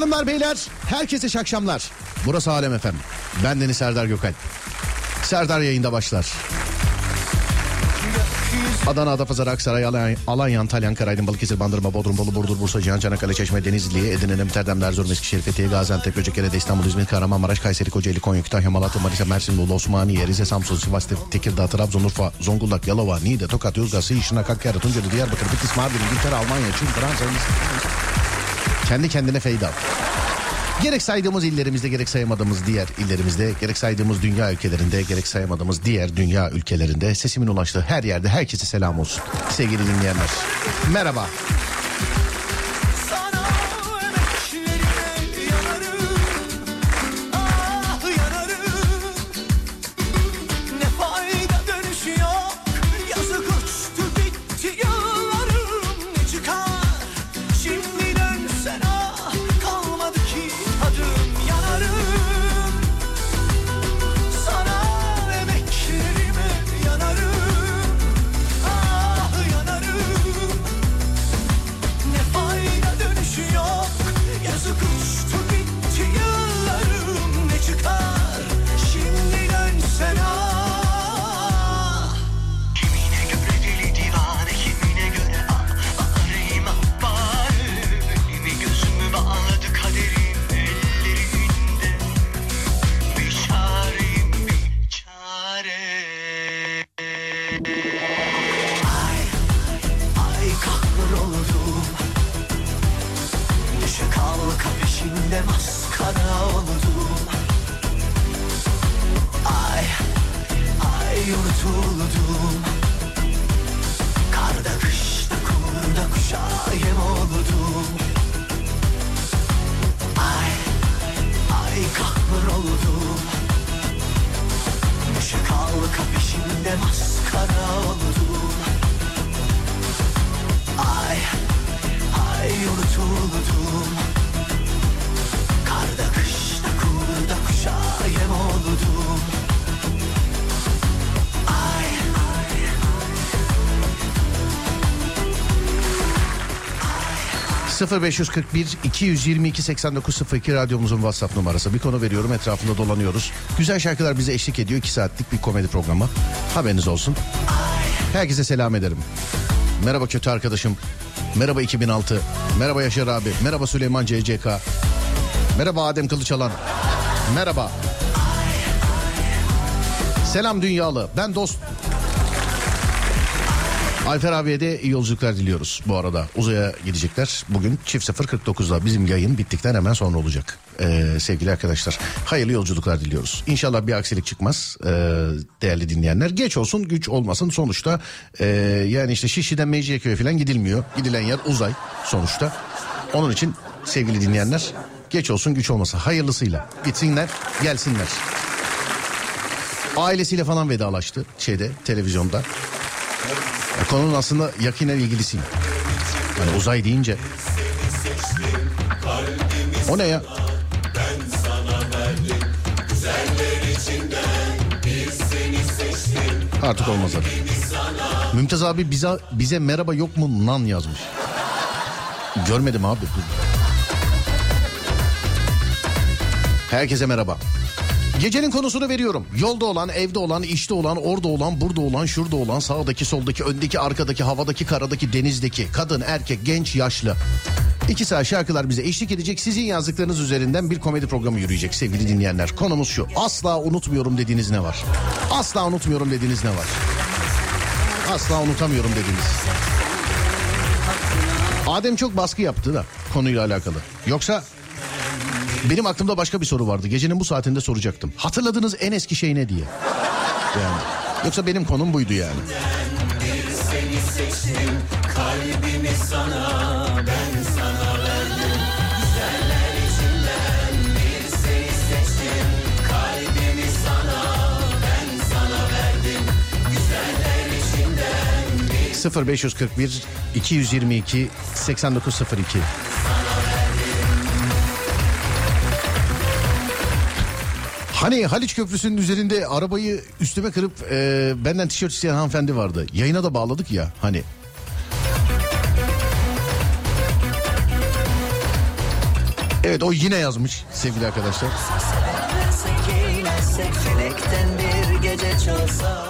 Hanımlar 0.00 0.26
beyler 0.26 0.58
herkese 0.86 1.26
iyi 1.26 1.40
akşamlar. 1.40 1.90
Burası 2.26 2.50
Alem 2.52 2.74
Efem. 2.74 2.94
Ben 3.44 3.60
Deniz 3.60 3.76
Serdar 3.76 4.06
Gökalp. 4.06 4.34
Serdar 5.22 5.60
yayında 5.60 5.92
başlar. 5.92 6.26
Adana, 8.86 9.10
Adapazarı, 9.10 9.50
Aksaray, 9.50 9.84
Alanya, 10.26 10.60
Antalya, 10.60 10.88
Ankara, 10.88 11.10
Aydın, 11.10 11.26
Balıkesir, 11.26 11.60
Bandırma, 11.60 11.94
Bodrum, 11.94 12.18
Bolu, 12.18 12.34
Burdur, 12.34 12.60
Bursa, 12.60 12.80
Cihan, 12.80 13.00
Çanakkale, 13.00 13.34
Çeşme, 13.34 13.64
Denizli, 13.64 14.10
Edirne, 14.10 14.40
Emterdem, 14.40 14.82
Erzurum, 14.82 15.12
Eskişehir, 15.12 15.42
Fethiye, 15.42 15.68
Gaziantep, 15.68 16.14
Göcekere, 16.14 16.56
İstanbul, 16.56 16.84
İzmir, 16.84 17.06
Kahramanmaraş, 17.06 17.58
Kayseri, 17.58 17.90
Kocaeli, 17.90 18.20
Konya, 18.20 18.42
Kütahya, 18.42 18.70
Malatya, 18.70 19.02
Manisa, 19.02 19.24
Mersin, 19.24 19.58
Bolu, 19.58 19.74
Osmaniye, 19.74 20.26
Rize, 20.26 20.44
Samsun, 20.44 20.76
Sivas, 20.76 21.08
Tekirdağ, 21.30 21.66
Trabzon, 21.66 22.04
Urfa, 22.04 22.32
Zonguldak, 22.40 22.86
Yalova, 22.86 23.18
Niğde, 23.18 23.46
Tokat, 23.46 23.76
Yozgat, 23.76 24.04
Sıyır, 24.04 24.22
Şırnak, 24.22 24.48
Hakkari, 24.48 24.78
Tunceli, 24.78 25.10
Diyarbakır, 25.10 25.46
Bitlis, 25.46 25.76
Mardin, 25.76 25.98
İngiltere, 26.10 26.34
Almanya, 26.34 26.66
Çin, 26.78 26.86
Fransa, 26.86 27.24
kendi 28.90 29.08
kendine 29.08 29.40
feyda. 29.40 29.70
Gerek 30.82 31.02
saydığımız 31.02 31.44
illerimizde 31.44 31.88
gerek 31.88 32.08
sayamadığımız 32.08 32.66
diğer 32.66 32.88
illerimizde 32.98 33.52
gerek 33.60 33.78
saydığımız 33.78 34.22
dünya 34.22 34.52
ülkelerinde 34.52 35.02
gerek 35.02 35.26
sayamadığımız 35.26 35.84
diğer 35.84 36.16
dünya 36.16 36.50
ülkelerinde 36.50 37.14
sesimin 37.14 37.46
ulaştığı 37.46 37.80
her 37.80 38.02
yerde 38.02 38.28
herkese 38.28 38.66
selam 38.66 38.98
olsun. 38.98 39.22
Sevgili 39.50 39.82
dinleyenler 39.86 40.28
merhaba. 40.92 41.26
Peşinde 105.30 105.42
maskara 105.42 106.44
oldum 106.46 107.18
Ay 109.44 109.84
Ay 110.98 111.32
unutuldum 111.32 112.54
Karda 114.30 114.78
kışta 114.78 115.34
kurda 115.34 116.14
kuşa 116.14 116.40
yem 116.72 117.00
oldum 117.02 117.86
Ay 120.18 120.52
Ay 121.62 121.82
kahroldum 121.94 123.20
Düşe 125.18 125.36
kalka 125.48 126.02
peşinde 126.14 126.76
maskara 126.76 127.78
oldum. 127.78 128.52
Ay, 130.78 131.18
ay 132.40 132.50
unutuldum 132.50 134.09
0541 147.80 148.78
222 148.84 149.62
8902 149.62 150.54
radyomuzun 150.54 150.96
WhatsApp 150.96 151.36
numarası. 151.36 151.74
Bir 151.74 151.78
konu 151.78 152.02
veriyorum 152.02 152.32
etrafında 152.32 152.76
dolanıyoruz. 152.76 153.32
Güzel 153.58 153.78
şarkılar 153.78 154.18
bize 154.18 154.32
eşlik 154.32 154.58
ediyor. 154.58 154.78
2 154.78 154.92
saatlik 154.92 155.32
bir 155.32 155.38
komedi 155.38 155.68
programı. 155.68 156.08
Haberiniz 156.54 156.88
olsun. 156.88 157.16
Herkese 158.12 158.44
selam 158.44 158.74
ederim. 158.74 158.98
Merhaba 159.84 160.06
kötü 160.06 160.30
arkadaşım. 160.30 160.76
Merhaba 161.34 161.62
2006. 161.62 162.20
Merhaba 162.58 162.82
Yaşar 162.82 163.06
abi. 163.06 163.32
Merhaba 163.44 163.66
Süleyman 163.66 164.06
CCK. 164.06 164.46
Merhaba 165.58 165.86
Adem 165.86 166.08
Kılıçalan. 166.08 166.52
Merhaba. 167.34 167.70
Selam 170.32 170.62
dünyalı. 170.62 171.08
Ben 171.16 171.34
dost 171.34 171.58
Alper 174.10 174.32
abiye 174.32 174.60
de 174.60 174.82
iyi 174.82 174.92
yolculuklar 174.92 175.36
diliyoruz 175.36 175.82
bu 175.86 175.96
arada. 175.96 176.26
Uzaya 176.36 176.72
gidecekler. 176.84 177.44
Bugün 177.48 177.78
çift 177.86 178.10
049'da 178.10 178.84
bizim 178.84 179.06
yayın 179.06 179.38
bittikten 179.38 179.74
hemen 179.74 179.92
sonra 179.92 180.18
olacak. 180.18 180.58
Ee, 180.80 181.16
sevgili 181.20 181.50
arkadaşlar 181.50 181.98
hayırlı 182.24 182.52
yolculuklar 182.52 183.00
diliyoruz. 183.00 183.44
İnşallah 183.46 183.86
bir 183.86 183.92
aksilik 183.92 184.26
çıkmaz 184.26 184.76
ee, 184.84 184.88
değerli 185.62 185.88
dinleyenler. 185.88 186.30
Geç 186.30 186.56
olsun 186.56 186.88
güç 186.88 187.08
olmasın 187.08 187.50
sonuçta 187.50 188.00
ee, 188.40 188.46
yani 188.88 189.12
işte 189.12 189.28
Şişli'den 189.28 189.68
Mecidiyeköy'e 189.68 190.16
falan 190.16 190.36
gidilmiyor. 190.36 190.84
Gidilen 190.96 191.22
yer 191.22 191.38
uzay 191.46 191.72
sonuçta. 192.04 192.56
Onun 193.12 193.32
için 193.32 193.54
sevgili 193.84 194.20
dinleyenler 194.20 194.70
geç 195.10 195.30
olsun 195.30 195.54
güç 195.54 195.70
olmasın 195.70 195.98
hayırlısıyla 195.98 196.68
gitsinler 196.84 197.28
gelsinler. 197.62 198.08
Ailesiyle 199.96 200.44
falan 200.44 200.70
vedalaştı 200.70 201.24
şeyde 201.38 201.70
televizyonda. 201.84 202.42
Ya 203.80 203.86
Konunun 203.86 204.14
aslında 204.14 204.50
yakinen 204.60 204.98
ilgilisiyim. 204.98 205.46
Yani 206.40 206.56
uzay 206.56 206.84
deyince. 206.84 207.16
O 209.90 209.98
ne 209.98 210.06
ya? 210.06 210.22
Artık 216.62 216.88
olmaz 216.88 217.10
abi. 217.16 217.24
Mümtaz 218.36 218.62
abi 218.62 218.90
bize, 218.90 219.08
bize 219.32 219.58
merhaba 219.58 219.94
yok 219.94 220.16
mu 220.16 220.46
nan 220.46 220.58
yazmış. 220.58 221.00
Görmedim 222.48 222.84
abi. 222.84 223.00
Herkese 226.70 227.06
merhaba. 227.06 227.38
Gecenin 228.20 228.50
konusunu 228.50 228.88
veriyorum. 228.88 229.26
Yolda 229.38 229.64
olan, 229.64 229.88
evde 229.88 230.18
olan, 230.18 230.42
işte 230.42 230.74
olan, 230.74 230.96
orada 230.96 231.28
olan, 231.28 231.60
burada 231.60 231.80
olan, 231.80 232.06
şurada 232.06 232.36
olan, 232.36 232.58
sağdaki, 232.58 233.04
soldaki, 233.04 233.44
öndeki, 233.44 233.80
arkadaki, 233.80 234.24
havadaki, 234.24 234.66
karadaki, 234.66 235.12
denizdeki, 235.12 235.72
kadın, 235.72 236.02
erkek, 236.06 236.38
genç, 236.44 236.76
yaşlı. 236.76 237.16
İki 237.88 238.04
saat 238.04 238.26
şarkılar 238.26 238.68
bize 238.68 238.82
eşlik 238.82 239.12
edecek. 239.12 239.40
Sizin 239.40 239.62
yazdıklarınız 239.62 240.20
üzerinden 240.20 240.70
bir 240.70 240.78
komedi 240.78 241.06
programı 241.06 241.40
yürüyecek 241.40 241.74
sevgili 241.74 242.08
dinleyenler. 242.08 242.56
Konumuz 242.56 242.88
şu. 242.88 243.06
Asla 243.16 243.60
unutmuyorum 243.60 244.18
dediğiniz 244.18 244.50
ne 244.50 244.62
var? 244.62 244.84
Asla 245.30 245.66
unutmuyorum 245.66 246.10
dediğiniz 246.10 246.44
ne 246.44 246.50
var? 246.50 246.66
Asla 248.12 248.42
unutamıyorum 248.42 248.90
dediğiniz. 248.90 249.26
Adem 251.66 251.96
çok 251.96 252.16
baskı 252.16 252.42
yaptı 252.42 252.74
da 252.74 252.84
konuyla 253.14 253.44
alakalı. 253.44 253.76
Yoksa 254.06 254.44
benim 255.70 255.86
aklımda 255.86 256.16
başka 256.16 256.40
bir 256.40 256.46
soru 256.46 256.66
vardı. 256.66 256.88
Gecenin 256.88 257.20
bu 257.20 257.24
saatinde 257.24 257.60
soracaktım. 257.60 258.12
Hatırladığınız 258.16 258.76
en 258.80 258.92
eski 258.92 259.14
şey 259.16 259.34
ne 259.34 259.48
diye. 259.48 259.64
Yani. 260.62 260.82
Yoksa 261.24 261.46
benim 261.46 261.64
konum 261.64 261.92
buydu 261.92 262.12
yani. 262.12 262.40
seçtim 263.20 263.42
seni 263.70 264.00
seçtim 264.00 264.74
Kalbimi 265.16 265.96
sana 266.10 266.86
ben 267.06 267.42
sana 267.54 267.98
verdim 275.70 276.24
Güzeller 276.70 277.46
içinden 279.04 279.26
0541 279.26 280.02
222 280.34 281.28
8902 281.54 282.58
Hani 288.00 288.26
Haliç 288.26 288.54
Köprüsü'nün 288.54 288.96
üzerinde 288.96 289.46
arabayı 289.46 290.00
üstüme 290.20 290.50
kırıp 290.50 290.72
e, 290.92 291.32
benden 291.44 291.68
tişört 291.68 291.92
isteyen 291.92 292.14
hanımefendi 292.14 292.56
vardı. 292.56 292.86
Yayına 292.92 293.24
da 293.24 293.34
bağladık 293.34 293.70
ya 293.70 293.92
hani. 294.00 294.22
Evet 299.64 299.82
o 299.82 299.92
yine 299.92 300.16
yazmış 300.16 300.64
sevgili 300.72 301.06
arkadaşlar. 301.06 301.50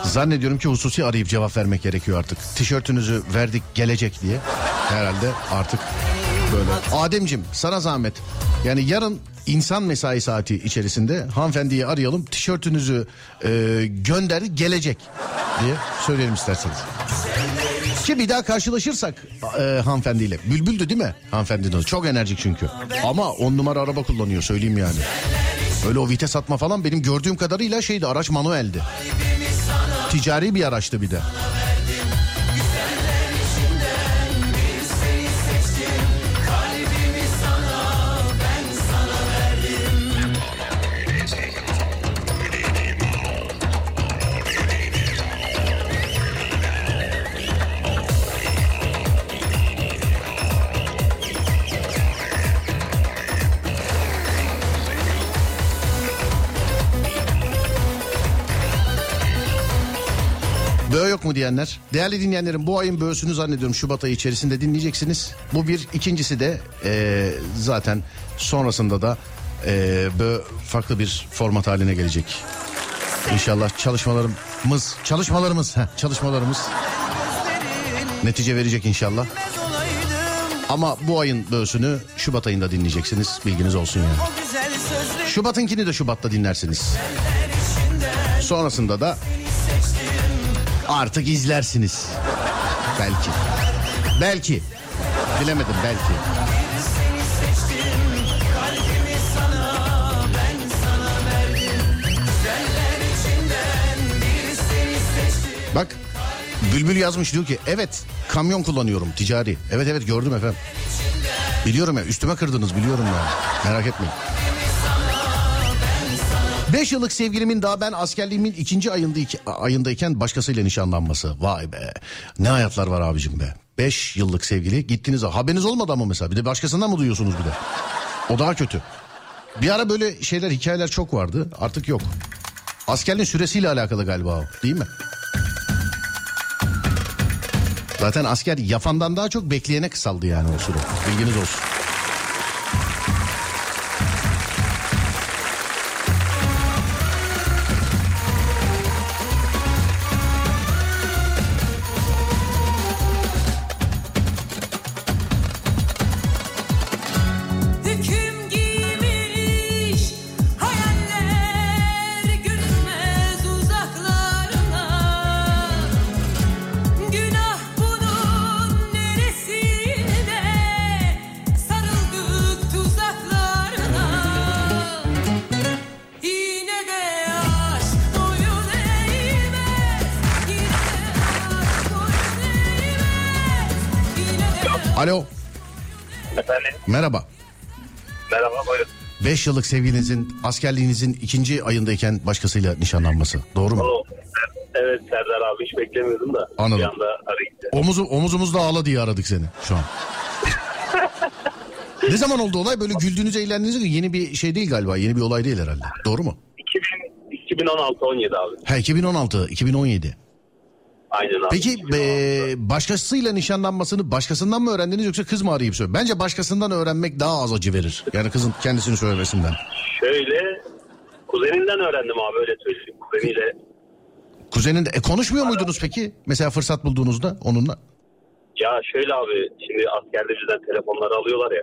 Zannediyorum 0.05 0.59
ki 0.59 0.69
hususi 0.69 1.05
arayıp 1.05 1.29
cevap 1.29 1.57
vermek 1.57 1.83
gerekiyor 1.83 2.19
artık. 2.19 2.39
Tişörtünüzü 2.57 3.23
verdik 3.35 3.63
gelecek 3.75 4.23
diye. 4.23 4.39
Herhalde 4.89 5.31
artık 5.53 5.81
böyle. 6.53 6.71
Ademcim 7.03 7.45
sana 7.53 7.81
zahmet. 7.81 8.15
Yani 8.65 8.85
yarın 8.85 9.19
insan 9.47 9.83
mesai 9.83 10.21
saati 10.21 10.55
içerisinde 10.55 11.25
hanımefendiyi 11.35 11.87
arayalım. 11.87 12.25
Tişörtünüzü 12.25 13.07
e, 13.45 13.49
gönder 13.87 14.43
gelecek 14.43 14.99
diye 15.63 15.75
söyleyelim 16.07 16.35
isterseniz. 16.35 16.77
Ki 18.05 18.19
bir 18.19 18.29
daha 18.29 18.43
karşılaşırsak 18.43 19.15
e, 19.59 19.63
hanımefendiyle. 19.85 20.39
Bülbüldü 20.45 20.89
değil 20.89 21.01
mi 21.01 21.15
hanımefendinin? 21.31 21.83
Çok 21.83 22.07
enerjik 22.07 22.39
çünkü. 22.39 22.67
Ama 23.05 23.31
on 23.31 23.57
numara 23.57 23.81
araba 23.81 24.03
kullanıyor 24.03 24.43
söyleyeyim 24.43 24.79
yani. 24.79 24.99
Öyle 25.89 25.99
o 25.99 26.09
vites 26.09 26.37
atma 26.37 26.57
falan 26.57 26.85
benim 26.85 27.03
gördüğüm 27.03 27.37
kadarıyla 27.37 27.83
şeydi 27.83 28.07
araç 28.07 28.31
manueldi. 28.31 28.83
Ticari 30.11 30.55
bir 30.55 30.65
araçtı 30.65 31.03
bir 31.03 31.11
de. 31.11 31.21
Yok 61.11 61.25
mu 61.25 61.35
diyenler? 61.35 61.81
Değerli 61.93 62.21
dinleyenlerim 62.21 62.67
bu 62.67 62.79
ayın 62.79 63.01
böğsünü 63.01 63.35
zannediyorum 63.35 63.75
Şubat 63.75 64.05
ayı 64.05 64.15
içerisinde 64.15 64.61
dinleyeceksiniz. 64.61 65.35
Bu 65.53 65.69
bir. 65.69 65.89
ikincisi 65.93 66.41
de 66.41 66.61
e, 66.85 67.33
zaten 67.59 68.03
sonrasında 68.37 69.03
da 69.03 69.19
e, 69.67 70.09
böğ 70.19 70.43
farklı 70.67 70.99
bir 70.99 71.29
format 71.31 71.67
haline 71.67 71.95
gelecek. 71.95 72.37
İnşallah 73.33 73.79
çalışmalarımız, 73.79 74.97
çalışmalarımız, 75.05 75.77
heh, 75.77 75.97
çalışmalarımız 75.97 76.59
netice 78.25 78.57
verecek 78.57 78.87
inşallah. 78.87 79.27
Ama 80.69 80.97
bu 81.09 81.21
ayın 81.21 81.51
böğsünü 81.51 81.99
Şubat 82.17 82.47
ayında 82.47 82.71
dinleyeceksiniz. 82.71 83.41
Bilginiz 83.47 83.75
olsun 83.75 84.01
yani. 84.01 84.31
Şubat'ınkini 85.27 85.87
de 85.87 85.93
Şubat'ta 85.93 86.31
dinlersiniz. 86.31 86.95
Sonrasında 88.41 89.01
da 89.01 89.19
artık 90.91 91.29
izlersiniz. 91.29 92.07
Belki. 93.01 93.31
Belki. 94.21 94.63
Bilemedim 95.41 95.75
belki. 95.85 96.13
Bak 105.75 105.97
Bülbül 106.75 106.97
yazmış 106.97 107.33
diyor 107.33 107.45
ki 107.47 107.59
evet 107.67 108.03
kamyon 108.29 108.63
kullanıyorum 108.63 109.09
ticari. 109.17 109.57
Evet 109.73 109.89
evet 109.89 110.07
gördüm 110.07 110.35
efendim. 110.35 110.59
Biliyorum 111.67 111.97
ya 111.97 112.05
üstüme 112.05 112.37
kırdınız 112.37 112.77
biliyorum 112.77 113.05
ya. 113.07 113.25
Merak 113.71 113.87
etmeyin. 113.87 114.13
Beş 116.73 116.93
yıllık 116.93 117.13
sevgilimin 117.13 117.63
daha 117.63 117.81
ben 117.81 117.93
askerliğimin 117.93 118.53
ikinci 118.53 118.93
ayında, 118.93 119.19
ayındayken 119.47 120.21
başkasıyla 120.21 120.63
nişanlanması. 120.63 121.43
Vay 121.43 121.73
be. 121.73 121.93
Ne 122.39 122.49
hayatlar 122.49 122.87
var 122.87 123.01
abicim 123.01 123.41
be. 123.41 123.55
Beş 123.79 124.17
yıllık 124.17 124.45
sevgili 124.45 124.87
gittiniz. 124.87 125.23
Haberiniz 125.23 125.65
olmadı 125.65 125.93
ama 125.93 126.05
mesela. 126.05 126.31
Bir 126.31 126.37
de 126.37 126.45
başkasından 126.45 126.91
mı 126.91 126.99
duyuyorsunuz 126.99 127.35
bir 127.39 127.45
de? 127.45 127.55
O 128.35 128.39
daha 128.39 128.55
kötü. 128.55 128.83
Bir 129.63 129.75
ara 129.75 129.89
böyle 129.89 130.23
şeyler 130.23 130.51
hikayeler 130.51 130.89
çok 130.89 131.15
vardı. 131.15 131.51
Artık 131.59 131.89
yok. 131.89 132.01
Askerliğin 132.87 133.25
süresiyle 133.25 133.69
alakalı 133.69 134.07
galiba 134.07 134.39
o. 134.39 134.45
Değil 134.63 134.75
mi? 134.75 134.87
Zaten 138.01 138.25
asker 138.25 138.59
yafandan 138.59 139.17
daha 139.17 139.29
çok 139.29 139.51
bekleyene 139.51 139.89
kısaldı 139.89 140.27
yani 140.27 140.49
o 140.57 140.59
süre. 140.59 140.77
Bilginiz 141.09 141.37
olsun. 141.37 141.61
Merhaba. 187.01 187.25
merhaba 188.33 188.55
buyurun. 188.69 188.87
Beş 189.25 189.47
yıllık 189.47 189.67
sevgilinizin 189.67 190.37
askerliğinizin 190.45 191.13
ikinci 191.23 191.65
ayındayken 191.65 192.21
başkasıyla 192.27 192.75
nişanlanması. 192.75 193.39
Doğru 193.57 193.77
mu? 193.77 193.83
O, 193.83 194.05
evet 194.75 195.01
Serdar 195.11 195.41
abi 195.55 195.65
hiç 195.67 195.79
beklemiyordum 195.79 196.35
da. 196.35 196.49
Anladım. 196.59 196.79
Bir 196.79 196.85
anda 196.85 197.05
arayınca. 197.05 197.69
Omuzu, 197.73 198.05
omuzumuzda 198.05 198.59
ağla 198.59 198.85
diye 198.85 199.01
aradık 199.01 199.27
seni 199.27 199.45
şu 199.63 199.75
an. 199.75 199.83
ne 202.11 202.17
zaman 202.17 202.39
oldu 202.39 202.59
olay? 202.59 202.81
Böyle 202.81 202.95
güldüğünüz 202.95 203.37
eğlendiğiniz 203.37 203.95
yeni 203.95 204.13
bir 204.13 204.35
şey 204.35 204.55
değil 204.55 204.71
galiba. 204.71 204.97
Yeni 204.97 205.17
bir 205.17 205.21
olay 205.21 205.45
değil 205.45 205.59
herhalde. 205.59 205.85
Doğru 206.05 206.23
mu? 206.23 206.39
2000, 206.59 207.67
2016-17 207.67 208.37
abi. 208.37 208.57
Ha 208.65 208.77
2016, 208.77 209.49
2017. 209.51 210.17
Aynen 211.11 211.41
abi. 211.41 211.49
Peki 211.51 211.73
2016. 211.73 211.97
e, 211.97 212.69
başkasıyla 212.71 213.33
nişanlanmasını 213.33 214.11
başkasından 214.11 214.63
mı 214.63 214.71
öğrendiniz 214.71 215.07
yoksa 215.07 215.25
kız 215.25 215.43
mı 215.43 215.53
arayıp 215.53 215.77
söylüyor? 215.77 215.99
Bence 216.01 216.19
başkasından 216.19 216.71
öğrenmek 216.71 217.21
daha 217.21 217.43
az 217.43 217.53
acı 217.53 217.75
verir. 217.75 218.05
Yani 218.13 218.31
kızın 218.31 218.55
kendisini 218.63 218.97
söylemesinden. 218.97 219.53
Şöyle 220.01 220.63
kuzeninden 221.27 221.79
öğrendim 221.81 222.21
abi 222.21 222.39
öyle 222.41 222.57
söyleyeyim. 222.65 222.95
Kuzeniyle 223.11 223.53
Kuzenin 224.51 224.87
de 224.87 224.91
e, 224.95 225.01
konuşmuyor 225.01 225.47
muydunuz 225.47 225.79
peki? 225.81 226.13
Mesela 226.27 226.51
fırsat 226.51 226.85
bulduğunuzda 226.85 227.37
onunla. 227.45 227.79
ya 228.61 228.81
şöyle 228.93 229.15
abi 229.15 229.49
şimdi 229.67 229.85
askerde 229.91 230.33
bizden 230.43 230.67
telefonları 230.67 231.15
alıyorlar 231.15 231.53
ya. 231.53 231.63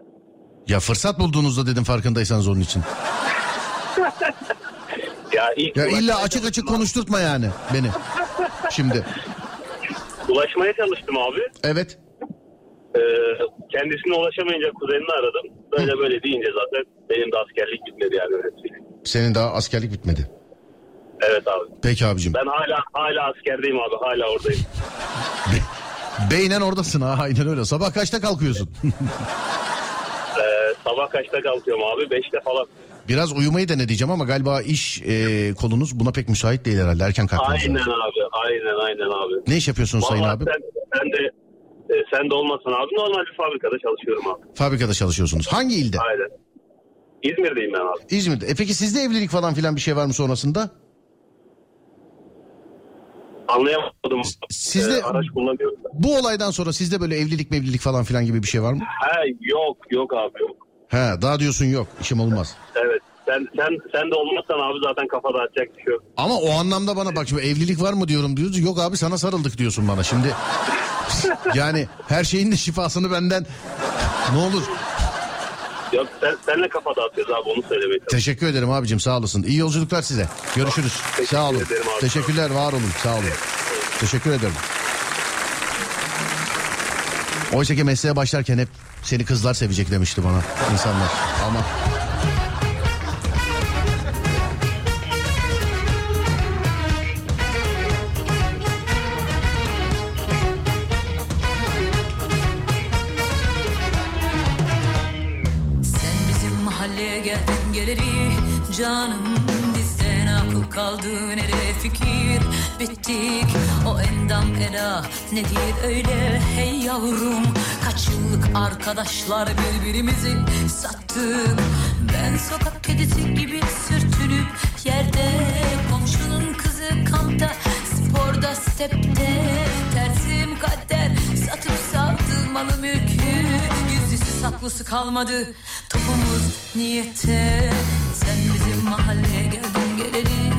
Ya 0.67 0.79
fırsat 0.79 1.19
bulduğunuzda 1.19 1.67
dedim 1.67 1.83
farkındaysanız 1.83 2.47
onun 2.47 2.59
için. 2.59 2.83
Ya 5.33 5.53
ilk 5.57 5.77
Ya 5.77 5.85
illa 5.87 6.17
açık 6.21 6.45
açık 6.45 6.67
konuşturtma 6.67 7.19
yani 7.19 7.45
beni. 7.73 7.87
Şimdi. 8.71 9.05
Ulaşmaya 10.29 10.73
çalıştım 10.73 11.17
abi. 11.17 11.39
Evet. 11.63 11.97
Ee, 12.95 12.99
kendisine 13.71 14.13
ulaşamayınca 14.15 14.71
kuzenini 14.71 15.11
aradım. 15.19 15.57
Böyle 15.71 15.97
böyle 15.97 16.23
deyince 16.23 16.47
zaten 16.47 16.83
benim 17.09 17.31
de 17.31 17.37
askerlik 17.37 17.81
bitmedi 17.87 18.15
yani 18.15 18.29
söyleyeyim. 18.31 18.85
Senin 19.03 19.35
daha 19.35 19.53
askerlik 19.53 19.91
bitmedi. 19.91 20.29
Evet 21.21 21.47
abi. 21.47 21.65
Peki 21.83 22.05
abicim. 22.05 22.33
Ben 22.33 22.45
hala 22.45 22.83
hala 22.93 23.23
askerdeyim 23.31 23.79
abi 23.79 23.95
hala 24.01 24.31
oradayım. 24.31 24.61
Beynen 26.31 26.61
oradasın 26.61 27.01
ha 27.01 27.15
aynen 27.21 27.47
öyle. 27.47 27.65
Sabah 27.65 27.93
kaçta 27.93 28.21
kalkıyorsun? 28.21 28.69
Ee, 30.41 30.73
sabah 30.83 31.09
kaçta 31.09 31.41
kalkıyorum 31.41 31.83
abi? 31.83 32.01
5'te 32.01 32.39
falan. 32.43 32.67
Biraz 33.07 33.33
uyumayı 33.37 33.67
dene 33.69 33.87
diyeceğim 33.87 34.11
ama 34.11 34.25
galiba 34.25 34.61
iş 34.61 35.01
e, 35.01 35.53
kolunuz 35.53 35.99
buna 35.99 36.11
pek 36.11 36.29
müsait 36.29 36.65
değil 36.65 36.77
herhalde. 36.77 37.03
Erken 37.03 37.27
kalkmanız 37.27 37.61
Aynen 37.61 37.75
lazım. 37.75 37.93
abi. 37.93 38.19
Aynen 38.45 38.79
aynen 38.85 39.09
abi. 39.09 39.33
Ne 39.51 39.57
iş 39.57 39.67
yapıyorsunuz 39.67 40.05
sayın 40.05 40.23
Vallahi 40.23 40.35
abi? 40.35 40.43
Sen, 40.45 40.61
sen 40.99 41.11
de 41.11 41.31
e, 41.93 41.95
sen 42.13 42.29
de 42.29 42.33
olmasın 42.33 42.69
abi. 42.69 42.95
Normal 42.95 43.21
bir 43.31 43.37
fabrikada 43.37 43.75
çalışıyorum 43.79 44.27
abi. 44.27 44.41
Fabrikada 44.55 44.93
çalışıyorsunuz. 44.93 45.47
Hangi 45.47 45.75
ilde? 45.75 45.97
Aynen. 45.99 46.29
İzmir'deyim 47.23 47.73
ben 47.73 47.79
abi. 47.79 48.15
İzmir'de. 48.15 48.45
E 48.45 48.55
peki 48.57 48.73
sizde 48.73 48.99
evlilik 49.01 49.29
falan 49.29 49.53
filan 49.53 49.75
bir 49.75 49.81
şey 49.81 49.95
var 49.95 50.05
mı 50.05 50.13
sonrasında? 50.13 50.69
Anlayamadım. 53.47 54.21
Sizde- 54.49 54.97
Ee, 54.97 55.01
araç 55.03 55.25
kullanıyorum. 55.33 55.77
ben. 55.85 55.91
Bu 56.03 56.17
olaydan 56.17 56.51
sonra 56.51 56.73
sizde 56.73 57.01
böyle 57.01 57.17
evlilik 57.17 57.51
mevlilik 57.51 57.81
falan 57.81 58.03
filan 58.03 58.25
gibi 58.25 58.43
bir 58.43 58.47
şey 58.47 58.61
var 58.63 58.73
mı? 58.73 58.79
He 59.01 59.29
yok 59.41 59.77
yok 59.91 60.13
abi 60.13 60.41
yok. 60.41 60.55
He 60.87 61.21
daha 61.21 61.39
diyorsun 61.39 61.65
yok 61.65 61.87
işim 62.01 62.19
olmaz. 62.19 62.55
Evet. 62.75 63.01
Sen 63.25 63.47
sen 63.57 63.69
sen 63.91 64.11
de 64.11 64.15
olmazsan 64.15 64.59
abi 64.59 64.79
zaten 64.87 65.07
kafa 65.07 65.29
dağıtacak 65.33 65.77
bir 65.77 65.83
şey 65.83 65.93
yok. 65.93 66.03
Ama 66.17 66.35
o 66.37 66.49
anlamda 66.51 66.95
bana 66.95 67.15
bak 67.15 67.27
şimdi 67.27 67.41
evlilik 67.41 67.81
var 67.81 67.93
mı 67.93 68.07
diyorum 68.07 68.37
diyoruz. 68.37 68.59
Yok 68.59 68.79
abi 68.79 68.97
sana 68.97 69.17
sarıldık 69.17 69.57
diyorsun 69.57 69.87
bana. 69.87 70.03
Şimdi 70.03 70.27
yani 71.55 71.87
her 72.07 72.23
şeyin 72.23 72.51
de 72.51 72.55
şifasını 72.57 73.11
benden 73.11 73.45
ne 74.33 74.37
olur. 74.39 74.63
Yok 75.93 76.07
sen, 76.21 76.37
senle 76.45 76.69
kafa 76.69 76.95
dağıtıyoruz 76.95 77.33
abi 77.33 77.49
onu 77.49 77.61
söylemeye 77.61 77.99
çalışıyorum. 77.99 78.07
Teşekkür 78.07 78.47
ederim 78.47 78.71
abicim 78.71 78.99
sağ 78.99 79.17
olasın. 79.17 79.43
İyi 79.43 79.57
yolculuklar 79.57 80.01
size. 80.01 80.27
Görüşürüz. 80.55 80.93
Teşekkür 81.11 81.37
sağ 81.37 81.49
olun. 81.49 81.59
ederim 81.59 81.83
abi. 81.95 81.99
Teşekkürler 82.01 82.49
var 82.49 82.73
olun 82.73 82.91
sağ 83.03 83.13
olun. 83.13 83.23
Teşekkür 83.99 84.31
ederim. 84.31 84.53
Oysa 87.53 87.75
ki 87.75 87.83
mesleğe 87.83 88.15
başlarken 88.15 88.57
hep 88.57 88.69
seni 89.03 89.25
kızlar 89.25 89.53
sevecek 89.53 89.91
demişti 89.91 90.23
bana 90.23 90.41
insanlar. 90.73 91.09
Ama 91.47 91.65
Canım 108.77 109.35
bizden 109.77 110.27
akıl 110.27 110.71
kaldı 110.71 111.27
nereye 111.27 111.73
fikir. 111.81 112.41
Bittik 112.79 113.45
o 113.87 113.99
endam 113.99 114.55
eda 114.55 115.05
Nedir 115.33 115.83
öyle? 115.85 116.41
Hey 116.55 116.79
yavrum 116.79 117.43
Kaç 117.83 118.07
yıllık 118.07 118.55
arkadaşlar 118.55 119.49
birbirimizi 119.49 120.33
sattık. 120.69 121.59
Ben 122.13 122.37
sokak 122.37 122.83
kedisi 122.83 123.33
gibi 123.33 123.61
sürtünüp 123.87 124.47
yerde 124.85 125.31
Komşunun 125.91 126.53
kızı 126.53 126.89
kampta 127.11 127.51
sporda 127.85 128.55
stepte. 128.55 129.43
Tersim 129.93 130.59
kader 130.59 131.11
satıp 131.47 131.79
saldı 131.93 132.51
malı 132.53 132.77
mülkü. 132.81 133.47
Gizlisi 133.91 134.39
saklısı 134.41 134.85
kalmadı 134.85 135.53
topumuz 135.89 136.75
niyette 136.75 137.69
Sen 138.27 138.53
bizim 138.53 138.89
mahalleye 138.89 139.43
geldin 139.43 139.97
geleli 139.97 140.56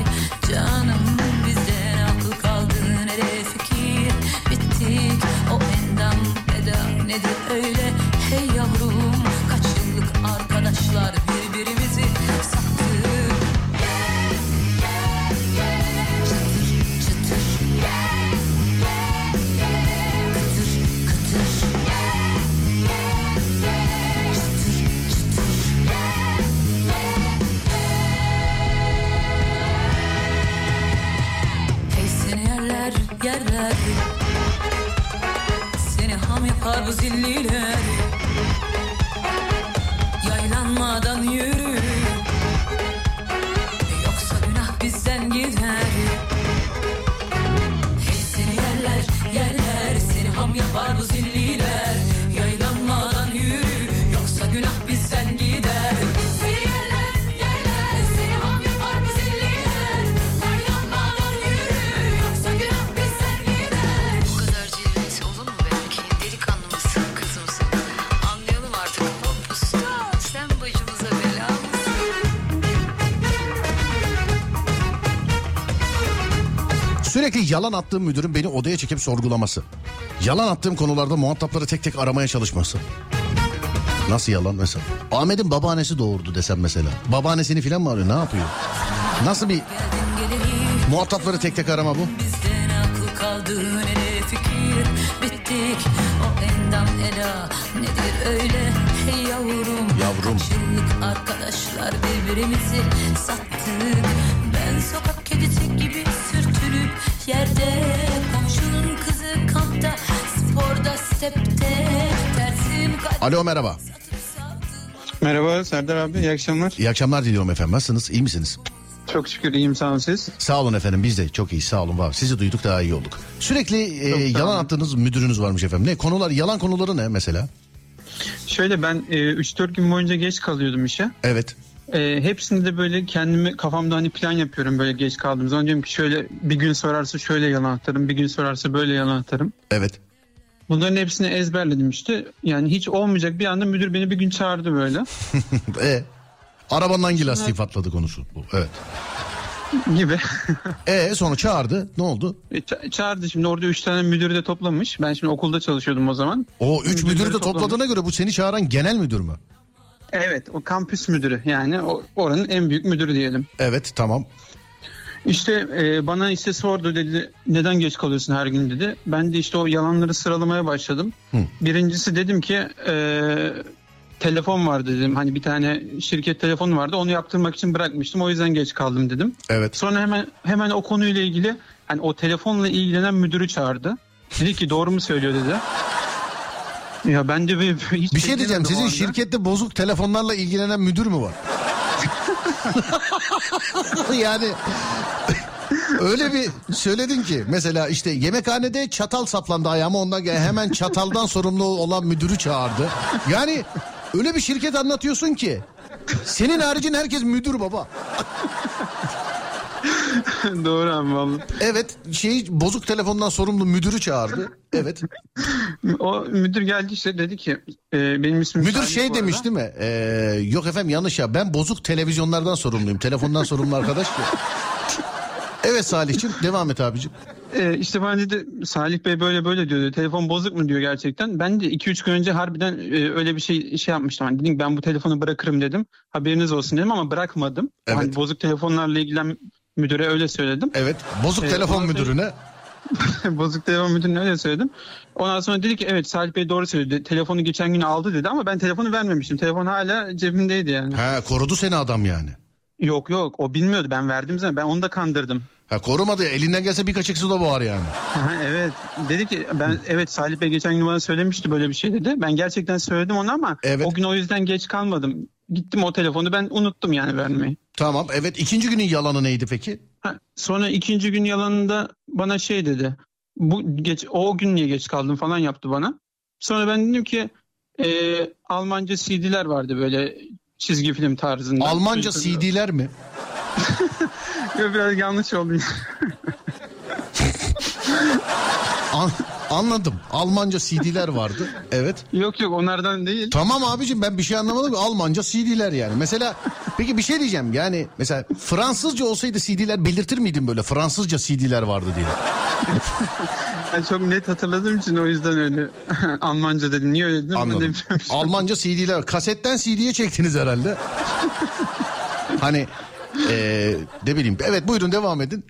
yerler 33.23 33.73
Seni 35.77 36.13
ham 36.15 36.45
yapar 36.45 36.87
bu 36.87 36.91
zilliler. 36.91 37.79
Yaylanmadan 40.29 41.23
yürü. 41.23 41.79
Yoksa 44.05 44.35
günah 44.47 44.83
bizden 44.83 45.29
gider. 45.29 45.89
Hey 48.05 48.21
seni 48.35 48.55
yerler 48.55 49.33
yerler. 49.33 49.99
Seni 50.13 50.29
ham 50.35 50.55
yapar 50.55 50.97
bu 50.99 51.03
Sürekli 77.29 77.53
yalan 77.53 77.73
attığım 77.73 78.03
müdürün 78.03 78.35
beni 78.35 78.47
odaya 78.47 78.77
çekip 78.77 79.01
sorgulaması. 79.01 79.63
Yalan 80.23 80.47
attığım 80.47 80.75
konularda 80.75 81.15
muhatapları 81.15 81.65
tek 81.65 81.83
tek 81.83 81.99
aramaya 81.99 82.27
çalışması. 82.27 82.77
Nasıl 84.09 84.31
yalan 84.31 84.55
mesela? 84.55 84.85
Ahmet'in 85.11 85.51
babaannesi 85.51 85.97
doğurdu 85.97 86.35
desem 86.35 86.59
mesela. 86.59 86.89
Babaannesini 87.07 87.61
filan 87.61 87.81
mı 87.81 87.89
arıyor 87.89 88.07
ne 88.07 88.13
yapıyor? 88.19 88.45
Nasıl 89.25 89.49
bir 89.49 89.61
muhatapları 90.91 91.39
tek 91.39 91.55
tek 91.55 91.69
arama 91.69 91.95
bu? 91.95 91.99
Bizden 92.19 92.69
akıl 92.69 93.15
kaldı 93.19 93.75
nereye 93.77 94.21
fikir 94.21 94.85
Bittik 95.21 95.87
o 96.23 96.43
endam 96.43 96.87
eda 96.87 97.49
Nedir 97.75 98.27
öyle 98.31 98.73
hey 99.05 99.23
yavrum 99.23 99.87
Yavrum. 100.01 100.37
Arkadaşlar 101.03 101.93
birbirimizi 101.93 102.81
sattık 103.15 104.05
Ben 104.53 104.79
sokak 104.79 105.18
yerde 107.29 107.83
Komşunun 108.33 108.97
kızı 109.05 109.53
kampta 109.53 109.95
sporda 110.37 110.97
stepte 110.97 111.87
Tersim 112.35 112.91
Alo 113.21 113.43
merhaba. 113.43 113.77
Merhaba 115.21 115.65
Serdar 115.65 115.95
abi 115.95 116.19
iyi 116.19 116.31
akşamlar. 116.31 116.73
İyi 116.77 116.89
akşamlar 116.89 117.25
diliyorum 117.25 117.49
efendim. 117.49 117.71
Nasılsınız? 117.71 118.11
İyi 118.11 118.21
misiniz? 118.23 118.57
Çok 119.13 119.27
şükür 119.27 119.53
iyiyim 119.53 119.75
sağ 119.75 119.89
olun 119.89 119.97
siz. 119.97 120.29
Sağ 120.37 120.61
olun 120.61 120.73
efendim 120.73 121.03
biz 121.03 121.17
de 121.17 121.29
çok 121.29 121.53
iyi 121.53 121.61
sağ 121.61 121.83
olun 121.83 121.97
var. 121.97 122.13
Sizi 122.13 122.39
duyduk 122.39 122.63
daha 122.63 122.81
iyi 122.81 122.93
olduk. 122.93 123.19
Sürekli 123.39 123.83
e, 123.83 124.09
Çok 124.11 124.19
sağ 124.19 124.39
yalan 124.39 124.55
olun. 124.55 124.63
attığınız 124.65 124.93
müdürünüz 124.93 125.41
varmış 125.41 125.63
efendim. 125.63 125.87
Ne 125.87 125.95
konular 125.95 126.31
yalan 126.31 126.59
konuları 126.59 126.97
ne 126.97 127.07
mesela? 127.07 127.49
Şöyle 128.47 128.81
ben 128.81 129.03
e, 129.09 129.15
3-4 129.15 129.73
gün 129.73 129.91
boyunca 129.91 130.15
geç 130.15 130.39
kalıyordum 130.39 130.85
işe. 130.85 131.11
Evet. 131.23 131.55
E, 131.93 132.19
hepsinde 132.23 132.65
de 132.65 132.77
böyle 132.77 133.05
kendimi 133.05 133.57
kafamda 133.57 133.95
hani 133.95 134.09
plan 134.09 134.31
yapıyorum 134.31 134.79
böyle 134.79 134.91
geç 134.91 135.17
kaldığım 135.17 135.47
zaman. 135.49 135.65
Diyorum 135.65 135.81
ki 135.81 135.91
şöyle 135.93 136.27
bir 136.41 136.55
gün 136.55 136.73
sorarsa 136.73 137.17
şöyle 137.17 137.47
yalan 137.47 137.71
atarım 137.71 138.09
bir 138.09 138.13
gün 138.13 138.27
sorarsa 138.27 138.73
böyle 138.73 138.93
yalan 138.93 139.17
atarım. 139.19 139.53
Evet. 139.71 139.99
Bunların 140.69 140.95
hepsini 140.95 141.27
ezberledim 141.27 141.89
işte. 141.89 142.25
Yani 142.43 142.69
hiç 142.71 142.89
olmayacak 142.89 143.39
bir 143.39 143.45
anda 143.45 143.65
müdür 143.65 143.93
beni 143.93 144.11
bir 144.11 144.15
gün 144.15 144.29
çağırdı 144.29 144.73
böyle 144.73 144.99
e 145.83 146.03
arabanın 146.69 147.03
hangi 147.03 147.27
lastiği 147.27 147.55
patladı 147.55 147.91
konusu 147.91 148.21
bu. 148.35 148.43
Evet. 148.53 148.69
gibi. 149.97 150.17
E 150.87 151.15
sonra 151.15 151.35
çağırdı. 151.35 151.89
Ne 151.97 152.03
oldu? 152.03 152.35
E, 152.51 152.57
ça- 152.59 152.89
çağırdı 152.91 153.29
şimdi 153.29 153.47
orada 153.47 153.65
3 153.65 153.81
tane 153.81 154.01
müdürü 154.01 154.35
de 154.35 154.43
toplamış. 154.43 155.01
Ben 155.01 155.13
şimdi 155.13 155.33
okulda 155.33 155.59
çalışıyordum 155.59 156.09
o 156.09 156.13
zaman. 156.13 156.45
O 156.59 156.81
üç 156.83 156.87
Müdürleri 157.03 157.13
müdürü 157.13 157.27
de 157.27 157.31
toplamış. 157.31 157.61
topladığına 157.61 157.85
göre 157.85 158.05
bu 158.05 158.11
seni 158.11 158.31
çağıran 158.31 158.69
genel 158.69 158.95
müdür 158.95 159.19
mü? 159.19 159.33
Evet 160.11 160.47
o 160.53 160.61
kampüs 160.61 161.09
müdürü 161.09 161.41
yani 161.45 161.81
o, 161.81 162.03
oranın 162.15 162.49
en 162.49 162.69
büyük 162.69 162.85
müdürü 162.85 163.13
diyelim. 163.13 163.47
Evet 163.59 163.91
tamam. 163.95 164.25
İşte 165.25 165.67
e, 165.77 166.07
bana 166.07 166.31
işte 166.31 166.53
sordu 166.53 166.95
dedi 166.95 167.31
neden 167.47 167.79
geç 167.79 167.97
kalıyorsun 167.97 168.35
her 168.35 168.45
gün 168.45 168.69
dedi. 168.69 168.95
Ben 169.05 169.33
de 169.33 169.37
işte 169.37 169.57
o 169.57 169.65
yalanları 169.65 170.13
sıralamaya 170.13 170.65
başladım. 170.65 171.13
Hı. 171.31 171.37
Birincisi 171.61 172.15
dedim 172.15 172.41
ki 172.41 172.67
e, 172.87 173.53
telefon 174.19 174.67
vardı 174.67 174.97
dedim. 174.99 175.15
Hani 175.15 175.35
bir 175.35 175.41
tane 175.41 175.83
şirket 176.01 176.41
telefonu 176.41 176.77
vardı 176.77 176.95
onu 176.95 177.11
yaptırmak 177.11 177.55
için 177.55 177.73
bırakmıştım 177.73 178.21
o 178.21 178.29
yüzden 178.29 178.53
geç 178.53 178.73
kaldım 178.73 179.09
dedim. 179.09 179.35
Evet. 179.49 179.77
Sonra 179.77 180.01
hemen 180.01 180.27
hemen 180.43 180.69
o 180.69 180.81
konuyla 180.81 181.21
ilgili 181.21 181.55
hani 181.87 182.01
o 182.01 182.13
telefonla 182.15 182.67
ilgilenen 182.67 183.13
müdürü 183.13 183.47
çağırdı. 183.47 183.97
Dedi 184.39 184.53
ki 184.53 184.69
doğru 184.69 184.91
mu 184.91 185.01
söylüyor 185.01 185.33
dedi. 185.33 185.55
Ya 187.05 187.27
ben 187.27 187.47
de 187.47 187.59
bir, 187.59 187.77
hiç 187.77 188.13
Bir 188.13 188.19
şey 188.19 188.37
diyeceğim 188.37 188.65
sizin 188.65 188.87
şirkette 188.87 189.45
bozuk 189.45 189.75
telefonlarla 189.75 190.35
ilgilenen 190.35 190.79
müdür 190.79 191.05
mü 191.05 191.21
var? 191.21 191.33
yani 194.13 194.47
öyle 195.99 196.33
bir 196.33 196.49
söyledin 196.73 197.23
ki 197.23 197.43
mesela 197.47 197.87
işte 197.87 198.09
yemekhanede 198.09 198.89
çatal 198.89 199.25
saplandı 199.25 199.69
ayağıma 199.69 199.99
ondan 199.99 200.25
hemen 200.25 200.69
çataldan 200.69 201.25
sorumlu 201.25 201.63
olan 201.63 202.05
müdürü 202.05 202.37
çağırdı. 202.37 202.89
Yani 203.31 203.63
öyle 204.13 204.35
bir 204.35 204.41
şirket 204.41 204.75
anlatıyorsun 204.75 205.33
ki 205.33 205.61
senin 206.25 206.59
haricin 206.59 206.93
herkes 206.93 207.23
müdür 207.23 207.59
baba. 207.59 207.87
doğru 210.65 210.89
abi 210.89 211.13
vallahi. 211.13 211.41
Evet 211.61 211.97
şey 212.11 212.45
bozuk 212.49 212.87
telefondan 212.87 213.29
sorumlu 213.29 213.65
müdürü 213.65 213.99
çağırdı. 213.99 214.51
Evet. 214.73 215.01
O 215.99 216.21
müdür 216.21 216.61
geldi 216.61 216.93
işte 216.93 217.17
dedi 217.17 217.37
ki 217.37 217.57
e, 217.93 218.23
benim 218.23 218.41
ismim 218.41 218.63
Müdür 218.63 218.73
Salih 218.73 218.87
şey 218.87 219.13
demiş 219.13 219.43
değil 219.43 219.55
mi? 219.55 219.71
Ee, 219.79 220.39
yok 220.43 220.67
efendim 220.67 220.89
yanlış 220.89 221.19
ya 221.19 221.33
ben 221.33 221.53
bozuk 221.53 221.83
televizyonlardan 221.83 222.55
sorumluyum. 222.55 222.97
Telefondan 222.97 223.43
sorumlu 223.43 223.75
arkadaş 223.75 224.07
ya. 224.07 224.25
Evet 225.63 225.85
Salih'cim 225.85 226.31
devam 226.43 226.71
et 226.71 226.81
abicim. 226.81 227.11
E, 227.53 227.77
işte 227.77 228.01
bana 228.01 228.17
dedi 228.17 228.65
Salih 228.65 229.05
Bey 229.05 229.19
böyle 229.19 229.45
böyle 229.45 229.69
diyor. 229.69 229.91
Telefon 229.91 230.29
bozuk 230.29 230.55
mu 230.55 230.69
diyor 230.69 230.79
gerçekten. 230.79 231.39
Ben 231.39 231.59
de 231.59 231.65
2-3 231.65 232.05
gün 232.05 232.13
önce 232.13 232.31
harbiden 232.31 232.73
e, 232.77 233.11
öyle 233.11 233.35
bir 233.35 233.41
şey 233.41 233.77
şey 233.77 233.91
yapmıştım. 233.91 234.27
Hani 234.27 234.39
dedim 234.39 234.59
ben 234.59 234.77
bu 234.77 234.81
telefonu 234.81 235.21
bırakırım 235.21 235.61
dedim. 235.61 235.85
Haberiniz 236.09 236.51
olsun 236.51 236.77
dedim 236.77 236.91
ama 236.91 237.11
bırakmadım. 237.11 237.69
Evet. 237.87 237.97
Hani 237.97 238.15
bozuk 238.15 238.39
telefonlarla 238.39 238.99
ilgilen 238.99 239.37
müdüre 239.79 240.07
öyle 240.07 240.27
söyledim. 240.27 240.71
Evet 240.73 240.95
bozuk 241.23 241.43
Ee, 241.45 241.49
telefon 241.49 241.85
müdürüne. 241.87 242.31
bozuk 243.25 243.65
telefon 243.65 243.91
müdürüne 243.91 244.19
öyle 244.19 244.37
söyledim. 244.37 244.69
Ondan 245.15 245.39
sonra 245.39 245.63
dedi 245.63 245.75
ki 245.75 245.85
evet 245.89 246.07
Salih 246.07 246.35
Bey 246.35 246.49
doğru 246.49 246.67
söyledi. 246.67 247.03
Telefonu 247.03 247.43
geçen 247.43 247.73
gün 247.73 247.81
aldı 247.81 248.13
dedi 248.13 248.29
ama 248.29 248.45
ben 248.45 248.57
telefonu 248.59 248.91
vermemiştim. 248.91 249.37
Telefon 249.37 249.65
hala 249.65 250.17
cebimdeydi 250.17 250.71
yani. 250.71 250.95
Ha 250.95 251.21
korudu 251.27 251.55
seni 251.55 251.75
adam 251.75 252.05
yani. 252.05 252.29
Yok 252.79 253.09
yok 253.09 253.35
o 253.39 253.53
bilmiyordu 253.53 253.87
ben 253.91 254.09
verdim 254.09 254.39
zaman 254.39 254.55
ben 254.55 254.63
onu 254.63 254.81
da 254.81 254.87
kandırdım. 254.89 255.43
Ha 255.69 255.79
korumadı 255.79 256.23
elinden 256.25 256.63
gelse 256.63 256.87
bir 256.87 256.93
kaşık 256.93 257.17
su 257.17 257.29
da 257.29 257.39
boğar 257.39 257.61
yani. 257.61 257.83
Aha, 258.15 258.31
evet 258.43 258.73
dedi 259.09 259.25
ki 259.25 259.47
ben 259.53 259.77
evet 259.87 260.11
Salih 260.11 260.41
Bey 260.41 260.49
geçen 260.49 260.75
gün 260.75 260.87
bana 260.87 260.99
söylemişti 260.99 261.51
böyle 261.51 261.69
bir 261.69 261.73
şey 261.73 261.93
dedi. 261.93 262.13
Ben 262.17 262.35
gerçekten 262.35 262.77
söyledim 262.77 263.17
ona 263.17 263.33
ama 263.33 263.57
Evet. 263.63 263.87
o 263.87 263.93
gün 263.93 264.03
o 264.03 264.15
yüzden 264.15 264.45
geç 264.45 264.67
kalmadım. 264.67 265.27
Gittim 265.49 265.83
o 265.83 265.93
telefonu 265.93 266.31
ben 266.33 266.47
unuttum 266.51 266.93
yani 266.93 267.17
vermeyi. 267.17 267.57
Tamam 267.79 268.07
evet 268.13 268.39
ikinci 268.39 268.69
günün 268.69 268.83
yalanı 268.83 269.23
neydi 269.23 269.45
peki? 269.49 269.79
Ha, 269.99 270.19
sonra 270.35 270.69
ikinci 270.69 271.11
gün 271.11 271.23
yalanında 271.23 271.89
bana 272.07 272.37
şey 272.39 272.65
dedi. 272.65 272.95
Bu 273.37 273.75
geç 273.83 274.05
o 274.09 274.37
gün 274.37 274.55
niye 274.55 274.67
geç 274.67 274.87
kaldın 274.87 275.15
falan 275.15 275.37
yaptı 275.37 275.69
bana. 275.69 275.99
Sonra 276.39 276.67
ben 276.67 276.89
dedim 276.89 277.03
ki 277.03 277.29
e, 277.83 277.87
Almanca 278.49 278.95
CD'ler 278.95 279.45
vardı 279.45 279.77
böyle 279.77 280.17
çizgi 280.57 280.93
film 280.93 281.15
tarzında. 281.15 281.65
Almanca 281.65 282.11
Çocuklar- 282.11 282.39
CD'ler 282.39 282.71
mi? 282.71 282.89
Yok, 284.59 284.73
biraz 284.73 284.97
yanlış 284.97 285.33
oldu. 285.33 285.53
An- 288.93 289.11
anladım. 289.49 289.93
Almanca 290.11 290.59
CD'ler 290.59 291.07
vardı. 291.07 291.49
Evet. 291.71 291.95
yok 292.13 292.39
yok 292.39 292.53
onlardan 292.53 293.05
değil. 293.05 293.31
Tamam 293.31 293.63
abicim 293.63 294.01
ben 294.01 294.17
bir 294.17 294.23
şey 294.23 294.37
anlamadım. 294.37 294.75
Almanca 294.75 295.23
CD'ler 295.23 295.71
yani. 295.71 295.93
Mesela 295.97 296.35
peki 296.77 296.97
bir 296.97 297.01
şey 297.01 297.19
diyeceğim. 297.19 297.53
Yani 297.53 297.87
mesela 297.97 298.23
Fransızca 298.39 299.05
olsaydı 299.05 299.39
CD'ler 299.39 299.85
belirtir 299.85 300.17
miydin 300.17 300.47
böyle 300.47 300.63
Fransızca 300.63 301.17
CD'ler 301.17 301.61
vardı 301.61 301.87
diye? 301.95 302.05
Ben 303.73 303.83
çok 303.83 304.01
net 304.01 304.27
hatırladığım 304.27 304.77
için 304.77 304.97
o 304.97 305.05
yüzden 305.07 305.37
öyle 305.39 305.67
Almanca 306.21 306.71
dedim. 306.71 306.93
Niye 306.93 307.05
öyle 307.05 307.23
dedim? 307.25 307.37
Anladım. 307.37 307.75
Almanca 308.09 308.55
CD'ler. 308.55 309.05
Kasetten 309.05 309.57
CD'ye 309.57 309.93
çektiniz 309.93 310.35
herhalde. 310.35 310.77
hani 312.41 312.67
eee 313.29 313.77
ne 314.07 314.15
bileyim. 314.15 314.37
Evet 314.45 314.67
buyurun 314.67 314.91
devam 314.91 315.21
edin. 315.21 315.45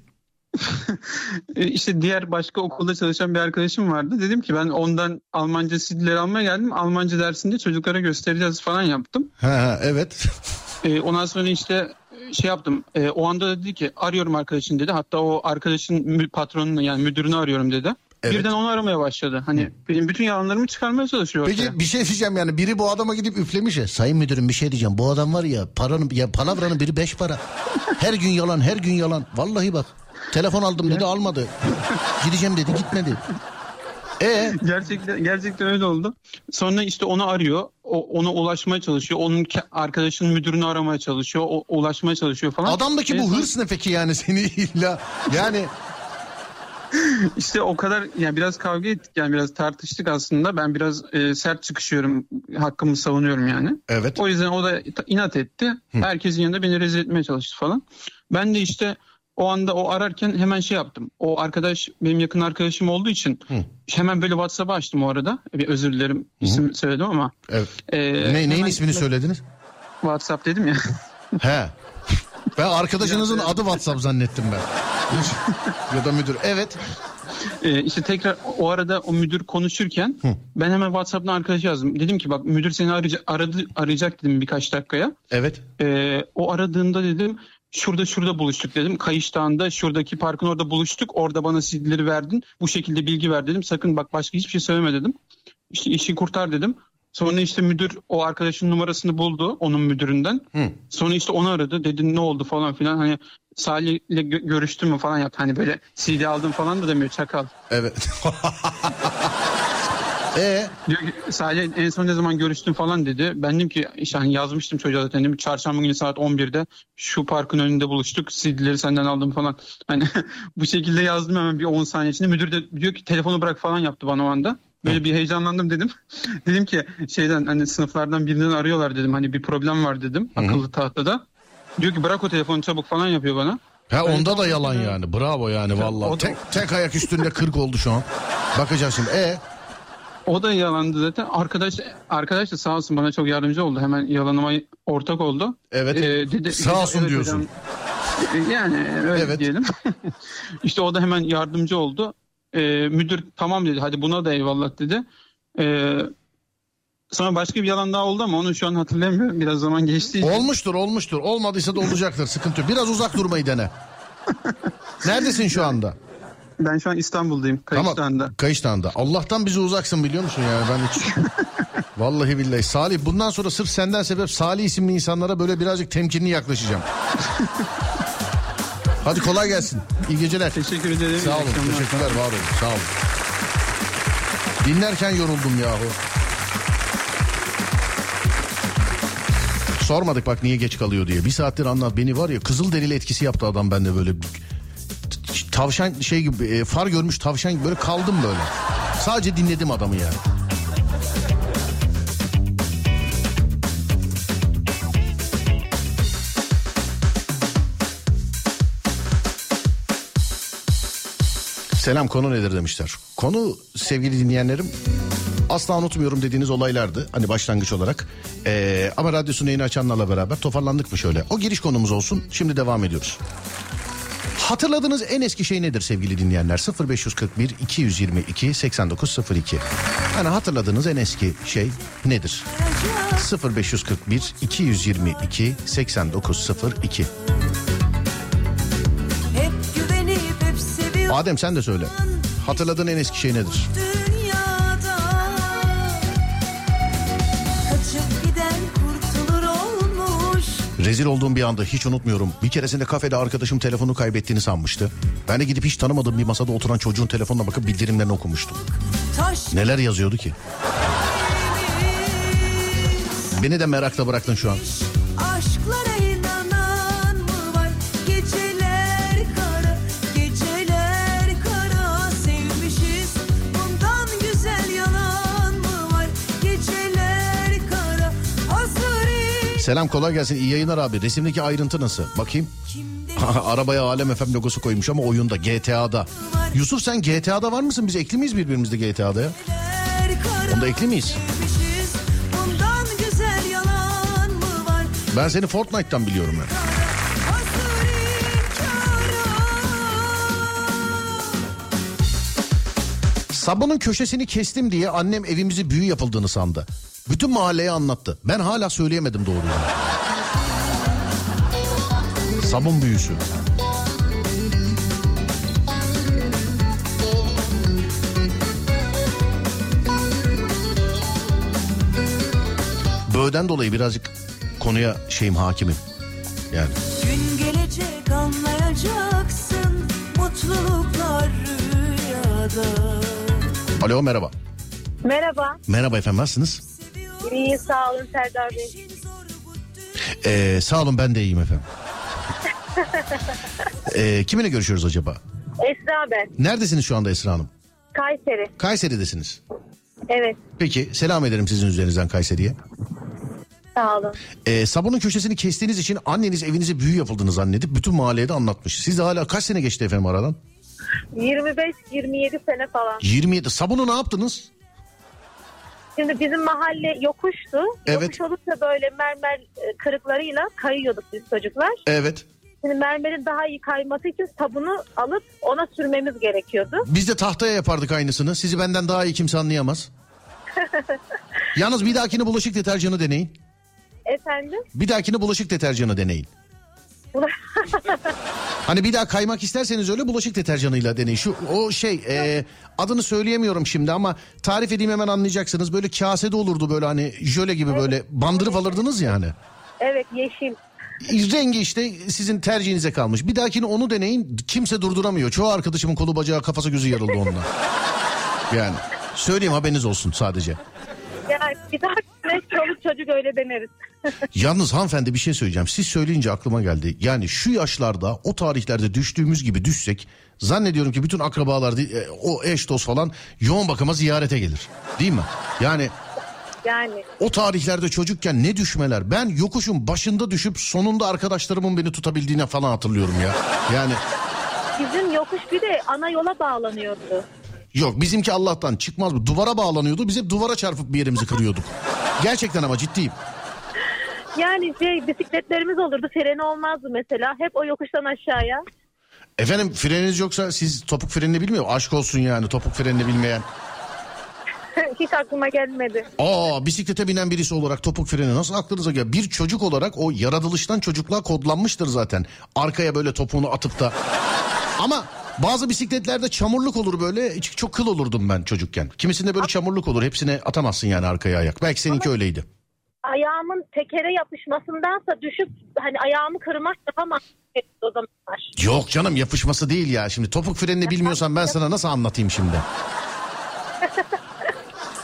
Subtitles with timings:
[1.56, 4.22] E, İşte diğer başka okulda çalışan bir arkadaşım vardı.
[4.22, 6.74] Dedim ki ben ondan Almanca CD'leri almaya geldim.
[6.74, 9.28] Almanca dersinde çocuklara göstereceğiz falan yaptım.
[9.36, 10.26] Ha, ha evet.
[10.84, 11.94] E, ondan sonra işte
[12.32, 12.84] şey yaptım.
[12.96, 14.92] E, o anda da dedi ki arıyorum arkadaşın dedi.
[14.92, 17.96] Hatta o arkadaşın patronunu yani müdürünü arıyorum dedi.
[18.24, 18.36] Evet.
[18.36, 19.44] Birden onu aramaya başladı.
[19.46, 21.56] Hani benim bütün yalanlarımı çıkarmaya çalışıyor ortaya.
[21.56, 23.88] Peki bir şey diyeceğim yani biri bu adama gidip üflemiş ya.
[23.88, 24.98] Sayın müdürüm bir şey diyeceğim.
[24.98, 27.40] Bu adam var ya paranın ya palavranın biri beş para.
[28.00, 29.26] Her gün yalan her gün yalan.
[29.36, 29.86] Vallahi bak.
[30.32, 31.48] Telefon aldım dedi almadı.
[32.26, 33.18] Gideceğim dedi gitmedi.
[34.22, 36.14] E Gerçekten gerçekten öyle oldu.
[36.52, 37.70] Sonra işte onu arıyor.
[37.84, 39.20] O, ona ulaşmaya çalışıyor.
[39.20, 41.46] Onun arkadaşının müdürünü aramaya çalışıyor.
[41.48, 42.72] O, ulaşmaya çalışıyor falan.
[42.74, 45.00] adamdaki bu hırs ne peki yani seni illa
[45.34, 45.66] yani
[47.38, 50.58] İşte o kadar yani biraz kavga ettik yani biraz tartıştık aslında.
[50.58, 52.26] Ben biraz e, sert çıkışıyorum.
[52.58, 53.76] Hakkımı savunuyorum yani.
[53.90, 55.74] evet O yüzden o da inat etti.
[55.92, 57.84] Herkesin yanında beni rezil etmeye çalıştı falan.
[58.32, 58.96] Ben de işte
[59.40, 61.12] o anda o ararken hemen şey yaptım.
[61.20, 63.40] O arkadaş benim yakın arkadaşım olduğu için
[63.92, 65.40] hemen böyle WhatsApp'ı açtım o arada.
[65.54, 67.32] Bir özür dilerim isim söyledim ama.
[67.50, 67.68] evet.
[67.90, 68.00] e,
[68.34, 69.42] Ne, neyin ismini söylediniz?
[70.02, 70.74] WhatsApp dedim ya.
[71.42, 71.66] He.
[72.58, 74.60] Ben arkadaşınızın adı WhatsApp zannettim ben.
[75.98, 76.38] ya da müdür.
[76.44, 76.78] Evet.
[77.64, 80.20] Ee, işte tekrar o arada o müdür konuşurken
[80.56, 82.00] ben hemen WhatsApp'tan arkadaş yazdım.
[82.00, 85.12] Dedim ki bak müdür seni arayacak, aradı, arayacak dedim birkaç dakikaya.
[85.32, 85.62] Evet.
[85.82, 87.38] Ee, o aradığında dedim
[87.72, 88.98] şurada şurada buluştuk dedim.
[88.98, 91.12] Kayış Dağı'nda şuradaki parkın orada buluştuk.
[91.14, 92.44] Orada bana CD'leri verdin.
[92.62, 93.64] Bu şekilde bilgi ver dedim.
[93.64, 95.14] Sakın bak başka hiçbir şey söyleme dedim.
[95.72, 96.76] İşte işi kurtar dedim.
[97.14, 100.42] Sonra işte müdür o arkadaşın numarasını buldu onun müdüründen.
[100.52, 100.72] Hı.
[100.90, 101.84] Sonra işte onu aradı.
[101.84, 102.98] Dedi ne oldu falan filan.
[102.98, 103.18] Hani
[103.56, 105.38] Salih'le gö- görüştün mü falan yaptı.
[105.38, 107.46] Hani böyle CD aldım falan da demiyor çakal.
[107.72, 108.10] Evet.
[110.38, 113.34] e Diyor ki Salih en son ne zaman görüştün falan dedi.
[113.36, 115.38] Ben dedim ki işte hani yazmıştım çocuğa zaten dedim.
[115.38, 116.66] Çarşamba günü saat 11'de
[116.96, 118.30] şu parkın önünde buluştuk.
[118.30, 119.58] CD'leri senden aldım falan.
[119.88, 120.04] Hani
[120.58, 122.28] bu şekilde yazdım hemen bir 10 saniye içinde.
[122.28, 124.60] Müdür de diyor ki telefonu bırak falan yaptı bana o anda.
[124.86, 125.92] Böyle bir heyecanlandım dedim.
[126.46, 129.14] dedim ki şeyden hani sınıflardan birinden arıyorlar dedim.
[129.14, 131.26] Hani bir problem var dedim akıllı tahtada.
[131.82, 133.60] Diyor ki bırak o telefonu çabuk falan yapıyor bana.
[133.90, 135.14] Ha onda da yalan yani.
[135.14, 136.18] Bravo yani vallahi.
[136.18, 138.04] Tek, tek ayak üstünde 40 oldu şu an.
[138.60, 139.10] Bakacağız şimdi.
[139.10, 139.38] E
[140.30, 141.26] O da yalandı zaten.
[141.32, 141.74] Arkadaş
[142.10, 143.80] arkadaş da sağ olsun bana çok yardımcı oldu.
[143.80, 144.52] Hemen yalanıma
[144.86, 145.58] ortak oldu.
[145.72, 145.98] Evet.
[145.98, 149.40] Ee, dedi- Sağ olsun "Evet diyorsun." hocam." Yani öyle Evet.
[149.40, 149.66] diyelim.
[150.64, 152.14] işte o da hemen yardımcı oldu.
[152.54, 155.04] Ee, müdür tamam dedi hadi buna da eyvallah dedi.
[155.60, 155.98] Ee,
[157.12, 159.42] sonra başka bir yalan daha oldu ama onu şu an hatırlamıyorum.
[159.42, 160.26] Biraz zaman geçti.
[160.26, 161.20] olmuştur olmuştur.
[161.20, 162.26] Olmadıysa da olacaktır.
[162.28, 162.70] Sıkıntı yok.
[162.70, 163.72] Biraz uzak durmayı dene.
[165.06, 165.94] Neredesin şu anda?
[166.60, 167.60] Ben şu an İstanbul'dayım.
[167.66, 168.24] Kayıklıhan'da.
[168.24, 168.36] Tamam.
[168.38, 168.92] Kayıştan'da.
[168.96, 171.04] Allah'tan bizi uzaksın biliyor musun yani ben hiç.
[171.98, 172.64] Vallahi billahi.
[172.64, 176.82] Salih bundan sonra sırf senden sebep Salih isimli insanlara böyle birazcık temkinli yaklaşacağım.
[179.04, 179.80] Hadi kolay gelsin.
[180.10, 180.54] İyi geceler.
[180.54, 181.20] Teşekkür ederim.
[181.26, 181.48] Sağ olun.
[181.48, 181.74] akşamlar.
[181.74, 182.06] Teşekkürler.
[182.06, 182.38] Var olun.
[182.60, 182.80] Sağ olun.
[184.66, 185.86] Dinlerken yoruldum yahu.
[189.82, 191.26] Sormadık bak niye geç kalıyor diye.
[191.26, 194.12] Bir saattir anlat beni var ya kızıl derili etkisi yaptı adam bende böyle.
[195.60, 198.40] Tavşan şey gibi e, far görmüş tavşan gibi böyle kaldım böyle.
[199.02, 200.14] Sadece dinledim adamı yani.
[211.74, 212.94] Selam konu nedir demişler.
[213.18, 214.72] Konu sevgili dinleyenlerim
[215.50, 217.10] asla unutmuyorum dediğiniz olaylardı.
[217.12, 218.08] Hani başlangıç olarak.
[218.46, 221.24] Ee, ama radyosunu yeni açanlarla beraber toparlandık mı şöyle?
[221.30, 222.24] O giriş konumuz olsun.
[222.32, 223.18] Şimdi devam ediyoruz.
[224.50, 226.66] Hatırladığınız en eski şey nedir sevgili dinleyenler?
[226.90, 229.58] 0541 222 8902.
[230.16, 231.72] Hani hatırladığınız en eski şey
[232.06, 232.44] nedir?
[233.56, 237.06] 0541 222 8902.
[239.36, 241.86] Hep güvenip hep seviyorum Adem sen de söyle.
[242.46, 243.68] Hatırladığın en eski şey nedir?
[250.90, 252.34] Rezil olduğum bir anda hiç unutmuyorum.
[252.44, 254.92] Bir keresinde kafede arkadaşım telefonu kaybettiğini sanmıştı.
[255.28, 258.58] Ben de gidip hiç tanımadığım bir masada oturan çocuğun telefonuna bakıp bildirimlerini okumuştum.
[259.54, 260.34] Neler yazıyordu ki?
[263.44, 264.58] Beni de merakla bıraktın şu an.
[265.18, 266.09] Aşklara
[279.70, 281.02] Selam kolay gelsin iyi yayınlar abi.
[281.02, 282.04] Resimdeki ayrıntı nasıl?
[282.18, 282.48] Bakayım.
[283.46, 286.06] Arabaya Alem FM logosu koymuş ama oyunda GTA'da.
[286.54, 287.88] Yusuf sen GTA'da var mısın?
[287.88, 289.30] Biz ekli miyiz birbirimizde GTA'da ya?
[290.56, 291.16] Onda ekli miyiz?
[295.16, 296.44] Ben seni Fortnite'tan biliyorum ya.
[296.44, 296.70] İnkara
[303.32, 306.66] Sabunun köşesini kestim diye annem evimizi büyü yapıldığını sandı.
[307.10, 308.18] Bütün mahalleye anlattı.
[308.24, 309.42] Ben hala söyleyemedim doğruyu.
[312.52, 313.14] Sabun büyüsü.
[323.14, 324.12] Böğden dolayı birazcık
[324.60, 325.76] konuya şeyim hakimim.
[326.54, 326.70] Yani
[327.04, 329.84] Gün gelecek anlayacaksın
[330.18, 332.68] mutluluklar rüyada.
[333.82, 334.32] alo merhaba.
[335.04, 335.58] Merhaba.
[335.68, 336.79] Merhaba efendim nasılsınız?
[337.32, 338.88] İyi sağ olun Serdar Bey.
[340.26, 341.66] Ee, sağ olun ben de iyiyim efendim.
[343.96, 345.18] Ee, kiminle görüşüyoruz acaba?
[345.64, 346.30] Esra ben.
[346.46, 347.50] Neredesiniz şu anda Esra Hanım?
[347.94, 348.48] Kayseri.
[348.58, 349.42] Kayseri'desiniz.
[350.10, 352.54] Evet Peki selam ederim sizin üzerinizden Kayseri'ye.
[353.76, 354.14] sağ olun.
[354.46, 358.82] Ee, sabunun köşesini kestiğiniz için anneniz evinize büyü yapıldığını zannedip bütün mahalleye de anlatmış.
[358.82, 360.36] Siz de hala kaç sene geçti efendim aradan?
[361.16, 363.00] 25-27 sene falan.
[363.02, 363.50] 27.
[363.50, 364.52] Sabunu ne yaptınız?
[366.00, 367.58] Şimdi bizim mahalle yokuştu.
[367.86, 368.02] Evet.
[368.02, 371.70] Yokuş olunca böyle mermer e, kırıklarıyla kayıyorduk biz çocuklar.
[371.88, 372.26] Evet.
[372.62, 376.78] Şimdi mermerin daha iyi kayması için sabunu alıp ona sürmemiz gerekiyordu.
[376.88, 378.36] Biz de tahtaya yapardık aynısını.
[378.36, 379.92] Sizi benden daha iyi kimse anlayamaz.
[381.58, 383.32] Yalnız bir dahakine bulaşık deterjanı deneyin.
[384.06, 384.60] Efendim?
[384.76, 386.28] Bir dahakine bulaşık deterjanı deneyin.
[388.68, 391.18] Hani bir daha kaymak isterseniz öyle bulaşık deterjanıyla deneyin.
[391.18, 392.46] Şu o şey e,
[392.78, 395.74] adını söyleyemiyorum şimdi ama tarif edeyim hemen anlayacaksınız.
[395.74, 399.26] Böyle kasede olurdu böyle hani jöle gibi böyle bandırıp alırdınız ya hani.
[399.80, 400.56] evet yeşil.
[401.32, 403.28] Rengi işte sizin tercihinize kalmış.
[403.28, 404.38] Bir dahakine onu deneyin.
[404.48, 405.32] Kimse durduramıyor.
[405.32, 407.44] Çoğu arkadaşımın kolu bacağı kafası gözü yarıldı onunla.
[408.56, 408.76] Yani
[409.16, 410.58] söyleyeyim haberiniz olsun sadece.
[411.72, 411.94] Bir daha
[412.26, 413.70] ne çoluk çocuk öyle deneriz.
[414.36, 415.68] Yalnız hanımefendi bir şey söyleyeceğim.
[415.68, 416.98] Siz söyleyince aklıma geldi.
[417.00, 422.70] Yani şu yaşlarda o tarihlerde düştüğümüz gibi düşsek zannediyorum ki bütün akrabalar e, o eş
[422.70, 424.68] dost falan yoğun bakıma ziyarete gelir.
[425.00, 425.24] Değil mi?
[425.62, 425.90] Yani
[426.66, 429.12] Yani o tarihlerde çocukken ne düşmeler.
[429.12, 433.36] Ben yokuşun başında düşüp sonunda arkadaşlarımın beni tutabildiğine falan hatırlıyorum ya.
[433.76, 433.94] Yani
[434.80, 437.24] bizim yokuş bir de ana yola bağlanıyordu.
[437.74, 439.26] Yok bizimki Allah'tan çıkmaz mı?
[439.26, 440.08] Duvara bağlanıyordu.
[440.08, 441.64] Biz hep duvara çarpıp bir yerimizi kırıyorduk.
[442.24, 443.12] Gerçekten ama ciddiyim.
[444.38, 447.36] Yani şey bisikletlerimiz olurdu freni olmazdı mesela.
[447.40, 448.58] Hep o yokuştan aşağıya.
[449.38, 451.66] Efendim freniniz yoksa siz topuk frenini bilmiyor.
[451.68, 453.42] Aşk olsun yani topuk frenini bilmeyen.
[455.00, 456.06] Hiç aklıma gelmedi.
[456.20, 459.14] Aa bisiklete binen birisi olarak topuk freni nasıl aklınıza gel?
[459.14, 462.26] Bir çocuk olarak o yaratılıştan çocukluğa kodlanmıştır zaten.
[462.56, 463.94] Arkaya böyle topuğunu atıp da.
[464.80, 465.06] Ama
[465.44, 467.42] Bazı bisikletlerde çamurluk olur böyle.
[467.42, 468.90] Çok kıl olurdum ben çocukken.
[468.90, 470.04] Kimisinde böyle çamurluk olur.
[470.04, 471.62] Hepsine atamazsın yani arkaya ayak.
[471.62, 472.46] Belki seninki öyleydi.
[473.04, 475.50] Ayağımın tekere yapışmasındansa düşüp
[475.80, 477.20] hani ayağımı kırmak yapamam
[477.82, 478.52] o zamanlar.
[478.64, 480.10] Yok canım yapışması değil ya.
[480.10, 482.58] Şimdi topuk frenini bilmiyorsan ben sana nasıl anlatayım şimdi?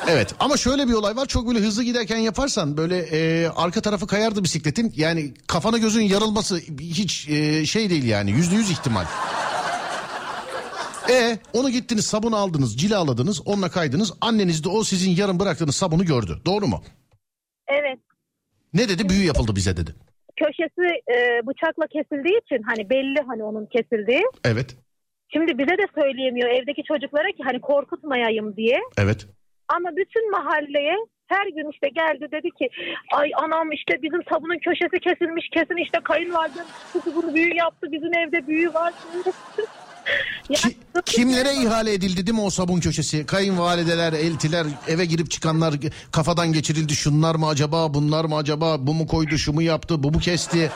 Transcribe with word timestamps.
Evet 0.08 0.36
ama 0.40 0.58
şöyle 0.58 0.88
bir 0.88 0.94
olay 0.94 1.16
var 1.16 1.26
çok 1.26 1.48
böyle 1.48 1.60
hızlı 1.60 1.84
giderken 1.84 2.18
yaparsan 2.18 2.78
böyle 2.78 2.98
e, 2.98 3.48
arka 3.56 3.82
tarafı 3.82 4.08
kayardı 4.08 4.44
bisikletin 4.44 4.94
yani 4.96 5.34
kafana 5.48 5.78
gözün 5.78 6.02
yarılması 6.02 6.58
hiç 6.80 7.30
e, 7.30 7.66
şey 7.66 7.90
değil 7.90 8.04
yani 8.04 8.32
yüzde 8.32 8.56
yüz 8.56 8.72
ihtimal. 8.72 9.06
E 11.10 11.38
onu 11.54 11.70
gittiniz 11.70 12.06
sabun 12.06 12.32
aldınız 12.32 12.78
cilaladınız 12.78 13.48
onunla 13.48 13.70
kaydınız 13.70 14.14
anneniz 14.22 14.64
de 14.64 14.70
o 14.70 14.84
sizin 14.84 15.12
yarım 15.12 15.40
bıraktığınız 15.40 15.76
sabunu 15.76 16.06
gördü 16.06 16.38
doğru 16.46 16.68
mu? 16.68 16.84
Evet. 17.68 18.00
Ne 18.74 18.90
dedi 18.90 19.10
büyü 19.10 19.26
yapıldı 19.26 19.56
bize 19.56 19.78
dedi. 19.78 19.96
Köşesi 20.36 20.88
e, 21.16 21.48
bıçakla 21.48 21.88
kesildiği 21.88 22.40
için 22.46 22.64
hani 22.64 22.90
belli 22.90 23.20
hani 23.28 23.44
onun 23.44 23.66
kesildiği. 23.66 24.24
Evet 24.46 24.76
Şimdi 25.34 25.58
bize 25.58 25.78
de 25.78 25.88
söyleyemiyor 26.00 26.50
evdeki 26.50 26.84
çocuklara 26.84 27.28
ki 27.28 27.44
hani 27.44 27.62
korkutmayayım 27.62 28.56
diye. 28.56 28.80
evet 28.98 29.28
Ama 29.68 29.90
bütün 29.96 30.32
mahalleye 30.32 30.96
her 31.28 31.48
gün 31.48 31.72
işte 31.72 31.88
geldi 31.90 32.28
dedi 32.32 32.50
ki 32.52 32.70
ay 33.14 33.32
anam 33.38 33.72
işte 33.72 34.02
bizim 34.02 34.24
sabunun 34.30 34.60
köşesi 34.60 35.00
kesilmiş 35.00 35.50
kesin 35.54 35.78
işte 35.78 36.00
kayınvalidem 36.04 36.66
bunu 37.16 37.36
büyü 37.36 37.56
yaptı 37.56 37.92
bizim 37.92 38.18
evde 38.18 38.48
büyü 38.48 38.74
var. 38.74 38.94
Ki- 40.54 40.78
kimlere 41.06 41.54
ihale 41.54 41.94
edildi 41.94 42.28
değil 42.28 42.38
mi 42.38 42.44
o 42.44 42.50
sabun 42.50 42.80
köşesi? 42.80 43.26
Kayınvalideler, 43.26 44.14
eltiler, 44.14 44.66
eve 44.88 45.06
girip 45.06 45.32
çıkanlar 45.32 45.74
kafadan 46.12 46.54
geçirildi. 46.54 46.96
Şunlar 46.96 47.36
mı 47.36 47.48
acaba, 47.48 47.94
bunlar 47.94 48.26
mı 48.26 48.36
acaba? 48.36 48.88
Bu 48.88 48.94
mu 48.94 49.08
koydu, 49.08 49.38
şu 49.38 49.54
mu 49.54 49.62
yaptı, 49.62 50.04
bu 50.04 50.12
mu 50.12 50.20
kesti? 50.20 50.72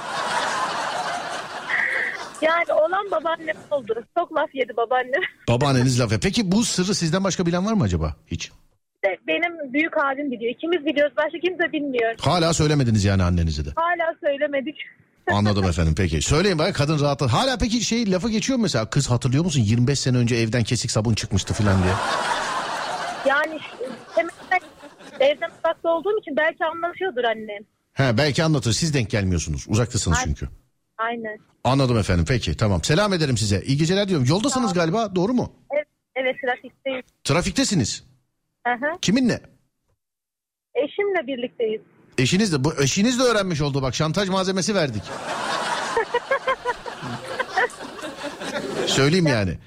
Yani 2.41 2.73
olan 2.73 3.11
babaannem 3.11 3.55
oldu. 3.71 4.03
Çok 4.17 4.35
laf 4.35 4.49
yedi 4.55 4.77
babaannem. 4.77 5.21
Babaanneniz 5.49 5.99
laf. 5.99 6.11
Peki 6.21 6.51
bu 6.51 6.63
sırrı 6.63 6.95
sizden 6.95 7.23
başka 7.23 7.45
bilen 7.45 7.65
var 7.65 7.73
mı 7.73 7.83
acaba? 7.83 8.15
Hiç. 8.27 8.51
İşte 8.95 9.17
benim 9.27 9.73
büyük 9.73 9.97
abim 9.97 10.31
biliyor. 10.31 10.51
İkimiz 10.55 10.85
biliyoruz. 10.85 11.13
Başka 11.17 11.39
kimse 11.39 11.71
bilmiyor. 11.71 12.15
Hala 12.21 12.53
söylemediniz 12.53 13.05
yani 13.05 13.23
annenize 13.23 13.65
de. 13.65 13.69
Hala 13.75 14.15
söylemedik. 14.23 14.75
Anladım 15.27 15.63
efendim 15.65 15.93
peki. 15.97 16.21
Söyleyin 16.21 16.60
bana 16.60 16.73
kadın 16.73 16.99
rahatı. 16.99 17.25
Hala 17.25 17.58
peki 17.58 17.82
şey 17.82 18.12
lafı 18.12 18.29
geçiyor 18.29 18.58
mu 18.58 18.63
mesela? 18.63 18.89
Kız 18.89 19.10
hatırlıyor 19.10 19.43
musun 19.43 19.62
25 19.62 19.99
sene 19.99 20.17
önce 20.17 20.36
evden 20.36 20.63
kesik 20.63 20.91
sabun 20.91 21.13
çıkmıştı 21.13 21.53
falan 21.53 21.84
diye. 21.84 21.93
Yani 23.27 23.60
hemen 24.15 24.32
evden 25.19 25.49
uzakta 25.60 25.89
olduğum 25.89 26.19
için 26.21 26.38
belki 26.38 26.65
anlatıyordur 26.65 27.23
annem. 27.23 27.63
He 27.93 28.17
belki 28.17 28.43
anlatır. 28.43 28.73
Siz 28.73 28.93
denk 28.93 29.10
gelmiyorsunuz. 29.10 29.65
Uzaktasınız 29.69 30.17
Ay- 30.17 30.23
çünkü. 30.23 30.47
Aynen. 30.97 31.38
Anladım 31.63 31.97
efendim 31.97 32.25
peki 32.27 32.58
tamam. 32.58 32.84
Selam 32.84 33.13
ederim 33.13 33.38
size. 33.38 33.62
İyi 33.62 33.77
geceler 33.77 34.08
diyorum. 34.08 34.25
Yoldasınız 34.29 34.73
galiba 34.73 35.15
doğru 35.15 35.34
mu? 35.34 35.53
Evet, 35.73 35.88
evet 36.15 36.36
trafikteyiz. 36.45 37.05
Trafiktesiniz. 37.23 38.03
Hı 38.67 38.73
hı. 38.73 38.99
Kiminle? 39.01 39.39
Eşimle 40.75 41.27
birlikteyiz. 41.27 41.82
Eşiniz 42.19 42.53
de 42.53 42.63
bu 42.63 42.73
eşiniz 42.82 43.19
de 43.19 43.23
öğrenmiş 43.23 43.62
oldu 43.62 43.82
bak 43.82 43.95
şantaj 43.95 44.29
malzemesi 44.29 44.75
verdik. 44.75 45.03
Söyleyeyim 48.88 49.27
yani. 49.27 49.58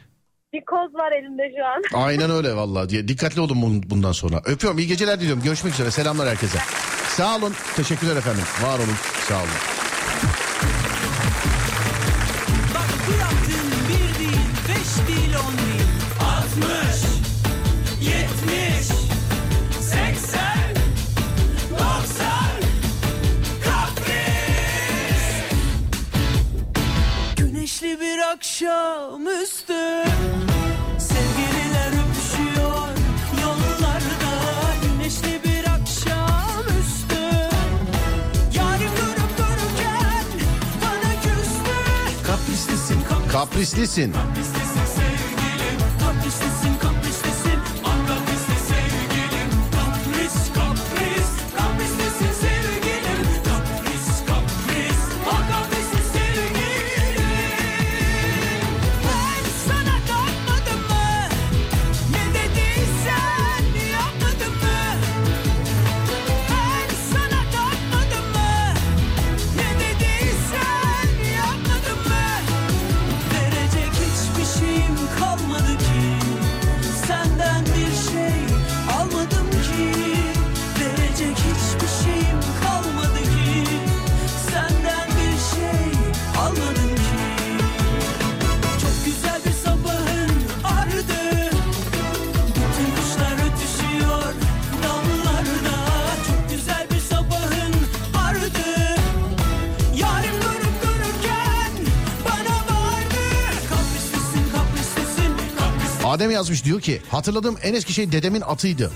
Bir 0.53 0.65
koz 0.65 0.95
var 0.95 1.13
elimde 1.13 1.43
şu 1.59 1.67
an. 1.97 2.05
Aynen 2.05 2.31
öyle 2.31 2.57
vallahi 2.57 2.89
diye. 2.89 3.09
Dikkatli 3.09 3.41
olun 3.41 3.57
bun- 3.63 3.91
bundan 3.91 4.13
sonra. 4.13 4.43
Öpüyorum. 4.45 4.79
iyi 4.79 4.89
geceler 4.89 5.21
diliyorum. 5.21 5.43
Görüşmek 5.43 5.75
üzere. 5.75 5.91
Selamlar 5.91 6.29
herkese. 6.29 6.59
Sağ 7.09 7.37
olun. 7.37 7.55
Teşekkürler 7.77 8.17
efendim. 8.17 8.43
Var 8.63 8.79
olun. 8.79 8.97
Sağ 9.29 9.37
olun. 9.37 9.49
Güneşli 27.83 28.01
bir 28.01 28.19
akşamüstü 28.19 29.73
Sevgililer 30.99 31.93
öpüşüyor 32.03 32.89
yollarda. 33.43 34.33
Güneşli 34.83 35.41
bir 35.45 35.65
akşamüstü 35.65 37.23
Yarim 38.55 38.91
durup 38.97 39.39
dururken 39.39 40.25
bana 40.83 41.13
küstü. 41.23 42.27
Kaprislisin, 42.27 43.03
Kaprislisin. 43.03 43.33
kaprislisin 43.33 44.15
Adem 106.05 106.31
yazmış 106.31 106.65
diyor 106.65 106.81
ki 106.81 107.03
hatırladığım 107.11 107.57
en 107.63 107.75
eski 107.75 107.93
şey 107.93 108.13
dedemin 108.13 108.41
atıydı. 108.41 108.91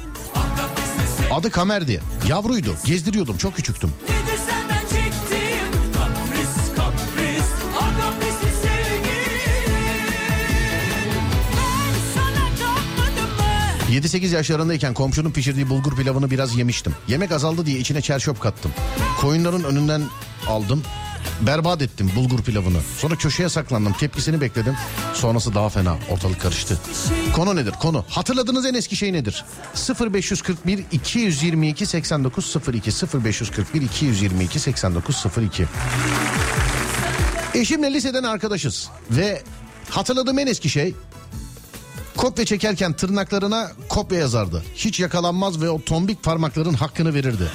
Adı 1.33 1.51
Kamer'di. 1.51 2.01
Yavruydu. 2.29 2.75
Gezdiriyordum. 2.85 3.37
Çok 3.37 3.57
küçüktüm. 3.57 3.91
Nedir 4.09 4.39
senden 4.49 4.81
çektiğim 4.81 5.93
kapris 5.93 6.77
kapris 6.77 7.45
Ah 7.81 8.01
kaprisli 8.01 8.61
sevgilim 8.63 9.71
Ben 11.57 11.95
sana 12.15 12.45
kalmadım 12.59 13.37
mı? 13.91 13.95
7-8 14.07 14.35
yaşlarındayken 14.35 14.95
komşunun 14.95 15.31
pişirdiği 15.31 15.71
bulgur 15.71 15.97
pilavını 15.97 16.31
biraz 16.31 16.57
yemiştim. 16.59 16.95
Yemek 17.09 17.33
azaldı 17.33 17.67
diye 17.67 17.79
içine 17.79 18.01
çerşöp 18.01 18.41
kattım. 18.41 18.71
Koyunların 19.21 19.65
önünden 19.65 20.03
aldım. 20.49 20.83
Berbat 21.41 21.83
ettim 21.83 22.11
bulgur 22.17 22.43
pilavını. 22.43 22.79
Sonra 22.99 23.17
köşeye 23.17 23.49
saklandım. 23.49 23.93
Tepkisini 23.93 24.41
bekledim. 24.41 24.75
Sonrası 25.15 25.55
daha 25.55 25.69
fena. 25.69 25.97
Ortalık 26.11 26.41
karıştı. 26.41 26.79
Konu 27.35 27.57
nedir? 27.57 27.73
Konu. 27.81 28.05
Hatırladığınız 28.09 28.67
en 28.67 28.75
eski 28.75 28.97
şey 28.97 29.13
nedir? 29.13 29.45
0541 30.13 30.85
222 30.93 31.87
8902 31.87 32.91
0541 33.25 33.83
222 33.83 34.61
8902 34.61 35.67
Eşimle 37.55 37.93
liseden 37.93 38.23
arkadaşız 38.23 38.89
ve 39.11 39.43
hatırladığım 39.91 40.39
en 40.39 40.47
eski 40.47 40.69
şey 40.69 40.95
Kopya 42.17 42.45
çekerken 42.45 42.93
tırnaklarına 42.93 43.71
kopya 43.89 44.19
yazardı. 44.19 44.65
Hiç 44.75 45.01
yakalanmaz 45.01 45.63
ve 45.63 45.71
o 45.71 45.83
tombik 45.83 46.23
parmakların 46.23 46.75
hakkını 46.75 47.15
verirdi. 47.15 47.51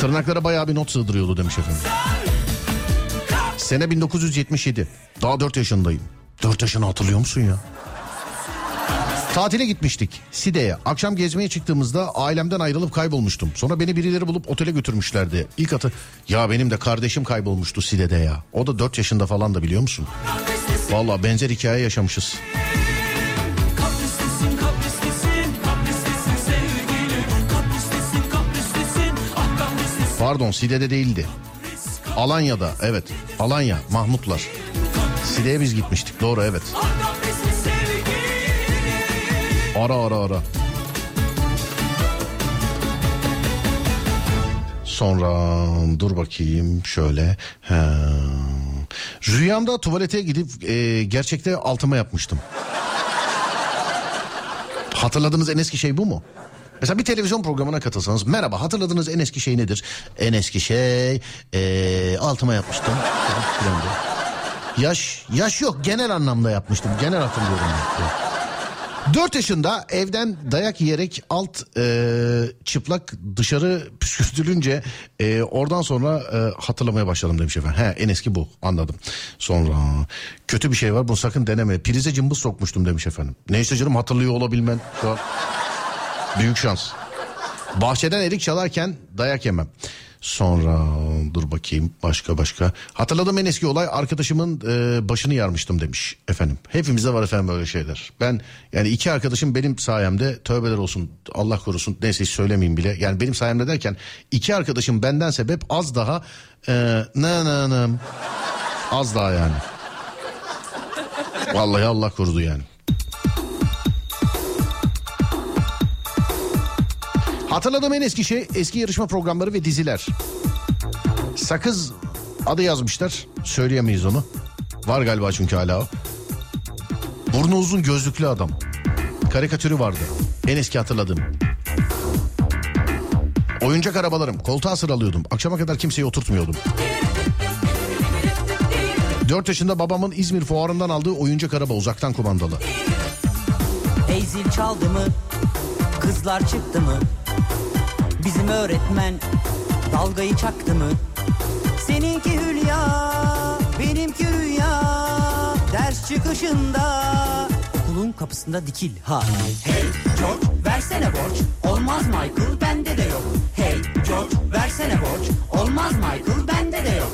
Tırnaklara 0.00 0.44
bayağı 0.44 0.68
bir 0.68 0.74
not 0.74 0.90
sığdırıyordu 0.90 1.36
demiş 1.36 1.58
efendim. 1.58 1.80
Sene 3.56 3.90
1977. 3.90 4.88
Daha 5.22 5.40
4 5.40 5.56
yaşındayım. 5.56 6.02
4 6.42 6.62
yaşını 6.62 6.84
hatırlıyor 6.86 7.18
musun 7.18 7.40
ya? 7.40 7.56
Tatile 9.34 9.64
gitmiştik 9.64 10.20
Side'ye. 10.32 10.74
Akşam 10.84 11.16
gezmeye 11.16 11.48
çıktığımızda 11.48 12.14
ailemden 12.14 12.60
ayrılıp 12.60 12.92
kaybolmuştum. 12.92 13.52
Sonra 13.54 13.80
beni 13.80 13.96
birileri 13.96 14.26
bulup 14.26 14.50
otele 14.50 14.70
götürmüşlerdi. 14.70 15.46
İlk 15.56 15.72
atı 15.72 15.92
ya 16.28 16.50
benim 16.50 16.70
de 16.70 16.76
kardeşim 16.78 17.24
kaybolmuştu 17.24 17.82
Side'de 17.82 18.16
ya. 18.16 18.44
O 18.52 18.66
da 18.66 18.78
4 18.78 18.98
yaşında 18.98 19.26
falan 19.26 19.54
da 19.54 19.62
biliyor 19.62 19.80
musun? 19.82 20.06
Valla 20.90 21.22
benzer 21.22 21.50
hikaye 21.50 21.82
yaşamışız. 21.82 22.34
Pardon 30.30 30.50
Side'de 30.50 30.90
değildi. 30.90 31.26
Alanya'da 32.16 32.70
evet. 32.82 33.04
Alanya 33.38 33.78
Mahmutlar. 33.90 34.42
Side'ye 35.24 35.60
biz 35.60 35.74
gitmiştik 35.74 36.20
doğru 36.20 36.42
evet. 36.42 36.62
Ara 39.78 39.94
ara 39.94 40.16
ara. 40.16 40.42
Sonra 44.84 45.66
dur 45.98 46.16
bakayım 46.16 46.84
şöyle. 46.84 47.36
He. 47.60 47.82
Rüyamda 49.28 49.80
tuvalete 49.80 50.20
gidip 50.20 50.64
e, 50.64 51.04
gerçekte 51.04 51.56
altıma 51.56 51.96
yapmıştım. 51.96 52.38
Hatırladığınız 54.94 55.48
en 55.48 55.58
eski 55.58 55.78
şey 55.78 55.96
bu 55.96 56.06
mu? 56.06 56.22
Mesela 56.80 56.98
bir 56.98 57.04
televizyon 57.04 57.42
programına 57.42 57.80
katılsanız 57.80 58.26
merhaba 58.26 58.60
hatırladığınız 58.60 59.08
en 59.08 59.18
eski 59.18 59.40
şey 59.40 59.56
nedir? 59.56 59.84
En 60.18 60.32
eski 60.32 60.60
şey 60.60 61.20
e, 61.52 62.18
altıma 62.18 62.54
yapmıştım. 62.54 62.94
Yaş 64.78 65.26
yaş 65.32 65.60
yok 65.60 65.84
genel 65.84 66.10
anlamda 66.10 66.50
yapmıştım. 66.50 66.90
Genel 67.00 67.20
hatırlıyorum. 67.20 67.66
ben. 68.00 69.14
4 69.14 69.34
yaşında 69.34 69.86
evden 69.88 70.36
dayak 70.50 70.80
yiyerek 70.80 71.22
alt 71.30 71.62
e, 71.76 72.44
çıplak 72.64 73.12
dışarı 73.36 73.88
püskürtülünce 74.00 74.82
e, 75.18 75.42
oradan 75.42 75.82
sonra 75.82 76.18
e, 76.18 76.62
hatırlamaya 76.62 77.06
başladım 77.06 77.38
demiş 77.38 77.56
efendim. 77.56 77.78
He 77.78 77.84
en 77.84 78.08
eski 78.08 78.34
bu 78.34 78.48
anladım. 78.62 78.96
Sonra 79.38 79.76
kötü 80.48 80.70
bir 80.70 80.76
şey 80.76 80.94
var 80.94 81.08
bunu 81.08 81.16
sakın 81.16 81.46
deneme. 81.46 81.78
Prize 81.78 82.12
cımbız 82.12 82.38
sokmuştum 82.38 82.86
demiş 82.86 83.06
efendim. 83.06 83.36
Neyse 83.50 83.76
canım 83.76 83.96
hatırlıyor 83.96 84.32
olabilmen 84.32 84.80
şu 85.00 85.10
an 85.10 85.18
büyük 86.38 86.56
şans. 86.56 86.90
Bahçeden 87.80 88.20
erik 88.20 88.40
çalarken 88.40 88.96
dayak 89.18 89.46
yemem. 89.46 89.68
Sonra 90.20 90.86
dur 91.34 91.50
bakayım 91.50 91.92
başka 92.02 92.38
başka. 92.38 92.72
Hatırladığım 92.92 93.38
en 93.38 93.44
eski 93.46 93.66
olay 93.66 93.86
arkadaşımın 93.90 94.60
e, 94.68 95.08
başını 95.08 95.34
yarmıştım 95.34 95.80
demiş 95.80 96.16
efendim. 96.28 96.58
Hepimizde 96.68 97.12
var 97.14 97.22
efendim 97.22 97.48
böyle 97.48 97.66
şeyler. 97.66 98.10
Ben 98.20 98.40
yani 98.72 98.88
iki 98.88 99.12
arkadaşım 99.12 99.54
benim 99.54 99.78
sayemde 99.78 100.42
tövbeler 100.42 100.76
olsun 100.76 101.10
Allah 101.34 101.58
korusun 101.58 101.98
neyse 102.02 102.24
hiç 102.24 102.30
söylemeyeyim 102.30 102.76
bile. 102.76 102.96
Yani 102.98 103.20
benim 103.20 103.34
sayemde 103.34 103.66
derken 103.66 103.96
iki 104.30 104.54
arkadaşım 104.54 105.02
benden 105.02 105.30
sebep 105.30 105.62
az 105.70 105.94
daha 105.94 106.22
e, 106.68 107.02
ne 107.14 107.44
ne 107.44 107.70
ne 107.70 107.98
az 108.90 109.14
daha 109.14 109.30
yani. 109.30 109.54
Vallahi 111.54 111.84
Allah 111.84 112.10
korudu 112.10 112.40
yani. 112.40 112.62
Hatırladığım 117.50 117.92
en 117.92 118.02
eski 118.02 118.24
şey 118.24 118.48
eski 118.54 118.78
yarışma 118.78 119.06
programları 119.06 119.52
ve 119.52 119.64
diziler. 119.64 120.06
Sakız 121.36 121.92
adı 122.46 122.62
yazmışlar. 122.62 123.26
Söyleyemeyiz 123.44 124.06
onu. 124.06 124.24
Var 124.86 125.02
galiba 125.02 125.32
çünkü 125.32 125.56
hala 125.56 125.80
o. 125.80 125.84
Burnu 127.32 127.56
uzun 127.56 127.82
gözlüklü 127.82 128.26
adam. 128.28 128.50
Karikatürü 129.32 129.78
vardı. 129.78 129.98
En 130.48 130.56
eski 130.56 130.78
hatırladığım. 130.78 131.18
Oyuncak 133.62 133.96
arabalarım. 133.96 134.38
Koltuğa 134.38 134.76
sıralıyordum. 134.76 135.22
Akşama 135.30 135.58
kadar 135.58 135.78
kimseyi 135.78 136.04
oturtmuyordum. 136.04 136.54
4 139.28 139.48
yaşında 139.48 139.78
babamın 139.78 140.12
İzmir 140.16 140.40
fuarından 140.44 140.88
aldığı 140.88 141.10
oyuncak 141.12 141.54
araba 141.54 141.74
uzaktan 141.74 142.12
kumandalı. 142.12 142.54
Hey 144.08 144.20
zil 144.20 144.50
çaldı 144.50 144.90
mı? 144.90 145.04
Kızlar 146.00 146.40
çıktı 146.40 146.80
mı? 146.80 146.98
Bizim 148.24 148.48
öğretmen 148.48 149.14
dalgayı 149.92 150.36
çaktı 150.36 150.74
mı? 150.74 150.90
Seninki 151.86 152.40
Hülya, 152.40 152.78
benimki 153.78 154.26
Rüya. 154.32 154.82
Ders 155.72 156.08
çıkışında 156.08 157.02
okulun 157.84 158.12
kapısında 158.12 158.66
dikil 158.66 158.90
ha. 159.04 159.22
Hey 159.64 159.82
George 160.18 160.46
versene 160.66 161.06
borç. 161.12 161.72
Olmaz 161.72 162.06
Michael 162.06 162.60
bende 162.60 162.96
de 162.96 163.02
yok. 163.02 163.22
Hey 163.56 163.74
George 164.08 164.36
versene 164.54 164.98
borç. 165.00 165.28
Olmaz 165.62 165.92
Michael 165.92 166.48
bende 166.48 166.84
de 166.84 166.96
yok. 166.96 167.12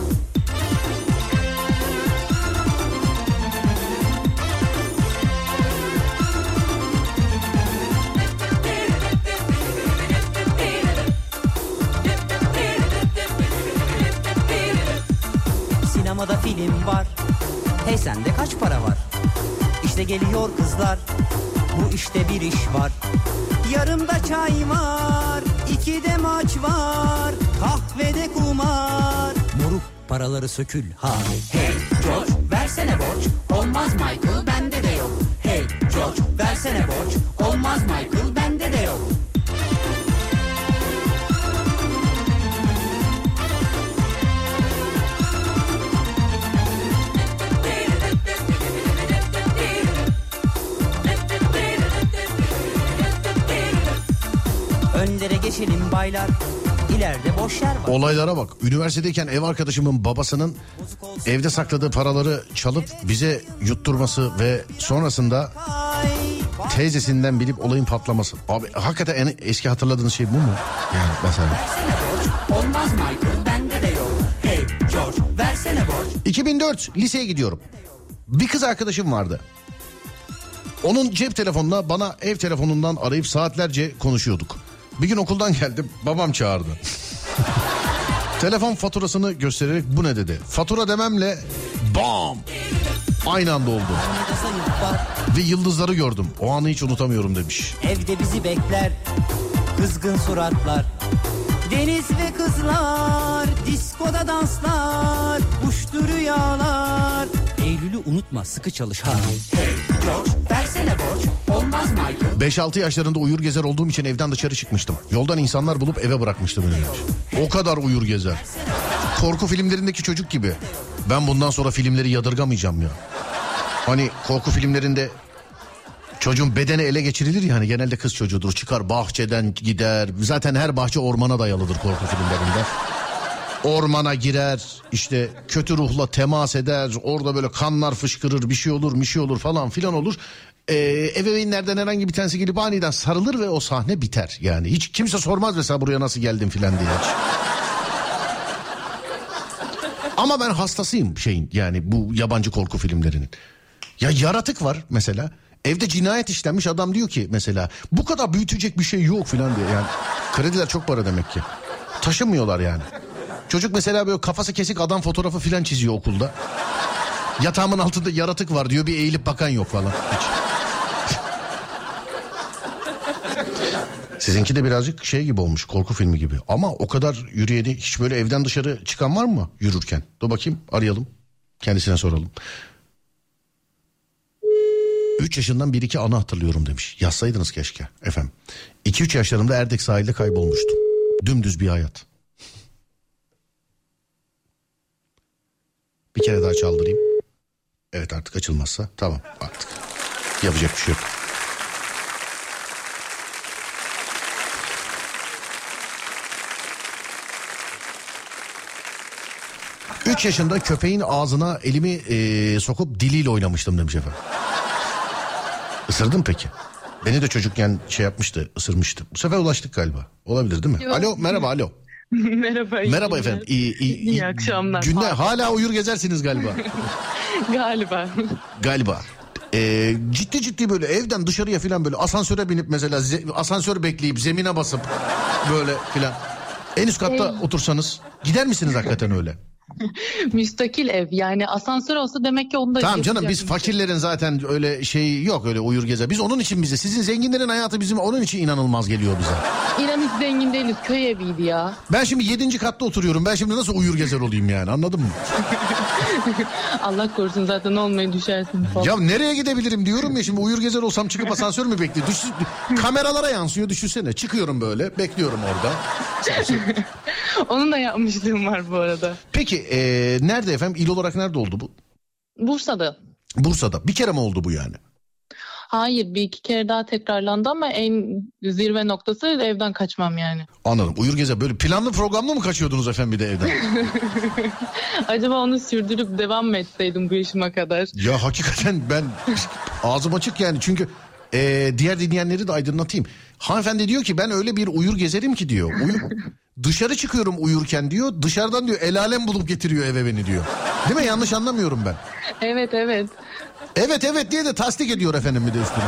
Film 16.57 16.87
var. 16.87 17.07
Hey 17.87 17.99
sende 17.99 18.35
kaç 18.37 18.59
para 18.59 18.83
var? 18.83 18.99
İşte 19.85 20.03
geliyor 20.03 20.51
kızlar. 20.57 20.99
Bu 21.77 21.95
işte 21.95 22.29
bir 22.29 22.40
iş 22.40 22.55
var. 22.75 22.92
Yarımda 23.73 24.23
çay 24.29 24.69
var. 24.69 25.42
iki 25.73 26.05
de 26.05 26.16
maç 26.16 26.57
var. 26.62 27.35
Kahvede 27.61 28.33
kumar. 28.33 29.35
Moruk 29.62 29.83
paraları 30.09 30.49
sökül 30.49 30.85
ha. 30.97 31.14
Hey 31.53 31.73
George 32.05 32.33
versene 32.51 32.99
borç. 32.99 33.59
Olmaz 33.61 33.92
Michael 33.92 34.47
bende 34.47 34.83
de 34.83 34.90
yok. 34.90 35.11
Hey 35.42 35.62
George 35.95 36.23
versene 36.38 36.87
borç. 36.88 37.14
Olmaz 37.49 37.81
Michael 37.83 38.15
geçelim 55.46 55.92
baylar. 55.92 56.28
İleride 56.96 57.38
boş 57.42 57.62
yer 57.62 57.76
var. 57.76 57.88
Olaylara 57.88 58.37
bak. 58.37 58.50
Üniversitedeyken 58.62 59.26
ev 59.26 59.42
arkadaşımın 59.42 60.04
babasının 60.04 60.56
evde 61.26 61.50
sakladığı 61.50 61.90
paraları 61.90 62.44
çalıp 62.54 62.85
bize 63.02 63.42
yutturması 63.61 64.38
ve 64.38 64.64
sonrasında 64.78 65.52
teyzesinden 66.76 67.40
bilip 67.40 67.64
olayın 67.64 67.85
patlaması. 67.85 68.37
Abi 68.48 68.72
hakikaten 68.72 69.14
en 69.14 69.35
eski 69.38 69.68
hatırladığınız 69.68 70.12
şey 70.12 70.27
bu 70.27 70.37
mu? 70.37 70.54
Yani 70.94 71.12
mesela. 71.25 71.60
Olmaz 72.50 72.92
Michael 72.92 73.46
bende 73.46 73.83
de 73.83 73.87
yok. 73.87 74.10
Hey 74.42 74.66
George 74.92 75.16
versene 75.38 75.81
borç. 75.81 76.08
2004 76.25 76.96
liseye 76.96 77.25
gidiyorum. 77.25 77.60
Bir 78.29 78.48
kız 78.48 78.62
arkadaşım 78.62 79.12
vardı. 79.12 79.40
Onun 80.85 81.10
cep 81.10 81.37
telefonuna 81.37 81.88
bana 81.88 82.16
ev 82.21 82.37
telefonundan 82.37 82.96
arayıp 82.96 83.27
saatlerce 83.27 83.98
konuşuyorduk. 83.98 84.65
Bir 85.03 85.09
gün 85.09 85.17
okuldan 85.17 85.53
geldim 85.53 85.88
babam 86.03 86.33
çağırdı. 86.33 86.69
Telefon 88.40 88.75
faturasını 88.75 89.33
göstererek 89.33 89.85
bu 89.87 90.05
ne 90.05 90.17
dedi. 90.17 90.40
Fatura 90.49 90.88
dememle 90.88 91.38
bam 91.94 92.38
aynı 93.27 93.53
anda 93.55 93.71
oldu. 93.71 93.83
Ve 95.37 95.40
yıldızları 95.40 95.94
gördüm. 95.94 96.27
O 96.40 96.51
anı 96.53 96.69
hiç 96.69 96.83
unutamıyorum 96.83 97.37
demiş. 97.37 97.75
Evde 97.83 98.19
bizi 98.19 98.44
bekler. 98.44 98.92
Kızgın 99.77 100.17
suratlar. 100.17 100.85
Deniz 101.71 102.11
ve 102.11 102.33
kızlar. 102.37 103.49
Diskoda 103.67 104.27
danslar. 104.27 105.40
Uçtu 105.69 106.09
rüyalar. 106.09 107.29
Eylül'ü 107.65 107.97
unutma 108.07 108.44
sıkı 108.44 108.71
çalış 108.71 109.01
ha. 109.01 109.13
Hey 109.53 109.69
George 110.05 110.31
versene 110.51 110.90
borç. 110.99 111.25
Olmaz 111.57 111.90
Michael. 111.90 112.25
5-6 112.38 112.78
yaşlarında 112.78 113.18
uyur 113.18 113.38
gezer 113.38 113.64
olduğum 113.64 113.88
için 113.88 114.04
evden 114.04 114.32
dışarı 114.32 114.54
çıkmıştım. 114.54 114.96
Yoldan 115.10 115.38
insanlar 115.38 115.80
bulup 115.80 115.98
eve 115.98 116.20
bırakmıştı 116.20 116.62
beni. 116.62 117.44
O 117.46 117.48
kadar 117.48 117.76
uyur 117.76 118.02
gezer. 118.02 118.37
Korku 119.20 119.46
filmlerindeki 119.46 120.02
çocuk 120.02 120.30
gibi. 120.30 120.52
Ben 121.10 121.26
bundan 121.26 121.50
sonra 121.50 121.70
filmleri 121.70 122.10
yadırgamayacağım 122.10 122.82
ya. 122.82 122.88
Hani 123.87 124.10
korku 124.26 124.50
filmlerinde 124.50 125.08
çocuğun 126.20 126.56
bedeni 126.56 126.82
ele 126.82 127.02
geçirilir 127.02 127.42
ya 127.42 127.54
hani 127.54 127.66
genelde 127.66 127.96
kız 127.96 128.14
çocuğudur. 128.14 128.52
Çıkar 128.52 128.88
bahçeden 128.88 129.54
gider. 129.54 130.08
Zaten 130.20 130.54
her 130.54 130.76
bahçe 130.76 131.00
ormana 131.00 131.38
dayalıdır 131.38 131.74
korku 131.74 132.06
filmlerinde. 132.06 132.64
Ormana 133.64 134.14
girer 134.14 134.64
işte 134.92 135.28
kötü 135.48 135.76
ruhla 135.76 136.06
temas 136.06 136.56
eder 136.56 136.92
orada 137.02 137.34
böyle 137.34 137.50
kanlar 137.50 137.94
fışkırır 137.94 138.50
bir 138.50 138.54
şey 138.54 138.72
olur 138.72 139.00
bir 139.00 139.06
şey 139.06 139.22
olur 139.22 139.38
falan 139.38 139.70
filan 139.70 139.94
olur. 139.94 140.14
Ee, 140.71 141.12
ebeveynlerden 141.17 141.77
herhangi 141.77 142.08
bir 142.08 142.12
tanesi 142.12 142.38
gelip 142.38 142.58
aniden 142.58 142.90
sarılır 142.90 143.38
ve 143.38 143.48
o 143.48 143.60
sahne 143.60 144.02
biter. 144.02 144.38
Yani 144.40 144.71
hiç 144.71 144.88
kimse 144.88 145.19
sormaz 145.19 145.56
mesela 145.56 145.81
buraya 145.81 146.00
nasıl 146.00 146.21
geldin 146.21 146.48
filan 146.48 146.79
diye. 146.79 146.88
Ama 150.17 150.40
ben 150.40 150.50
hastasıyım 150.50 151.19
şeyin 151.19 151.50
yani 151.52 151.92
bu 151.92 152.14
yabancı 152.14 152.50
korku 152.50 152.79
filmlerinin. 152.79 153.29
Ya 154.00 154.10
yaratık 154.10 154.62
var 154.62 154.85
mesela. 154.90 155.31
Evde 155.64 155.88
cinayet 155.88 156.31
işlenmiş 156.31 156.67
adam 156.67 156.94
diyor 156.94 157.08
ki 157.08 157.29
mesela 157.31 157.69
bu 157.92 158.04
kadar 158.04 158.33
büyütecek 158.33 158.79
bir 158.79 158.85
şey 158.85 159.02
yok 159.02 159.27
filan 159.27 159.56
diye. 159.56 159.67
Yani 159.69 159.87
krediler 160.33 160.69
çok 160.69 160.87
para 160.87 161.06
demek 161.06 161.31
ki. 161.31 161.40
Taşımıyorlar 162.02 162.60
yani. 162.60 162.83
Çocuk 163.48 163.75
mesela 163.75 164.06
böyle 164.06 164.21
kafası 164.21 164.52
kesik 164.52 164.81
adam 164.81 165.00
fotoğrafı 165.02 165.38
filan 165.38 165.62
çiziyor 165.62 165.94
okulda. 165.94 166.35
Yatağımın 167.42 167.79
altında 167.79 168.10
yaratık 168.10 168.54
var 168.54 168.71
diyor 168.71 168.87
bir 168.87 168.94
eğilip 168.98 169.27
bakan 169.27 169.48
yok 169.48 169.67
falan. 169.67 169.90
Hiç. 169.90 170.46
Sizinki 174.27 174.56
de 174.56 174.64
birazcık 174.64 175.04
şey 175.04 175.24
gibi 175.24 175.40
olmuş 175.40 175.64
korku 175.64 175.94
filmi 175.94 176.18
gibi. 176.18 176.35
Ama 176.48 176.72
o 176.72 176.88
kadar 176.88 177.29
yürüyeni 177.33 177.77
hiç 177.77 178.00
böyle 178.00 178.16
evden 178.16 178.44
dışarı 178.44 178.85
çıkan 178.85 179.16
var 179.16 179.24
mı 179.24 179.50
yürürken? 179.60 180.02
Dur 180.20 180.31
bakayım 180.31 180.60
arayalım. 180.72 181.06
Kendisine 181.60 181.96
soralım. 181.96 182.31
3 185.20 185.37
yaşından 185.37 185.72
bir 185.72 185.83
iki 185.83 185.98
anı 185.98 186.14
hatırlıyorum 186.16 186.66
demiş. 186.66 186.96
Yazsaydınız 187.00 187.52
keşke 187.52 187.88
efendim. 188.02 188.33
2-3 188.87 189.16
yaşlarımda 189.16 189.54
Erdek 189.56 189.83
sahilde 189.83 190.12
kaybolmuştum. 190.12 190.79
Dümdüz 191.27 191.60
bir 191.60 191.68
hayat. 191.68 192.06
Bir 196.16 196.22
kere 196.22 196.42
daha 196.42 196.54
çaldırayım. 196.54 196.98
Evet 197.92 198.12
artık 198.12 198.37
açılmazsa 198.37 198.88
tamam 198.96 199.20
artık. 199.40 199.68
Yapacak 200.42 200.70
bir 200.70 200.81
şey 200.81 200.94
yok. 200.94 201.15
Üç 210.07 210.25
yaşında 210.25 210.59
köpeğin 210.59 211.02
ağzına 211.07 211.59
elimi 211.63 211.88
eee, 211.90 212.61
sokup 212.61 213.00
diliyle 213.00 213.31
oynamıştım 213.31 213.79
demiş 213.79 213.94
efendim. 213.94 214.19
Isırdın 215.88 216.23
peki? 216.23 216.48
Beni 217.07 217.23
de 217.23 217.29
çocukken 217.29 217.81
şey 217.88 218.04
yapmıştı, 218.04 218.50
ısırmıştı. 218.57 219.04
Bu 219.15 219.19
sefer 219.19 219.38
ulaştık 219.38 219.75
galiba. 219.75 220.07
Olabilir 220.25 220.63
değil 220.63 220.77
mi? 220.77 220.85
Yok. 220.85 220.94
Alo, 220.96 221.17
merhaba, 221.17 221.48
alo. 221.50 221.71
Merhaba. 222.11 222.77
Merhaba 222.90 223.19
efendim. 223.19 223.44
İyi, 223.46 223.79
iyi, 223.79 223.96
İyi 223.96 224.27
akşamlar. 224.27 224.83
Günler 224.83 225.13
hala 225.13 225.50
uyur 225.50 225.71
gezersiniz 225.71 226.23
galiba. 226.23 226.48
Galiba. 227.52 228.09
galiba. 228.63 229.00
Ee, 229.54 229.96
ciddi 230.11 230.42
ciddi 230.42 230.71
böyle 230.71 230.87
evden 230.87 231.27
dışarıya 231.27 231.59
falan 231.59 231.85
böyle 231.85 231.96
asansöre 231.96 232.48
binip 232.48 232.67
mesela 232.69 232.98
ze- 232.98 233.33
asansör 233.33 233.83
bekleyip 233.83 234.21
zemine 234.21 234.57
basıp 234.57 234.81
böyle 235.52 235.73
filan. 235.94 236.13
En 236.77 236.87
üst 236.88 236.98
katta 236.98 237.29
Ey. 237.29 237.35
otursanız 237.42 238.00
gider 238.25 238.46
misiniz 238.46 238.75
hakikaten 238.75 239.11
öyle? 239.11 239.38
Müstakil 240.33 240.88
ev. 240.88 241.06
Yani 241.10 241.46
asansör 241.46 241.96
olsa 241.96 242.25
demek 242.25 242.50
ki 242.50 242.58
onu 242.58 242.75
da 242.75 242.81
Tamam 242.81 243.02
canım 243.02 243.25
biz 243.29 243.44
fakirlerin 243.44 243.94
zaten 243.96 244.40
öyle 244.48 244.85
şey 244.85 245.23
yok 245.23 245.46
öyle 245.46 245.60
uyur 245.60 245.85
gezer. 245.85 246.10
Biz 246.10 246.21
onun 246.21 246.38
için 246.38 246.62
bize 246.62 246.77
sizin 246.77 247.02
zenginlerin 247.02 247.48
hayatı 247.48 247.81
bizim 247.81 247.98
onun 247.98 248.23
için 248.23 248.38
inanılmaz 248.38 248.88
geliyor 248.88 249.17
bize. 249.19 249.35
İnan 249.85 250.00
hiç 250.00 250.10
zengin 250.21 250.52
değiliz. 250.52 250.77
Köy 250.85 251.10
eviydi 251.10 251.42
ya. 251.42 251.75
Ben 251.92 252.04
şimdi 252.04 252.25
yedinci 252.25 252.58
katta 252.58 252.85
oturuyorum. 252.85 253.25
Ben 253.25 253.35
şimdi 253.35 253.56
nasıl 253.56 253.77
uyur 253.77 253.96
gezer 253.96 254.21
olayım 254.21 254.48
yani 254.48 254.71
anladın 254.71 255.00
mı? 255.00 255.08
Allah 256.83 257.14
korusun 257.17 257.44
zaten 257.44 257.77
olmayı 257.77 258.12
düşersin 258.12 258.64
falan. 258.64 258.85
Ya 258.85 258.96
nereye 258.96 259.35
gidebilirim 259.35 259.87
diyorum 259.87 260.17
ya 260.17 260.23
şimdi 260.23 260.40
uyur 260.40 260.60
gezer 260.60 260.83
olsam 260.83 261.08
çıkıp 261.08 261.33
asansör 261.33 261.67
mü 261.67 261.81
bekliyor? 261.81 262.06
Düş, 262.06 262.23
kameralara 262.83 263.31
yansıyor 263.31 263.69
düşünsene. 263.69 264.12
Çıkıyorum 264.12 264.60
böyle 264.60 264.98
bekliyorum 264.98 265.40
orada. 265.44 265.75
Onun 267.48 267.73
da 267.73 267.79
yapmışlığım 267.79 268.46
var 268.46 268.71
bu 268.71 268.77
arada. 268.77 269.14
Peki 269.33 269.56
eee, 269.57 270.19
nerede 270.23 270.52
efendim? 270.52 270.83
İl 270.83 270.88
olarak 270.88 271.15
nerede 271.15 271.38
oldu 271.38 271.61
bu? 271.61 271.71
Bursa'da. 272.38 272.96
Bursa'da. 273.37 273.87
Bir 273.88 273.94
kere 273.94 274.13
mi 274.13 274.21
oldu 274.21 274.44
bu 274.44 274.52
yani? 274.52 274.75
Hayır 275.69 276.15
bir 276.15 276.23
iki 276.23 276.42
kere 276.42 276.69
daha 276.69 276.87
tekrarlandı 276.87 277.48
ama 277.48 277.69
en 277.69 278.23
zirve 278.42 278.87
noktası 278.88 279.27
evden 279.27 279.73
kaçmam 279.73 280.19
yani. 280.19 280.46
Anladım. 280.65 280.94
Uyur 280.98 281.17
gezer 281.17 281.40
böyle 281.40 281.57
planlı 281.57 281.92
programlı 281.92 282.35
mı 282.35 282.40
kaçıyordunuz 282.40 282.88
efendim 282.88 283.13
bir 283.13 283.19
de 283.19 283.27
evden? 283.31 283.50
Acaba 285.09 285.35
onu 285.35 285.59
sürdürüp 285.61 286.19
devam 286.19 286.46
mı 286.46 286.57
etseydim 286.57 287.11
bu 287.11 287.15
yaşıma 287.15 287.52
kadar? 287.52 287.88
ya 287.94 288.23
hakikaten 288.23 288.83
ben 288.90 289.04
ağzım 289.83 290.15
açık 290.15 290.40
yani 290.40 290.59
çünkü 290.61 290.88
eee, 291.33 291.79
diğer 291.79 292.00
dinleyenleri 292.00 292.48
de 292.48 292.52
aydınlatayım. 292.52 293.07
Hanımefendi 293.38 293.88
diyor 293.88 294.02
ki 294.04 294.19
ben 294.19 294.31
öyle 294.31 294.57
bir 294.57 294.67
uyur 294.67 294.96
gezerim 294.96 295.35
ki 295.35 295.48
diyor. 295.48 295.81
Uyur, 295.81 296.00
dışarı 296.63 296.96
çıkıyorum 296.96 297.35
uyurken 297.38 297.90
diyor. 297.90 298.23
Dışarıdan 298.23 298.67
diyor 298.67 298.79
el 298.81 299.00
alem 299.00 299.27
bulup 299.27 299.48
getiriyor 299.48 299.87
eve 299.87 300.07
beni 300.07 300.27
diyor. 300.27 300.44
Değil 300.88 301.00
mi? 301.00 301.07
Yanlış 301.07 301.33
anlamıyorum 301.33 301.83
ben. 301.87 301.94
Evet 302.42 302.75
evet. 302.75 303.09
Evet 303.77 304.04
evet 304.04 304.31
diye 304.31 304.44
de 304.44 304.54
tasdik 304.54 304.90
ediyor 304.90 305.15
efendim 305.15 305.46
bir 305.46 305.54
de 305.54 305.63
üstüne. 305.63 305.85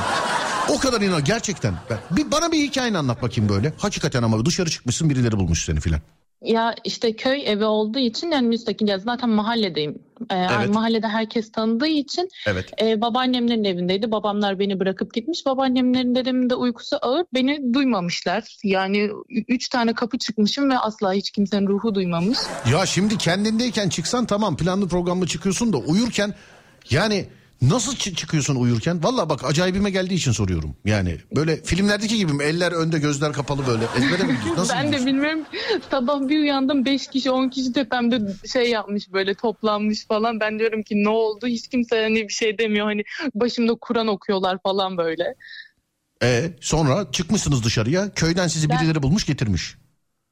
O 0.69 0.79
kadar 0.79 1.01
inan 1.01 1.25
gerçekten. 1.25 1.75
Ben, 1.91 1.99
bir, 2.11 2.31
bana 2.31 2.53
bir 2.53 2.63
hikayeni 2.63 2.99
anlat 2.99 3.23
bakayım 3.23 3.49
böyle. 3.49 3.73
Hakikaten 3.79 4.23
ama 4.23 4.47
dışarı 4.47 4.71
çıkmışsın 4.71 5.11
birileri 5.11 5.33
bulmuş 5.37 5.65
seni 5.65 5.81
filan. 5.81 6.01
Ya 6.43 6.75
işte 6.85 7.17
köy 7.17 7.43
evi 7.47 7.65
olduğu 7.65 7.99
için 7.99 8.31
yani 8.31 8.49
müstakil 8.49 8.89
ya 8.89 8.99
zaten 8.99 9.31
mahalledeyim. 9.31 9.99
Ee, 10.31 10.47
Evet. 10.59 10.69
Mahallede 10.69 11.09
herkes 11.09 11.53
tanıdığı 11.53 11.87
için 11.87 12.29
Evet. 12.47 12.83
e, 12.83 13.01
babaannemlerin 13.01 13.65
evindeydi. 13.65 14.11
Babamlar 14.11 14.59
beni 14.59 14.81
bırakıp 14.81 15.15
gitmiş. 15.15 15.47
Babaannemlerin 15.47 16.51
de 16.51 16.55
uykusu 16.55 16.97
ağır. 17.03 17.25
Beni 17.35 17.75
duymamışlar. 17.75 18.57
Yani 18.65 19.11
üç 19.49 19.69
tane 19.69 19.95
kapı 19.95 20.19
çıkmışım 20.19 20.71
ve 20.71 20.79
asla 20.79 21.13
hiç 21.13 21.31
kimsenin 21.31 21.67
ruhu 21.67 21.95
duymamış. 21.95 22.39
Ya 22.73 22.87
şimdi 22.87 23.19
kendindeyken 23.19 23.89
çıksan 23.89 24.27
tamam 24.27 24.57
planlı 24.57 24.89
programlı 24.89 25.27
çıkıyorsun 25.27 25.73
da 25.73 25.77
uyurken 25.77 26.35
yani 26.91 27.29
nasıl 27.63 27.93
çı- 27.97 28.15
çıkıyorsun 28.15 28.57
uyurken? 28.57 29.03
Valla 29.05 29.29
bak 29.31 29.45
acayibime 29.45 29.91
geldiği 29.91 30.15
için 30.15 30.33
soruyorum. 30.33 30.77
Yani 30.85 31.17
böyle 31.37 31.63
filmlerdeki 31.63 32.17
gibi 32.17 32.33
mi? 32.33 32.45
Eller 32.45 32.73
önde 32.73 32.99
gözler 32.99 33.33
kapalı 33.33 33.67
böyle. 33.67 33.85
Ezbere 33.99 34.23
mi 34.23 34.37
gidiyorsun? 34.39 34.57
Nasıl 34.57 34.75
ben 34.75 34.83
de 34.83 34.87
gidiyorsun? 34.87 35.07
bilmiyorum. 35.07 35.41
Sabah 35.91 36.29
bir 36.29 36.39
uyandım 36.39 36.85
5 36.85 37.07
kişi 37.07 37.31
10 37.31 37.49
kişi 37.49 37.73
tepemde 37.73 38.21
şey 38.53 38.71
yapmış 38.71 39.13
böyle 39.13 39.35
toplanmış 39.35 40.07
falan. 40.07 40.41
Ben 40.41 40.59
diyorum 40.59 40.83
ki 40.83 41.05
ne 41.05 41.09
oldu? 41.09 41.47
Hiç 41.47 41.69
kimse 41.69 42.03
hani 42.03 42.29
bir 42.29 42.33
şey 42.33 42.59
demiyor. 42.59 42.87
Hani 42.87 43.03
başımda 43.35 43.75
Kur'an 43.81 44.07
okuyorlar 44.09 44.59
falan 44.63 44.99
böyle. 44.99 45.35
E, 46.23 46.51
sonra 46.61 47.13
çıkmışsınız 47.13 47.65
dışarıya. 47.65 48.15
Köyden 48.15 48.49
sizi 48.49 48.69
Ben- 48.69 48.79
birileri 48.81 49.03
bulmuş 49.03 49.27
getirmiş. 49.27 49.77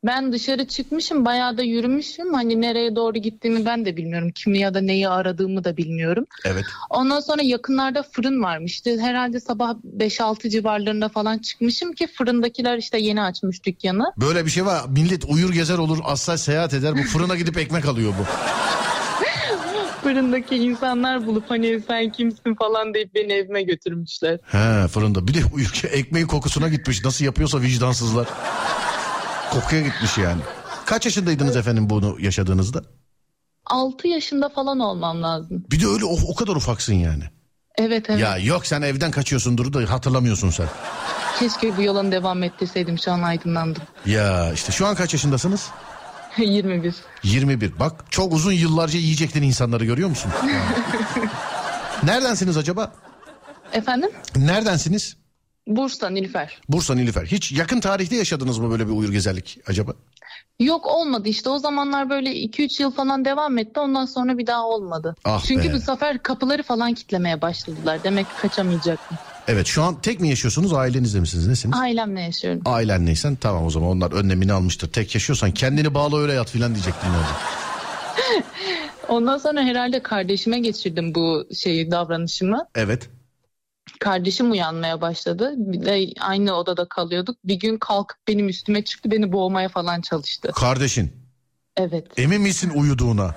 Ben 0.04 0.32
dışarı 0.32 0.66
çıkmışım 0.66 1.24
bayağı 1.24 1.58
da 1.58 1.62
yürümüşüm. 1.62 2.34
Hani 2.34 2.60
nereye 2.60 2.96
doğru 2.96 3.18
gittiğimi 3.18 3.64
ben 3.64 3.84
de 3.84 3.96
bilmiyorum. 3.96 4.30
Kimi 4.34 4.58
ya 4.58 4.74
da 4.74 4.80
neyi 4.80 5.08
aradığımı 5.08 5.64
da 5.64 5.76
bilmiyorum. 5.76 6.24
Evet. 6.44 6.64
Ondan 6.90 7.20
sonra 7.20 7.42
yakınlarda 7.42 8.02
fırın 8.02 8.42
varmış. 8.42 8.72
İşte 8.72 8.98
herhalde 8.98 9.40
sabah 9.40 9.74
5-6 9.98 10.50
civarlarında 10.50 11.08
falan 11.08 11.38
çıkmışım 11.38 11.92
ki 11.92 12.06
fırındakiler 12.06 12.78
işte 12.78 12.98
yeni 12.98 13.22
açmış 13.22 13.64
dükkanı. 13.64 14.12
Böyle 14.16 14.44
bir 14.44 14.50
şey 14.50 14.66
var. 14.66 14.82
Millet 14.88 15.24
uyur 15.24 15.52
gezer 15.52 15.78
olur 15.78 15.98
asla 16.04 16.38
seyahat 16.38 16.74
eder. 16.74 16.94
Bu 16.98 17.02
fırına 17.02 17.36
gidip 17.36 17.58
ekmek 17.58 17.84
alıyor 17.86 18.12
bu. 18.18 18.24
Fırındaki 20.02 20.56
insanlar 20.56 21.26
bulup 21.26 21.44
hani 21.50 21.80
sen 21.88 22.12
kimsin 22.12 22.54
falan 22.54 22.94
deyip 22.94 23.14
beni 23.14 23.32
evime 23.32 23.62
götürmüşler. 23.62 24.38
He 24.46 24.88
fırında. 24.88 25.28
Bir 25.28 25.34
de 25.34 25.38
uyurken 25.54 25.88
ekmeğin 25.92 26.26
kokusuna 26.26 26.68
gitmiş. 26.68 27.04
Nasıl 27.04 27.24
yapıyorsa 27.24 27.60
vicdansızlar. 27.60 28.26
Kokuya 29.50 29.82
gitmiş 29.82 30.18
yani. 30.18 30.40
Kaç 30.86 31.04
yaşındaydınız 31.04 31.56
efendim 31.56 31.90
bunu 31.90 32.16
yaşadığınızda? 32.20 32.82
6 33.66 34.08
yaşında 34.08 34.48
falan 34.48 34.80
olmam 34.80 35.22
lazım. 35.22 35.64
Bir 35.70 35.80
de 35.80 35.86
öyle 35.86 36.04
o, 36.04 36.16
o 36.28 36.34
kadar 36.34 36.56
ufaksın 36.56 36.94
yani. 36.94 37.24
Evet 37.78 38.10
evet. 38.10 38.20
Ya 38.20 38.38
yok 38.38 38.66
sen 38.66 38.82
evden 38.82 39.10
kaçıyorsundur 39.10 39.72
da 39.72 39.92
hatırlamıyorsun 39.92 40.50
sen. 40.50 40.66
Keşke 41.38 41.76
bu 41.76 41.82
yolun 41.82 42.12
devam 42.12 42.42
ettirseydim 42.42 42.98
şu 42.98 43.12
an 43.12 43.22
aydınlandım. 43.22 43.82
Ya 44.06 44.52
işte 44.52 44.72
şu 44.72 44.86
an 44.86 44.94
kaç 44.94 45.12
yaşındasınız? 45.12 45.68
21. 46.38 46.94
21. 47.22 47.78
Bak 47.78 48.04
çok 48.10 48.32
uzun 48.32 48.52
yıllarca 48.52 48.98
yiyecektin 48.98 49.42
insanları 49.42 49.84
görüyor 49.84 50.08
musun? 50.08 50.32
Neredensiniz 52.02 52.56
acaba? 52.56 52.92
Efendim? 53.72 54.10
Neredensiniz? 54.36 55.16
Bursa 55.66 56.10
Nilüfer. 56.10 56.58
Bursa 56.68 56.94
Nilüfer. 56.94 57.26
Hiç 57.26 57.52
yakın 57.52 57.80
tarihte 57.80 58.16
yaşadınız 58.16 58.58
mı 58.58 58.70
böyle 58.70 58.86
bir 58.86 58.92
uyur 58.92 59.12
gezerlik 59.12 59.58
acaba? 59.66 59.92
Yok 60.60 60.86
olmadı 60.86 61.28
işte 61.28 61.48
o 61.48 61.58
zamanlar 61.58 62.10
böyle 62.10 62.30
2-3 62.32 62.82
yıl 62.82 62.90
falan 62.90 63.24
devam 63.24 63.58
etti 63.58 63.80
ondan 63.80 64.06
sonra 64.06 64.38
bir 64.38 64.46
daha 64.46 64.64
olmadı. 64.66 65.14
Ah 65.24 65.44
Çünkü 65.44 65.68
be. 65.68 65.74
bu 65.74 65.80
sefer 65.80 66.22
kapıları 66.22 66.62
falan 66.62 66.94
kitlemeye 66.94 67.42
başladılar. 67.42 68.04
Demek 68.04 68.26
ki 68.26 68.32
kaçamayacaktım. 68.42 69.18
Evet 69.48 69.66
şu 69.66 69.82
an 69.82 70.00
tek 70.00 70.20
mi 70.20 70.28
yaşıyorsunuz 70.28 70.72
ailenizle 70.72 71.20
misiniz 71.20 71.46
nesiniz? 71.46 71.78
Ailemle 71.78 72.20
yaşıyorum. 72.20 72.62
Ailen 72.64 73.06
neysen 73.06 73.36
tamam 73.36 73.64
o 73.64 73.70
zaman 73.70 73.88
onlar 73.90 74.12
önlemini 74.12 74.52
almıştır. 74.52 74.92
Tek 74.92 75.14
yaşıyorsan 75.14 75.50
kendini 75.50 75.94
bağla 75.94 76.18
öyle 76.18 76.32
yat 76.32 76.50
filan 76.50 76.74
diyecektim 76.74 77.10
orada. 77.10 77.38
Ondan 79.08 79.38
sonra 79.38 79.62
herhalde 79.62 80.02
kardeşime 80.02 80.58
geçirdim 80.58 81.14
bu 81.14 81.46
şeyi 81.54 81.90
davranışımı. 81.90 82.66
Evet. 82.74 83.08
Kardeşim 84.00 84.50
uyanmaya 84.50 85.00
başladı. 85.00 85.54
Bir 85.56 85.84
de 85.84 86.20
aynı 86.20 86.52
odada 86.54 86.88
kalıyorduk. 86.88 87.36
Bir 87.44 87.54
gün 87.54 87.78
kalkıp 87.78 88.18
benim 88.28 88.48
üstüme 88.48 88.84
çıktı. 88.84 89.10
Beni 89.10 89.32
boğmaya 89.32 89.68
falan 89.68 90.00
çalıştı. 90.00 90.52
Kardeşin 90.54 91.12
Evet. 91.76 92.06
emin 92.16 92.42
misin 92.42 92.70
uyuduğuna? 92.74 93.34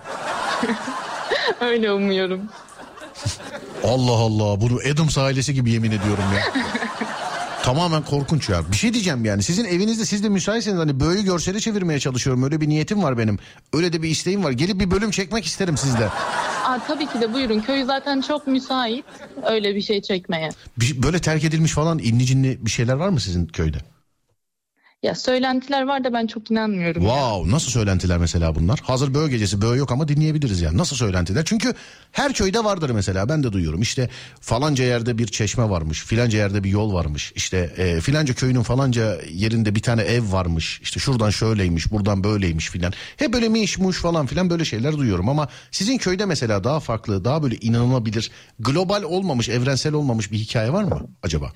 Öyle 1.61 1.91
umuyorum. 1.91 2.41
Allah 3.83 4.11
Allah 4.11 4.61
bunu 4.61 4.79
Adams 4.93 5.17
ailesi 5.17 5.53
gibi 5.53 5.71
yemin 5.71 5.91
ediyorum 5.91 6.23
ya. 6.35 6.63
Tamamen 7.63 8.01
korkunç 8.03 8.49
ya. 8.49 8.71
Bir 8.71 8.75
şey 8.77 8.93
diyeceğim 8.93 9.25
yani 9.25 9.43
sizin 9.43 9.65
evinizde 9.65 10.05
siz 10.05 10.23
de 10.23 10.29
müsaitseniz 10.29 10.79
hani 10.79 10.99
böyle 10.99 11.21
görsele 11.21 11.59
çevirmeye 11.59 11.99
çalışıyorum. 11.99 12.43
Öyle 12.43 12.61
bir 12.61 12.69
niyetim 12.69 13.03
var 13.03 13.17
benim. 13.17 13.39
Öyle 13.73 13.93
de 13.93 14.01
bir 14.01 14.09
isteğim 14.09 14.43
var. 14.43 14.51
Gelip 14.51 14.79
bir 14.79 14.91
bölüm 14.91 15.11
çekmek 15.11 15.45
isterim 15.45 15.77
sizde. 15.77 16.05
Aa, 16.65 16.79
tabii 16.87 17.05
ki 17.07 17.21
de 17.21 17.33
buyurun. 17.33 17.59
Köy 17.61 17.83
zaten 17.83 18.21
çok 18.21 18.47
müsait 18.47 19.05
öyle 19.49 19.75
bir 19.75 19.81
şey 19.81 20.01
çekmeye. 20.01 20.49
Bir- 20.77 21.03
böyle 21.03 21.19
terk 21.19 21.43
edilmiş 21.43 21.71
falan 21.71 21.99
inli 21.99 22.25
cinli 22.25 22.65
bir 22.65 22.71
şeyler 22.71 22.93
var 22.93 23.09
mı 23.09 23.19
sizin 23.19 23.45
köyde? 23.47 23.77
Ya 25.03 25.15
söylentiler 25.15 25.81
var 25.87 26.03
da 26.03 26.13
ben 26.13 26.27
çok 26.27 26.51
inanmıyorum. 26.51 27.03
ya. 27.03 27.09
Wow 27.09 27.51
nasıl 27.51 27.71
söylentiler 27.71 28.17
mesela 28.17 28.55
bunlar? 28.55 28.79
Hazır 28.83 29.13
böğ 29.13 29.29
gecesi 29.29 29.61
böğ 29.61 29.77
yok 29.77 29.91
ama 29.91 30.07
dinleyebiliriz 30.07 30.61
yani. 30.61 30.77
Nasıl 30.77 30.95
söylentiler? 30.95 31.45
Çünkü 31.45 31.73
her 32.11 32.33
köyde 32.33 32.63
vardır 32.63 32.89
mesela 32.89 33.29
ben 33.29 33.43
de 33.43 33.53
duyuyorum. 33.53 33.81
İşte 33.81 34.09
falanca 34.41 34.83
yerde 34.83 35.17
bir 35.17 35.27
çeşme 35.27 35.69
varmış. 35.69 36.03
Filanca 36.05 36.37
yerde 36.37 36.63
bir 36.63 36.69
yol 36.69 36.93
varmış. 36.93 37.33
İşte 37.35 37.73
e, 37.77 38.01
filanca 38.01 38.33
köyünün 38.33 38.63
falanca 38.63 39.21
yerinde 39.31 39.75
bir 39.75 39.81
tane 39.81 40.01
ev 40.01 40.31
varmış. 40.31 40.79
İşte 40.83 40.99
şuradan 40.99 41.29
şöyleymiş 41.29 41.91
buradan 41.91 42.23
böyleymiş 42.23 42.69
filan. 42.69 42.93
Hep 43.17 43.33
böyle 43.33 43.49
miş 43.49 43.77
muş 43.77 43.97
falan 44.01 44.25
filan 44.25 44.49
böyle 44.49 44.65
şeyler 44.65 44.97
duyuyorum. 44.97 45.29
Ama 45.29 45.47
sizin 45.71 45.97
köyde 45.97 46.25
mesela 46.25 46.63
daha 46.63 46.79
farklı 46.79 47.25
daha 47.25 47.43
böyle 47.43 47.55
inanılabilir 47.55 48.31
global 48.59 49.03
olmamış 49.03 49.49
evrensel 49.49 49.93
olmamış 49.93 50.31
bir 50.31 50.37
hikaye 50.37 50.73
var 50.73 50.83
mı 50.83 51.07
acaba? 51.23 51.51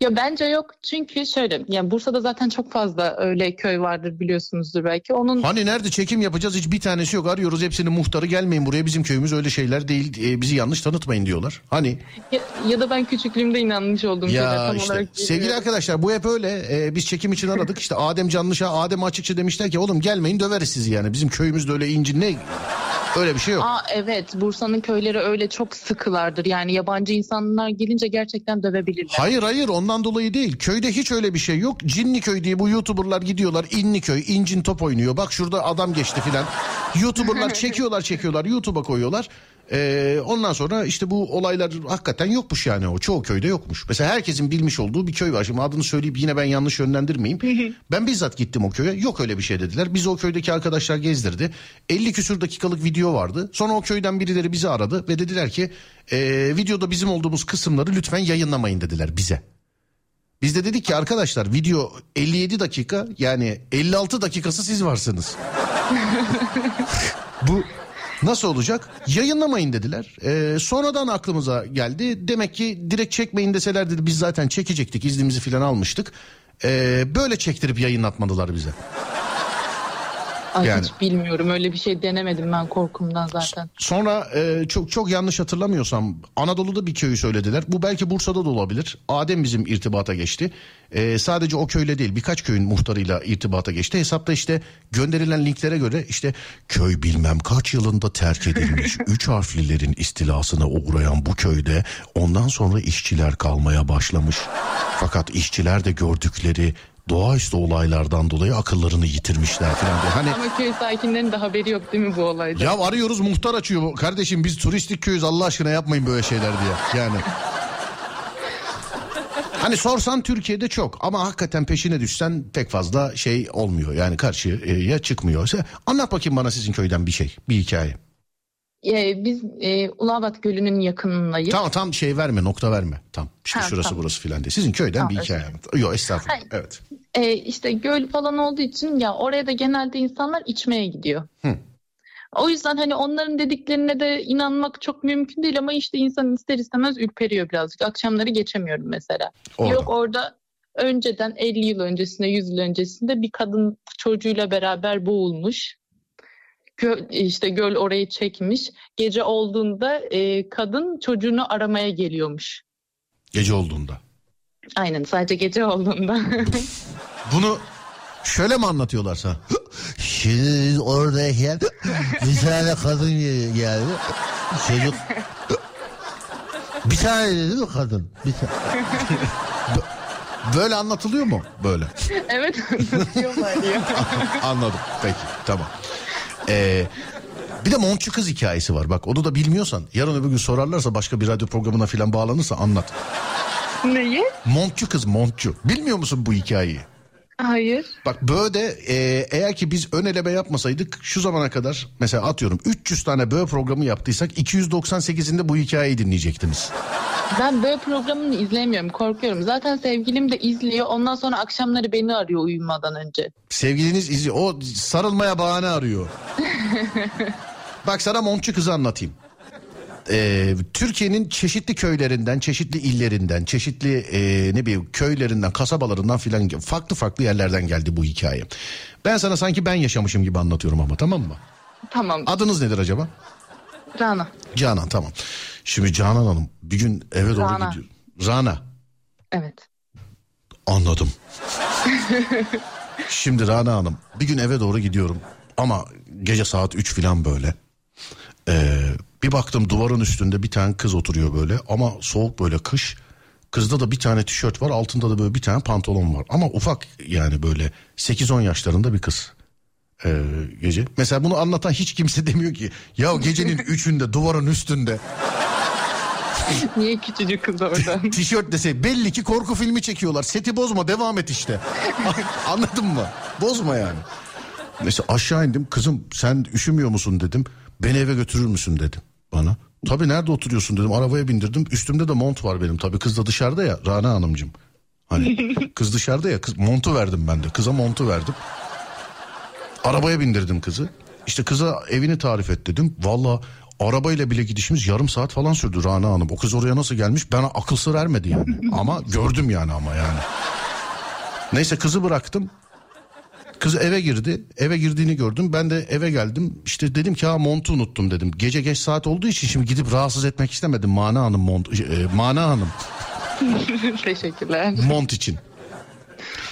Ya 0.00 0.16
bence 0.16 0.44
yok. 0.44 0.70
Çünkü 0.82 1.26
şöyle 1.26 1.62
yani 1.68 1.90
Bursa'da 1.90 2.20
zaten 2.20 2.48
çok 2.48 2.72
fazla 2.72 3.16
öyle 3.16 3.56
köy 3.56 3.80
vardır 3.80 4.20
biliyorsunuzdur 4.20 4.84
belki. 4.84 5.14
Onun 5.14 5.42
Hani 5.42 5.66
nerede 5.66 5.90
çekim 5.90 6.20
yapacağız? 6.20 6.56
Hiç 6.56 6.70
bir 6.70 6.80
tanesi 6.80 7.16
yok. 7.16 7.26
Arıyoruz 7.26 7.62
hepsinin 7.62 7.92
muhtarı 7.92 8.26
gelmeyin 8.26 8.66
buraya. 8.66 8.86
Bizim 8.86 9.02
köyümüz 9.02 9.32
öyle 9.32 9.50
şeyler 9.50 9.88
değil. 9.88 10.32
E, 10.32 10.40
bizi 10.40 10.56
yanlış 10.56 10.80
tanıtmayın 10.80 11.26
diyorlar. 11.26 11.62
Hani 11.70 11.98
ya, 12.32 12.40
ya 12.68 12.80
da 12.80 12.90
ben 12.90 13.04
küçüklüğümde 13.04 13.60
inanmış 13.60 14.04
olduğum 14.04 14.28
şeyler 14.28 14.42
ya 14.42 14.66
tam 14.66 14.76
işte. 14.76 14.92
olarak 14.92 15.08
sevgili 15.12 15.34
bilmiyorum. 15.34 15.58
arkadaşlar 15.58 16.02
bu 16.02 16.12
hep 16.12 16.26
öyle. 16.26 16.66
E, 16.70 16.94
biz 16.94 17.06
çekim 17.06 17.32
için 17.32 17.48
aradık. 17.48 17.78
İşte 17.78 17.94
Adem 17.94 18.28
Canlış'a 18.28 18.72
Adem 18.72 19.04
Açıkçı 19.04 19.36
demişler 19.36 19.70
ki 19.70 19.78
oğlum 19.78 20.00
gelmeyin 20.00 20.40
döveriz 20.40 20.68
sizi 20.68 20.92
yani. 20.92 21.12
Bizim 21.12 21.28
köyümüzde 21.28 21.72
öyle 21.72 21.88
inci 21.88 22.20
ne 22.20 22.34
öyle 23.18 23.34
bir 23.34 23.40
şey 23.40 23.54
yok. 23.54 23.64
Aa 23.64 23.82
evet 23.94 24.34
Bursa'nın 24.34 24.80
köyleri 24.80 25.18
öyle 25.18 25.48
çok 25.48 25.76
sıkılardır. 25.76 26.44
Yani 26.44 26.72
yabancı 26.72 27.12
insanlar 27.12 27.68
gelince 27.68 28.06
gerçekten 28.08 28.62
dövebilirler. 28.62 29.14
Hayır 29.18 29.42
hayır 29.42 29.68
ondan 29.68 30.04
dolayı 30.04 30.34
değil. 30.34 30.56
Köyde 30.58 30.88
hiç 30.88 31.12
öyle 31.12 31.34
bir 31.34 31.38
şey 31.38 31.58
yok. 31.58 31.80
Cinli 31.80 32.20
köy 32.20 32.44
diye 32.44 32.58
bu 32.58 32.68
YouTuber'lar 32.68 33.22
gidiyorlar. 33.22 33.66
İnli 33.70 34.00
köy, 34.00 34.22
incin 34.26 34.62
top 34.62 34.82
oynuyor. 34.82 35.16
Bak 35.16 35.32
şurada 35.32 35.64
adam 35.64 35.94
geçti 35.94 36.20
filan. 36.20 36.44
YouTuber'lar 37.00 37.54
çekiyorlar 37.54 38.00
çekiyorlar 38.00 38.44
YouTube'a 38.44 38.82
koyuyorlar. 38.82 39.28
Ee, 39.72 40.20
ondan 40.24 40.52
sonra 40.52 40.84
işte 40.84 41.10
bu 41.10 41.36
olaylar 41.36 41.72
hakikaten 41.88 42.26
yokmuş 42.26 42.66
yani 42.66 42.88
o. 42.88 42.98
Çoğu 42.98 43.22
köyde 43.22 43.46
yokmuş. 43.46 43.84
Mesela 43.88 44.10
herkesin 44.10 44.50
bilmiş 44.50 44.80
olduğu 44.80 45.06
bir 45.06 45.12
köy 45.12 45.32
var. 45.32 45.44
Şimdi 45.44 45.60
adını 45.60 45.82
söyleyip 45.84 46.18
yine 46.18 46.36
ben 46.36 46.44
yanlış 46.44 46.78
yönlendirmeyeyim. 46.80 47.74
ben 47.90 48.06
bizzat 48.06 48.36
gittim 48.36 48.64
o 48.64 48.70
köye. 48.70 48.92
Yok 48.92 49.20
öyle 49.20 49.38
bir 49.38 49.42
şey 49.42 49.60
dediler. 49.60 49.94
Biz 49.94 50.06
o 50.06 50.16
köydeki 50.16 50.52
arkadaşlar 50.52 50.96
gezdirdi. 50.96 51.50
50 51.88 52.12
küsür 52.12 52.40
dakikalık 52.40 52.84
video 52.84 53.14
vardı. 53.14 53.50
Sonra 53.52 53.72
o 53.72 53.80
köyden 53.80 54.20
birileri 54.20 54.52
bizi 54.52 54.68
aradı 54.68 55.08
ve 55.08 55.18
dediler 55.18 55.50
ki 55.50 55.70
"Ee, 56.12 56.52
videoda 56.56 56.90
bizim 56.90 57.08
olduğumuz 57.08 57.44
kısımları 57.44 57.90
lütfen 57.92 58.18
yayınlamayın 58.18 58.80
dediler 58.80 59.16
bize. 59.16 59.42
Biz 60.42 60.54
de 60.56 60.64
dedik 60.64 60.84
ki 60.84 60.96
arkadaşlar 60.96 61.52
video 61.52 61.92
57 62.16 62.60
dakika 62.60 63.06
yani 63.18 63.60
56 63.72 64.22
dakikası 64.22 64.64
siz 64.64 64.84
varsınız. 64.84 65.36
Bu 67.48 67.62
nasıl 68.22 68.48
olacak? 68.48 68.88
Yayınlamayın 69.06 69.72
dediler. 69.72 70.16
Ee, 70.24 70.58
sonradan 70.58 71.08
aklımıza 71.08 71.66
geldi. 71.66 72.28
Demek 72.28 72.54
ki 72.54 72.78
direkt 72.90 73.12
çekmeyin 73.12 73.54
deseler 73.54 73.90
dedi 73.90 74.06
biz 74.06 74.18
zaten 74.18 74.48
çekecektik 74.48 75.04
iznimizi 75.04 75.40
falan 75.40 75.62
almıştık. 75.62 76.12
Ee, 76.64 77.04
böyle 77.14 77.36
çektirip 77.36 77.80
yayınlatmadılar 77.80 78.54
bize. 78.54 78.70
Ay 80.58 80.66
yani. 80.66 80.82
hiç 80.82 81.00
bilmiyorum 81.00 81.50
öyle 81.50 81.72
bir 81.72 81.78
şey 81.78 82.02
denemedim 82.02 82.52
ben 82.52 82.66
korkumdan 82.66 83.26
zaten. 83.26 83.70
Sonra 83.78 84.26
e, 84.34 84.68
çok 84.68 84.90
çok 84.90 85.10
yanlış 85.10 85.40
hatırlamıyorsam 85.40 86.16
Anadolu'da 86.36 86.86
bir 86.86 86.94
köyü 86.94 87.16
söylediler. 87.16 87.64
Bu 87.68 87.82
belki 87.82 88.10
Bursa'da 88.10 88.44
da 88.44 88.48
olabilir. 88.48 88.98
Adem 89.08 89.44
bizim 89.44 89.66
irtibata 89.66 90.14
geçti. 90.14 90.50
E, 90.92 91.18
sadece 91.18 91.56
o 91.56 91.66
köyle 91.66 91.98
değil 91.98 92.16
birkaç 92.16 92.44
köyün 92.44 92.64
muhtarıyla 92.64 93.20
irtibata 93.24 93.72
geçti. 93.72 93.98
Hesapta 93.98 94.32
işte 94.32 94.62
gönderilen 94.90 95.46
linklere 95.46 95.78
göre 95.78 96.04
işte 96.08 96.34
köy 96.68 97.02
bilmem 97.02 97.38
kaç 97.38 97.74
yılında 97.74 98.12
terk 98.12 98.46
edilmiş. 98.46 98.96
üç 99.06 99.28
harflilerin 99.28 99.94
istilasına 99.96 100.66
uğrayan 100.66 101.26
bu 101.26 101.34
köyde 101.34 101.84
ondan 102.14 102.48
sonra 102.48 102.80
işçiler 102.80 103.36
kalmaya 103.36 103.88
başlamış. 103.88 104.36
Fakat 105.00 105.30
işçiler 105.30 105.84
de 105.84 105.92
gördükleri 105.92 106.74
doğaüstü 107.08 107.56
olaylardan 107.56 108.30
dolayı 108.30 108.56
akıllarını 108.56 109.06
yitirmişler 109.06 109.74
falan 109.74 110.02
diye. 110.02 110.10
Hani 110.10 110.30
Ama 110.34 110.56
köy 110.56 110.72
sakinlerinin 110.72 111.32
de 111.32 111.36
haberi 111.36 111.70
yok 111.70 111.92
değil 111.92 112.04
mi 112.04 112.16
bu 112.16 112.22
olayda? 112.22 112.64
ya 112.64 112.78
arıyoruz 112.78 113.20
muhtar 113.20 113.54
açıyor. 113.54 113.96
Kardeşim 113.96 114.44
biz 114.44 114.56
turistik 114.56 115.02
köyüz 115.02 115.24
Allah 115.24 115.44
aşkına 115.44 115.70
yapmayın 115.70 116.06
böyle 116.06 116.22
şeyler 116.22 116.52
diye. 116.52 117.02
Yani. 117.04 117.16
Hani 119.52 119.76
sorsan 119.76 120.22
Türkiye'de 120.22 120.68
çok 120.68 120.98
ama 121.00 121.20
hakikaten 121.26 121.64
peşine 121.66 122.00
düşsen 122.00 122.44
pek 122.54 122.70
fazla 122.70 123.16
şey 123.16 123.48
olmuyor. 123.52 123.92
Yani 123.94 124.16
karşıya 124.16 124.98
çıkmıyor. 124.98 125.50
Anlat 125.86 126.12
bakayım 126.12 126.36
bana 126.36 126.50
sizin 126.50 126.72
köyden 126.72 127.06
bir 127.06 127.12
şey, 127.12 127.36
bir 127.48 127.54
hikaye. 127.56 127.96
Ee, 128.86 129.24
biz 129.24 129.42
e, 129.60 129.90
Ulabat 129.90 130.42
Gölü'nün 130.42 130.80
yakınındayız. 130.80 131.50
Tamam 131.50 131.70
tam 131.70 131.94
şey 131.94 132.16
verme, 132.16 132.44
nokta 132.44 132.72
verme. 132.72 133.00
Tam 133.12 133.28
işte 133.46 133.60
Ha, 133.60 133.66
şurası 133.68 133.88
tamam. 133.88 134.02
burası 134.02 134.20
filan 134.20 134.44
diye. 134.44 134.50
Sizin 134.50 134.72
köyden 134.72 134.98
Tamam, 134.98 135.10
bir 135.16 135.20
hikaye 135.22 135.44
anlat. 135.44 135.66
Yok 135.76 135.94
estağfurullah. 135.94 136.34
Hayır. 136.38 136.48
Evet. 136.52 136.80
Ee, 137.14 137.32
işte 137.32 137.72
göl 137.72 138.06
falan 138.06 138.38
olduğu 138.38 138.62
için 138.62 138.98
ya 138.98 139.14
oraya 139.14 139.46
da 139.46 139.52
genelde 139.52 139.98
insanlar 139.98 140.42
içmeye 140.46 140.86
gidiyor. 140.86 141.28
Hı. 141.42 141.58
O 142.32 142.48
yüzden 142.48 142.76
hani 142.76 142.94
onların 142.94 143.38
dediklerine 143.38 144.00
de 144.00 144.22
inanmak 144.22 144.80
çok 144.80 145.04
mümkün 145.04 145.42
değil 145.42 145.58
ama 145.58 145.72
işte 145.72 145.98
insan 145.98 146.34
ister 146.34 146.58
istemez 146.58 146.98
ürperiyor 146.98 147.50
birazcık. 147.50 147.82
Akşamları 147.82 148.30
geçemiyorum 148.30 148.88
mesela. 148.88 149.30
Orada. 149.58 149.74
Yok 149.74 149.88
orada 149.88 150.38
önceden 150.74 151.34
50 151.36 151.66
yıl 151.66 151.80
öncesinde 151.80 152.28
100 152.28 152.50
yıl 152.50 152.58
öncesinde 152.58 153.22
bir 153.22 153.30
kadın 153.30 153.78
çocuğuyla 153.98 154.50
beraber 154.50 155.06
boğulmuş. 155.06 155.76
Göl, 156.76 156.98
işte 157.10 157.48
göl 157.48 157.76
orayı 157.76 158.08
çekmiş. 158.08 158.70
Gece 158.96 159.24
olduğunda 159.24 159.98
e, 159.98 160.48
kadın 160.48 160.98
çocuğunu 160.98 161.52
aramaya 161.52 161.90
geliyormuş. 161.90 162.62
Gece 163.32 163.54
olduğunda. 163.54 163.92
Aynen 164.76 165.04
sadece 165.04 165.34
gece 165.34 165.64
olduğunda. 165.64 166.20
Bunu 167.32 167.58
şöyle 168.24 168.56
mi 168.56 168.66
anlatıyorlar 168.66 169.14
sana? 169.14 169.36
Şimdi 169.98 170.80
oradayken 170.80 171.60
bir 172.26 172.36
tane 172.40 172.74
kadın 172.74 173.10
geldi. 173.54 173.84
Çocuk 174.68 174.94
bir 176.84 176.96
tane 176.96 177.36
dedi 177.36 177.54
mi 177.54 177.66
kadın? 177.72 178.10
Bir 178.24 178.32
tane. 178.32 178.52
Böyle 180.56 180.74
anlatılıyor 180.74 181.24
mu? 181.24 181.42
Böyle. 181.64 181.84
evet 182.28 182.56
anlatıyorlar 182.92 183.50
ya. 183.72 183.82
Anladım. 184.42 184.78
Peki 185.02 185.16
tamam. 185.46 185.66
Ee, 186.48 186.86
bir 187.64 187.70
de 187.72 187.76
Montçu 187.76 188.12
kız 188.12 188.28
hikayesi 188.28 188.74
var. 188.74 188.90
Bak 188.90 189.06
onu 189.08 189.24
da 189.24 189.34
bilmiyorsan 189.34 189.82
yarın 189.94 190.20
öbür 190.20 190.28
gün 190.28 190.36
sorarlarsa 190.36 190.94
başka 190.94 191.20
bir 191.20 191.28
radyo 191.28 191.46
programına 191.48 191.86
falan 191.86 192.12
bağlanırsa 192.12 192.56
anlat. 192.56 192.92
Neyi? 193.84 194.24
Montçu 194.44 194.88
kız 194.88 195.04
Montçu. 195.04 195.54
Bilmiyor 195.64 195.96
musun 195.96 196.26
bu 196.26 196.32
hikayeyi? 196.32 196.80
Hayır. 197.42 197.86
Bak 198.06 198.22
böyle 198.22 198.60
e, 198.86 199.26
eğer 199.30 199.56
ki 199.56 199.70
biz 199.70 199.88
ön 199.94 200.04
eleme 200.04 200.30
yapmasaydık 200.30 200.98
şu 201.02 201.20
zamana 201.20 201.50
kadar 201.50 201.88
mesela 202.00 202.22
atıyorum 202.22 202.58
300 202.64 203.04
tane 203.04 203.30
böğ 203.30 203.46
programı 203.46 203.84
yaptıysak 203.84 204.38
298'inde 204.38 205.48
bu 205.48 205.56
hikayeyi 205.56 205.98
dinleyecektiniz. 205.98 206.70
Ben 207.40 207.62
böyle 207.62 207.76
programını 207.76 208.34
izleyemiyorum 208.34 208.88
korkuyorum. 208.88 209.42
Zaten 209.42 209.76
sevgilim 209.76 210.32
de 210.32 210.38
izliyor. 210.38 210.86
Ondan 210.86 211.14
sonra 211.14 211.38
akşamları 211.38 211.92
beni 211.92 212.16
arıyor 212.16 212.40
uyumadan 212.44 212.94
önce. 212.94 213.30
Sevgiliniz 213.48 214.10
izliyor. 214.10 214.36
O 214.38 214.60
sarılmaya 214.74 215.38
bahane 215.38 215.66
arıyor. 215.66 216.08
Bak 217.86 218.02
sana 218.02 218.22
Montçu 218.22 218.54
kızı 218.54 218.72
anlatayım. 218.72 219.14
Ee, 220.10 220.56
Türkiye'nin 220.74 221.28
çeşitli 221.28 221.74
köylerinden, 221.74 222.38
çeşitli 222.38 222.78
illerinden, 222.78 223.44
çeşitli 223.44 223.98
e, 223.98 224.50
ne 224.54 224.66
bileyim 224.66 224.88
köylerinden, 224.92 225.52
kasabalarından 225.52 226.18
filan 226.18 226.48
farklı 226.48 226.96
farklı 226.96 227.24
yerlerden 227.24 227.66
geldi 227.66 227.96
bu 227.96 228.04
hikaye. 228.04 228.42
Ben 229.04 229.16
sana 229.16 229.36
sanki 229.36 229.66
ben 229.66 229.74
yaşamışım 229.74 230.22
gibi 230.24 230.38
anlatıyorum 230.38 230.80
ama 230.80 230.96
tamam 230.96 231.20
mı? 231.20 231.36
Tamam. 231.90 232.22
Adınız 232.26 232.62
nedir 232.62 232.78
acaba? 232.78 233.08
Rana. 234.00 234.28
Canan 234.56 234.88
tamam. 234.88 235.12
Şimdi 235.64 235.92
Canan 235.92 236.26
Hanım 236.26 236.48
bir 236.62 236.78
gün 236.78 237.04
eve 237.12 237.30
doğru 237.36 237.40
Rana. 237.40 237.68
gidiyor. 237.68 237.84
Rana. 238.26 238.62
Evet. 239.32 239.54
Anladım. 240.66 241.12
Şimdi 243.08 243.46
Rana 243.46 243.72
Hanım 243.74 243.98
bir 244.20 244.26
gün 244.26 244.38
eve 244.38 244.60
doğru 244.60 244.78
gidiyorum 244.78 245.18
ama 245.56 245.84
gece 246.22 246.44
saat 246.44 246.74
3 246.74 246.94
falan 246.94 247.24
böyle. 247.24 247.54
Ee, 248.48 248.78
bir 249.22 249.32
baktım 249.32 249.68
duvarın 249.68 250.00
üstünde 250.00 250.42
bir 250.42 250.50
tane 250.50 250.74
kız 250.74 250.94
oturuyor 250.94 251.34
böyle 251.34 251.58
ama 251.68 251.92
soğuk 252.00 252.40
böyle 252.40 252.58
kış. 252.58 252.96
Kızda 253.50 253.80
da 253.80 253.90
bir 253.90 253.98
tane 253.98 254.24
tişört 254.24 254.62
var 254.62 254.70
altında 254.70 255.10
da 255.10 255.18
böyle 255.18 255.34
bir 255.34 255.42
tane 255.42 255.62
pantolon 255.62 256.14
var. 256.14 256.24
Ama 256.28 256.46
ufak 256.46 256.86
yani 257.06 257.42
böyle 257.42 257.72
8-10 257.96 258.42
yaşlarında 258.42 258.94
bir 258.94 258.98
kız. 258.98 259.32
Ee, 260.04 260.22
gece. 260.60 260.84
Mesela 260.96 261.24
bunu 261.24 261.36
anlatan 261.36 261.70
hiç 261.70 261.94
kimse 261.94 262.26
demiyor 262.26 262.54
ki 262.54 262.70
ya 262.96 263.16
gecenin 263.16 263.58
üçünde 263.66 264.12
duvarın 264.12 264.46
üstünde 264.46 264.98
Niye 266.76 266.96
küçücük 266.96 267.42
kız 267.42 267.62
orada? 267.62 268.10
tişört 268.10 268.52
dese 268.52 268.84
belli 268.84 269.12
ki 269.12 269.22
korku 269.24 269.54
filmi 269.54 269.82
çekiyorlar. 269.82 270.22
Seti 270.22 270.56
bozma 270.56 270.88
devam 270.88 271.18
et 271.18 271.30
işte. 271.30 271.60
Anladın 272.46 272.86
mı? 272.86 273.06
Bozma 273.40 273.76
yani. 273.76 273.98
Mesela 274.84 275.04
aşağı 275.08 275.46
indim 275.46 275.66
kızım 275.70 276.04
sen 276.12 276.46
üşümüyor 276.52 276.88
musun 276.88 277.20
dedim. 277.20 277.44
Beni 277.82 277.98
eve 277.98 278.14
götürür 278.14 278.46
müsün 278.46 278.78
dedim 278.78 279.00
bana. 279.32 279.56
Tabii 279.86 280.08
nerede 280.08 280.32
oturuyorsun 280.32 280.76
dedim 280.76 280.92
arabaya 280.92 281.28
bindirdim. 281.28 281.64
Üstümde 281.70 282.08
de 282.08 282.12
mont 282.12 282.44
var 282.44 282.62
benim 282.62 282.76
tabii 282.76 282.98
kız 282.98 283.16
da 283.18 283.26
dışarıda 283.26 283.64
ya 283.64 283.78
Rana 283.86 284.10
Hanımcığım. 284.10 284.50
Hani 285.06 285.54
kız 285.74 285.94
dışarıda 285.94 286.30
ya 286.30 286.40
kız, 286.40 286.58
montu 286.58 286.94
verdim 286.94 287.24
ben 287.28 287.42
de 287.42 287.48
kıza 287.48 287.72
montu 287.72 288.08
verdim. 288.08 288.34
Arabaya 289.84 290.20
bindirdim 290.20 290.60
kızı. 290.60 290.88
İşte 291.26 291.42
kıza 291.42 291.82
evini 291.90 292.18
tarif 292.18 292.50
et 292.50 292.66
dedim. 292.66 292.96
Valla 292.98 293.40
arabayla 293.80 294.30
bile 294.30 294.44
gidişimiz 294.44 294.86
yarım 294.86 295.08
saat 295.08 295.32
falan 295.32 295.52
sürdü 295.52 295.84
Rana 295.84 296.10
Hanım. 296.10 296.28
O 296.30 296.36
kız 296.36 296.54
oraya 296.54 296.76
nasıl 296.76 296.94
gelmiş 296.94 297.32
bana 297.32 297.46
akıl 297.46 297.76
sır 297.76 297.94
ermedi 297.94 298.28
yani. 298.28 298.58
ama 298.72 299.00
gördüm 299.12 299.50
yani 299.50 299.72
ama 299.72 299.94
yani. 299.94 300.18
Neyse 301.52 301.76
kızı 301.76 302.04
bıraktım. 302.04 302.50
Kız 303.60 303.74
eve 303.74 304.00
girdi. 304.00 304.42
Eve 304.56 304.78
girdiğini 304.78 305.16
gördüm. 305.16 305.52
Ben 305.52 305.70
de 305.70 305.86
eve 305.90 306.10
geldim. 306.10 306.54
İşte 306.66 306.94
dedim 306.94 307.14
ki 307.14 307.26
ha 307.26 307.38
montu 307.38 307.72
unuttum 307.72 308.10
dedim. 308.10 308.30
Gece 308.36 308.60
geç 308.62 308.78
saat 308.78 309.06
olduğu 309.06 309.28
için 309.28 309.48
şimdi 309.48 309.66
gidip 309.66 309.92
rahatsız 309.92 310.24
etmek 310.24 310.50
istemedim. 310.50 310.90
Mana 310.90 311.22
Hanım 311.22 311.40
mont, 311.40 311.80
e, 311.80 312.06
Mana 312.14 312.48
Hanım 312.48 312.68
Teşekkürler. 314.04 314.74
mont 314.86 315.12
için. 315.12 315.38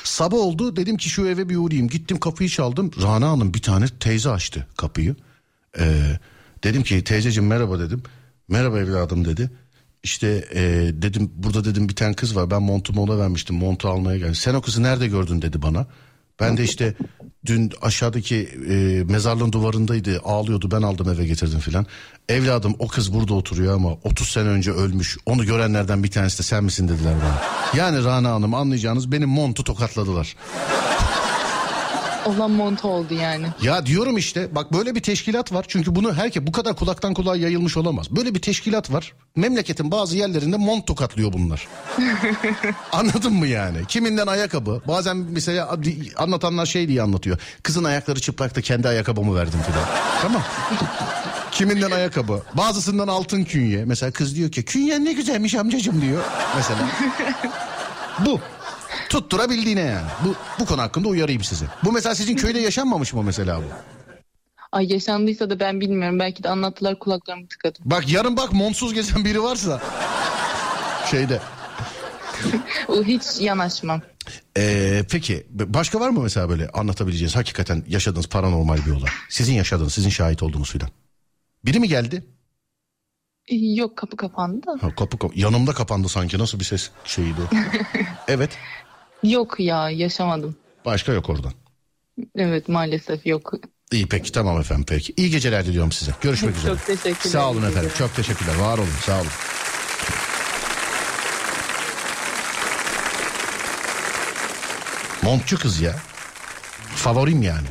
Sabah 0.04 0.36
oldu 0.36 0.76
dedim 0.76 0.96
ki 0.96 1.09
şu 1.09 1.26
eve 1.26 1.48
bir 1.48 1.57
uğrayayım. 1.57 1.88
Gittim 1.88 2.20
kapıyı 2.20 2.48
çaldım. 2.48 2.90
Rana 3.02 3.28
Hanım 3.30 3.54
bir 3.54 3.62
tane 3.62 3.86
teyze 4.00 4.30
açtı 4.30 4.66
kapıyı. 4.76 5.16
Ee, 5.78 6.18
dedim 6.64 6.82
ki 6.82 7.04
teyzeciğim 7.04 7.48
merhaba 7.48 7.78
dedim. 7.80 8.02
Merhaba 8.48 8.78
evladım 8.78 9.24
dedi. 9.24 9.50
İşte 10.02 10.44
e, 10.54 10.61
dedim 11.02 11.30
burada 11.36 11.64
dedim 11.64 11.88
bir 11.88 11.96
tane 11.96 12.14
kız 12.14 12.36
var 12.36 12.50
ben 12.50 12.62
montumu 12.62 13.02
ona 13.02 13.18
vermiştim 13.18 13.57
montu 13.57 13.88
almaya 13.88 14.18
geldi. 14.18 14.34
Sen 14.34 14.54
o 14.54 14.61
kızı 14.61 14.82
nerede 14.82 15.07
gördün 15.09 15.42
dedi 15.42 15.62
bana. 15.62 15.86
Ben 16.41 16.57
de 16.57 16.64
işte 16.64 16.95
dün 17.47 17.72
aşağıdaki 17.82 18.37
e, 18.70 19.05
mezarlığın 19.12 19.53
duvarındaydı 19.53 20.20
ağlıyordu 20.24 20.70
ben 20.70 20.82
aldım 20.82 21.09
eve 21.09 21.26
getirdim 21.26 21.59
filan. 21.59 21.87
Evladım 22.28 22.76
o 22.78 22.89
kız 22.89 23.14
burada 23.14 23.34
oturuyor 23.34 23.74
ama 23.74 23.93
30 23.93 24.28
sene 24.28 24.49
önce 24.49 24.72
ölmüş. 24.72 25.18
Onu 25.26 25.45
görenlerden 25.47 26.03
bir 26.03 26.11
tanesi 26.11 26.39
de 26.39 26.43
sen 26.43 26.64
misin 26.64 26.89
dediler 26.89 27.14
bana. 27.22 27.43
Yani 27.80 28.05
Rana 28.05 28.30
Hanım 28.30 28.55
anlayacağınız 28.55 29.12
benim 29.12 29.28
montu 29.28 29.64
tokatladılar. 29.64 30.37
Olan 32.27 32.51
montu 32.51 32.89
oldu 32.89 33.14
yani. 33.14 33.47
Ya 33.62 33.87
diyorum 33.87 34.16
işte 34.16 34.55
bak 34.55 34.72
böyle 34.72 34.95
bir 34.95 35.03
teşkilat 35.03 35.53
var. 35.53 35.64
Çünkü 35.68 35.95
bunu 35.95 36.14
herkes 36.14 36.43
bu 36.47 36.53
kadar 36.53 36.77
kulaktan 36.77 37.14
kulağa 37.14 37.37
yayılmış 37.37 37.77
olamaz. 37.77 38.11
Böyle 38.11 38.35
bir 38.35 38.43
teşkilat 38.43 38.93
var. 38.93 39.12
Memleketin 39.37 39.91
bazı 39.91 40.16
yerlerinde 40.16 40.57
mont 40.57 40.87
tokatlıyor 40.87 41.33
bunlar. 41.33 41.68
Anladın 42.93 43.33
mı 43.33 43.47
yani? 43.47 43.79
Kiminden 43.89 44.27
ayakkabı. 44.27 44.83
Bazen 44.89 45.16
mesela 45.16 45.77
anlatanlar 46.16 46.66
şey 46.66 46.89
diye 46.89 47.03
anlatıyor. 47.03 47.39
Kızın 47.62 47.85
ayakları 47.85 48.20
çıplaktı 48.20 48.62
kendi 48.62 48.89
ayakkabımı 48.89 49.37
verdim 49.37 49.61
filan. 49.66 49.85
tamam. 50.22 50.43
Kiminden 51.51 51.91
ayakkabı. 51.91 52.43
Bazısından 52.55 53.09
altın 53.09 53.45
künye. 53.45 53.85
Mesela 53.85 54.12
kız 54.12 54.37
diyor 54.37 54.51
ki 54.51 54.64
künyen 54.64 55.05
ne 55.05 55.12
güzelmiş 55.12 55.55
amcacım 55.55 56.03
diyor. 56.03 56.22
Mesela. 56.57 56.79
Bu. 58.27 58.41
Tutturabildiğine 59.09 59.80
yani. 59.80 60.07
Bu, 60.24 60.34
bu 60.61 60.66
konu 60.66 60.82
hakkında 60.82 61.09
uyarayım 61.09 61.44
sizi. 61.44 61.64
Bu 61.84 61.92
mesela 61.92 62.14
sizin 62.14 62.36
köyde 62.36 62.59
yaşanmamış 62.59 63.12
mı 63.12 63.22
mesela 63.22 63.59
bu? 63.59 63.64
Ay 64.72 64.92
yaşandıysa 64.92 65.51
da 65.51 65.61
ben 65.61 65.80
bilmiyorum. 65.80 66.18
Belki 66.18 66.42
de 66.42 66.49
anlattılar 66.49 66.99
kulaklarımı 66.99 67.49
tıkadım. 67.49 67.82
Bak 67.84 68.09
yarın 68.09 68.36
bak 68.36 68.53
montsuz 68.53 68.94
gezen 68.94 69.24
biri 69.24 69.42
varsa 69.42 69.82
şeyde. 71.11 71.40
O 72.88 73.03
hiç 73.05 73.22
yanaşmam. 73.40 74.03
Ee, 74.59 75.03
peki 75.11 75.47
başka 75.51 76.01
var 76.01 76.11
mı 76.11 76.20
mesela 76.22 76.49
böyle 76.49 76.68
anlatabileceğiniz 76.68 77.36
hakikaten 77.36 77.84
yaşadığınız 77.88 78.26
paranormal 78.26 78.76
bir 78.86 78.90
olay? 78.90 79.11
Sizin 79.28 79.55
yaşadığınız, 79.55 79.94
sizin 79.94 80.11
şahit 80.11 80.42
olduğunuz 80.42 80.70
filan. 80.70 80.90
Biri 81.64 81.80
mi 81.80 81.88
geldi? 81.88 82.24
Yok 83.51 83.97
kapı 83.97 84.16
kapandı 84.16 84.66
da. 84.66 84.78
Ha, 84.80 84.94
kapı 84.94 85.18
kap- 85.18 85.36
yanımda 85.36 85.72
kapandı 85.72 86.09
sanki 86.09 86.38
nasıl 86.38 86.61
bir 86.61 86.64
ses 86.64 86.90
şeyiydi 87.05 87.40
o? 87.40 87.57
evet 88.28 88.51
Yok 89.22 89.60
ya 89.60 89.90
yaşamadım. 89.90 90.56
başka 90.84 91.12
yok 91.12 91.30
oradan. 91.30 91.52
Evet 92.36 92.68
maalesef 92.68 93.26
yok. 93.26 93.52
İyi 93.92 94.06
peki 94.08 94.32
tamam 94.32 94.60
efendim 94.60 94.84
peki. 94.88 95.14
İyi 95.16 95.30
geceler 95.30 95.66
diliyorum 95.66 95.92
size. 95.92 96.12
Görüşmek 96.20 96.56
üzere. 96.56 96.74
Çok 96.74 96.86
teşekkürler. 96.86 97.30
Sağ 97.32 97.50
olun 97.50 97.62
efendim. 97.62 97.90
Çok 97.98 98.16
teşekkürler. 98.16 98.54
Var 98.56 98.78
olun. 98.78 98.88
Sağ 99.06 99.20
olun. 99.20 99.30
Montçu 105.22 105.58
kız 105.58 105.80
ya. 105.80 105.96
Favorim 106.96 107.42
yani. 107.42 107.66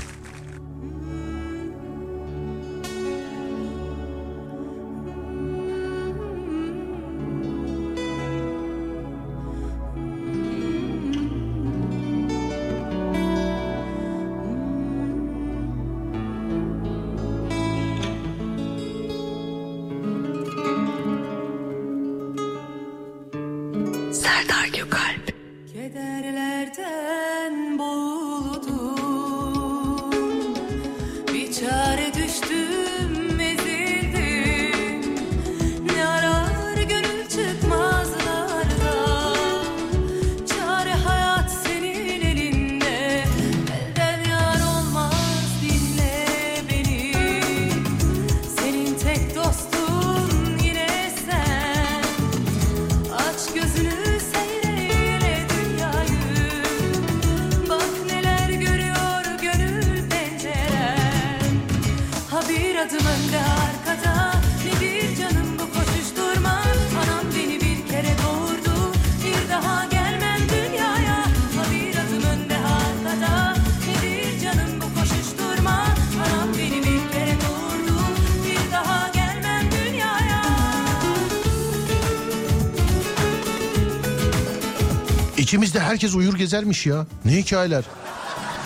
İçimizde 85.38 85.79
herkes 85.79 86.15
uyur 86.15 86.38
gezermiş 86.38 86.86
ya. 86.86 87.05
Ne 87.25 87.31
hikayeler. 87.31 87.83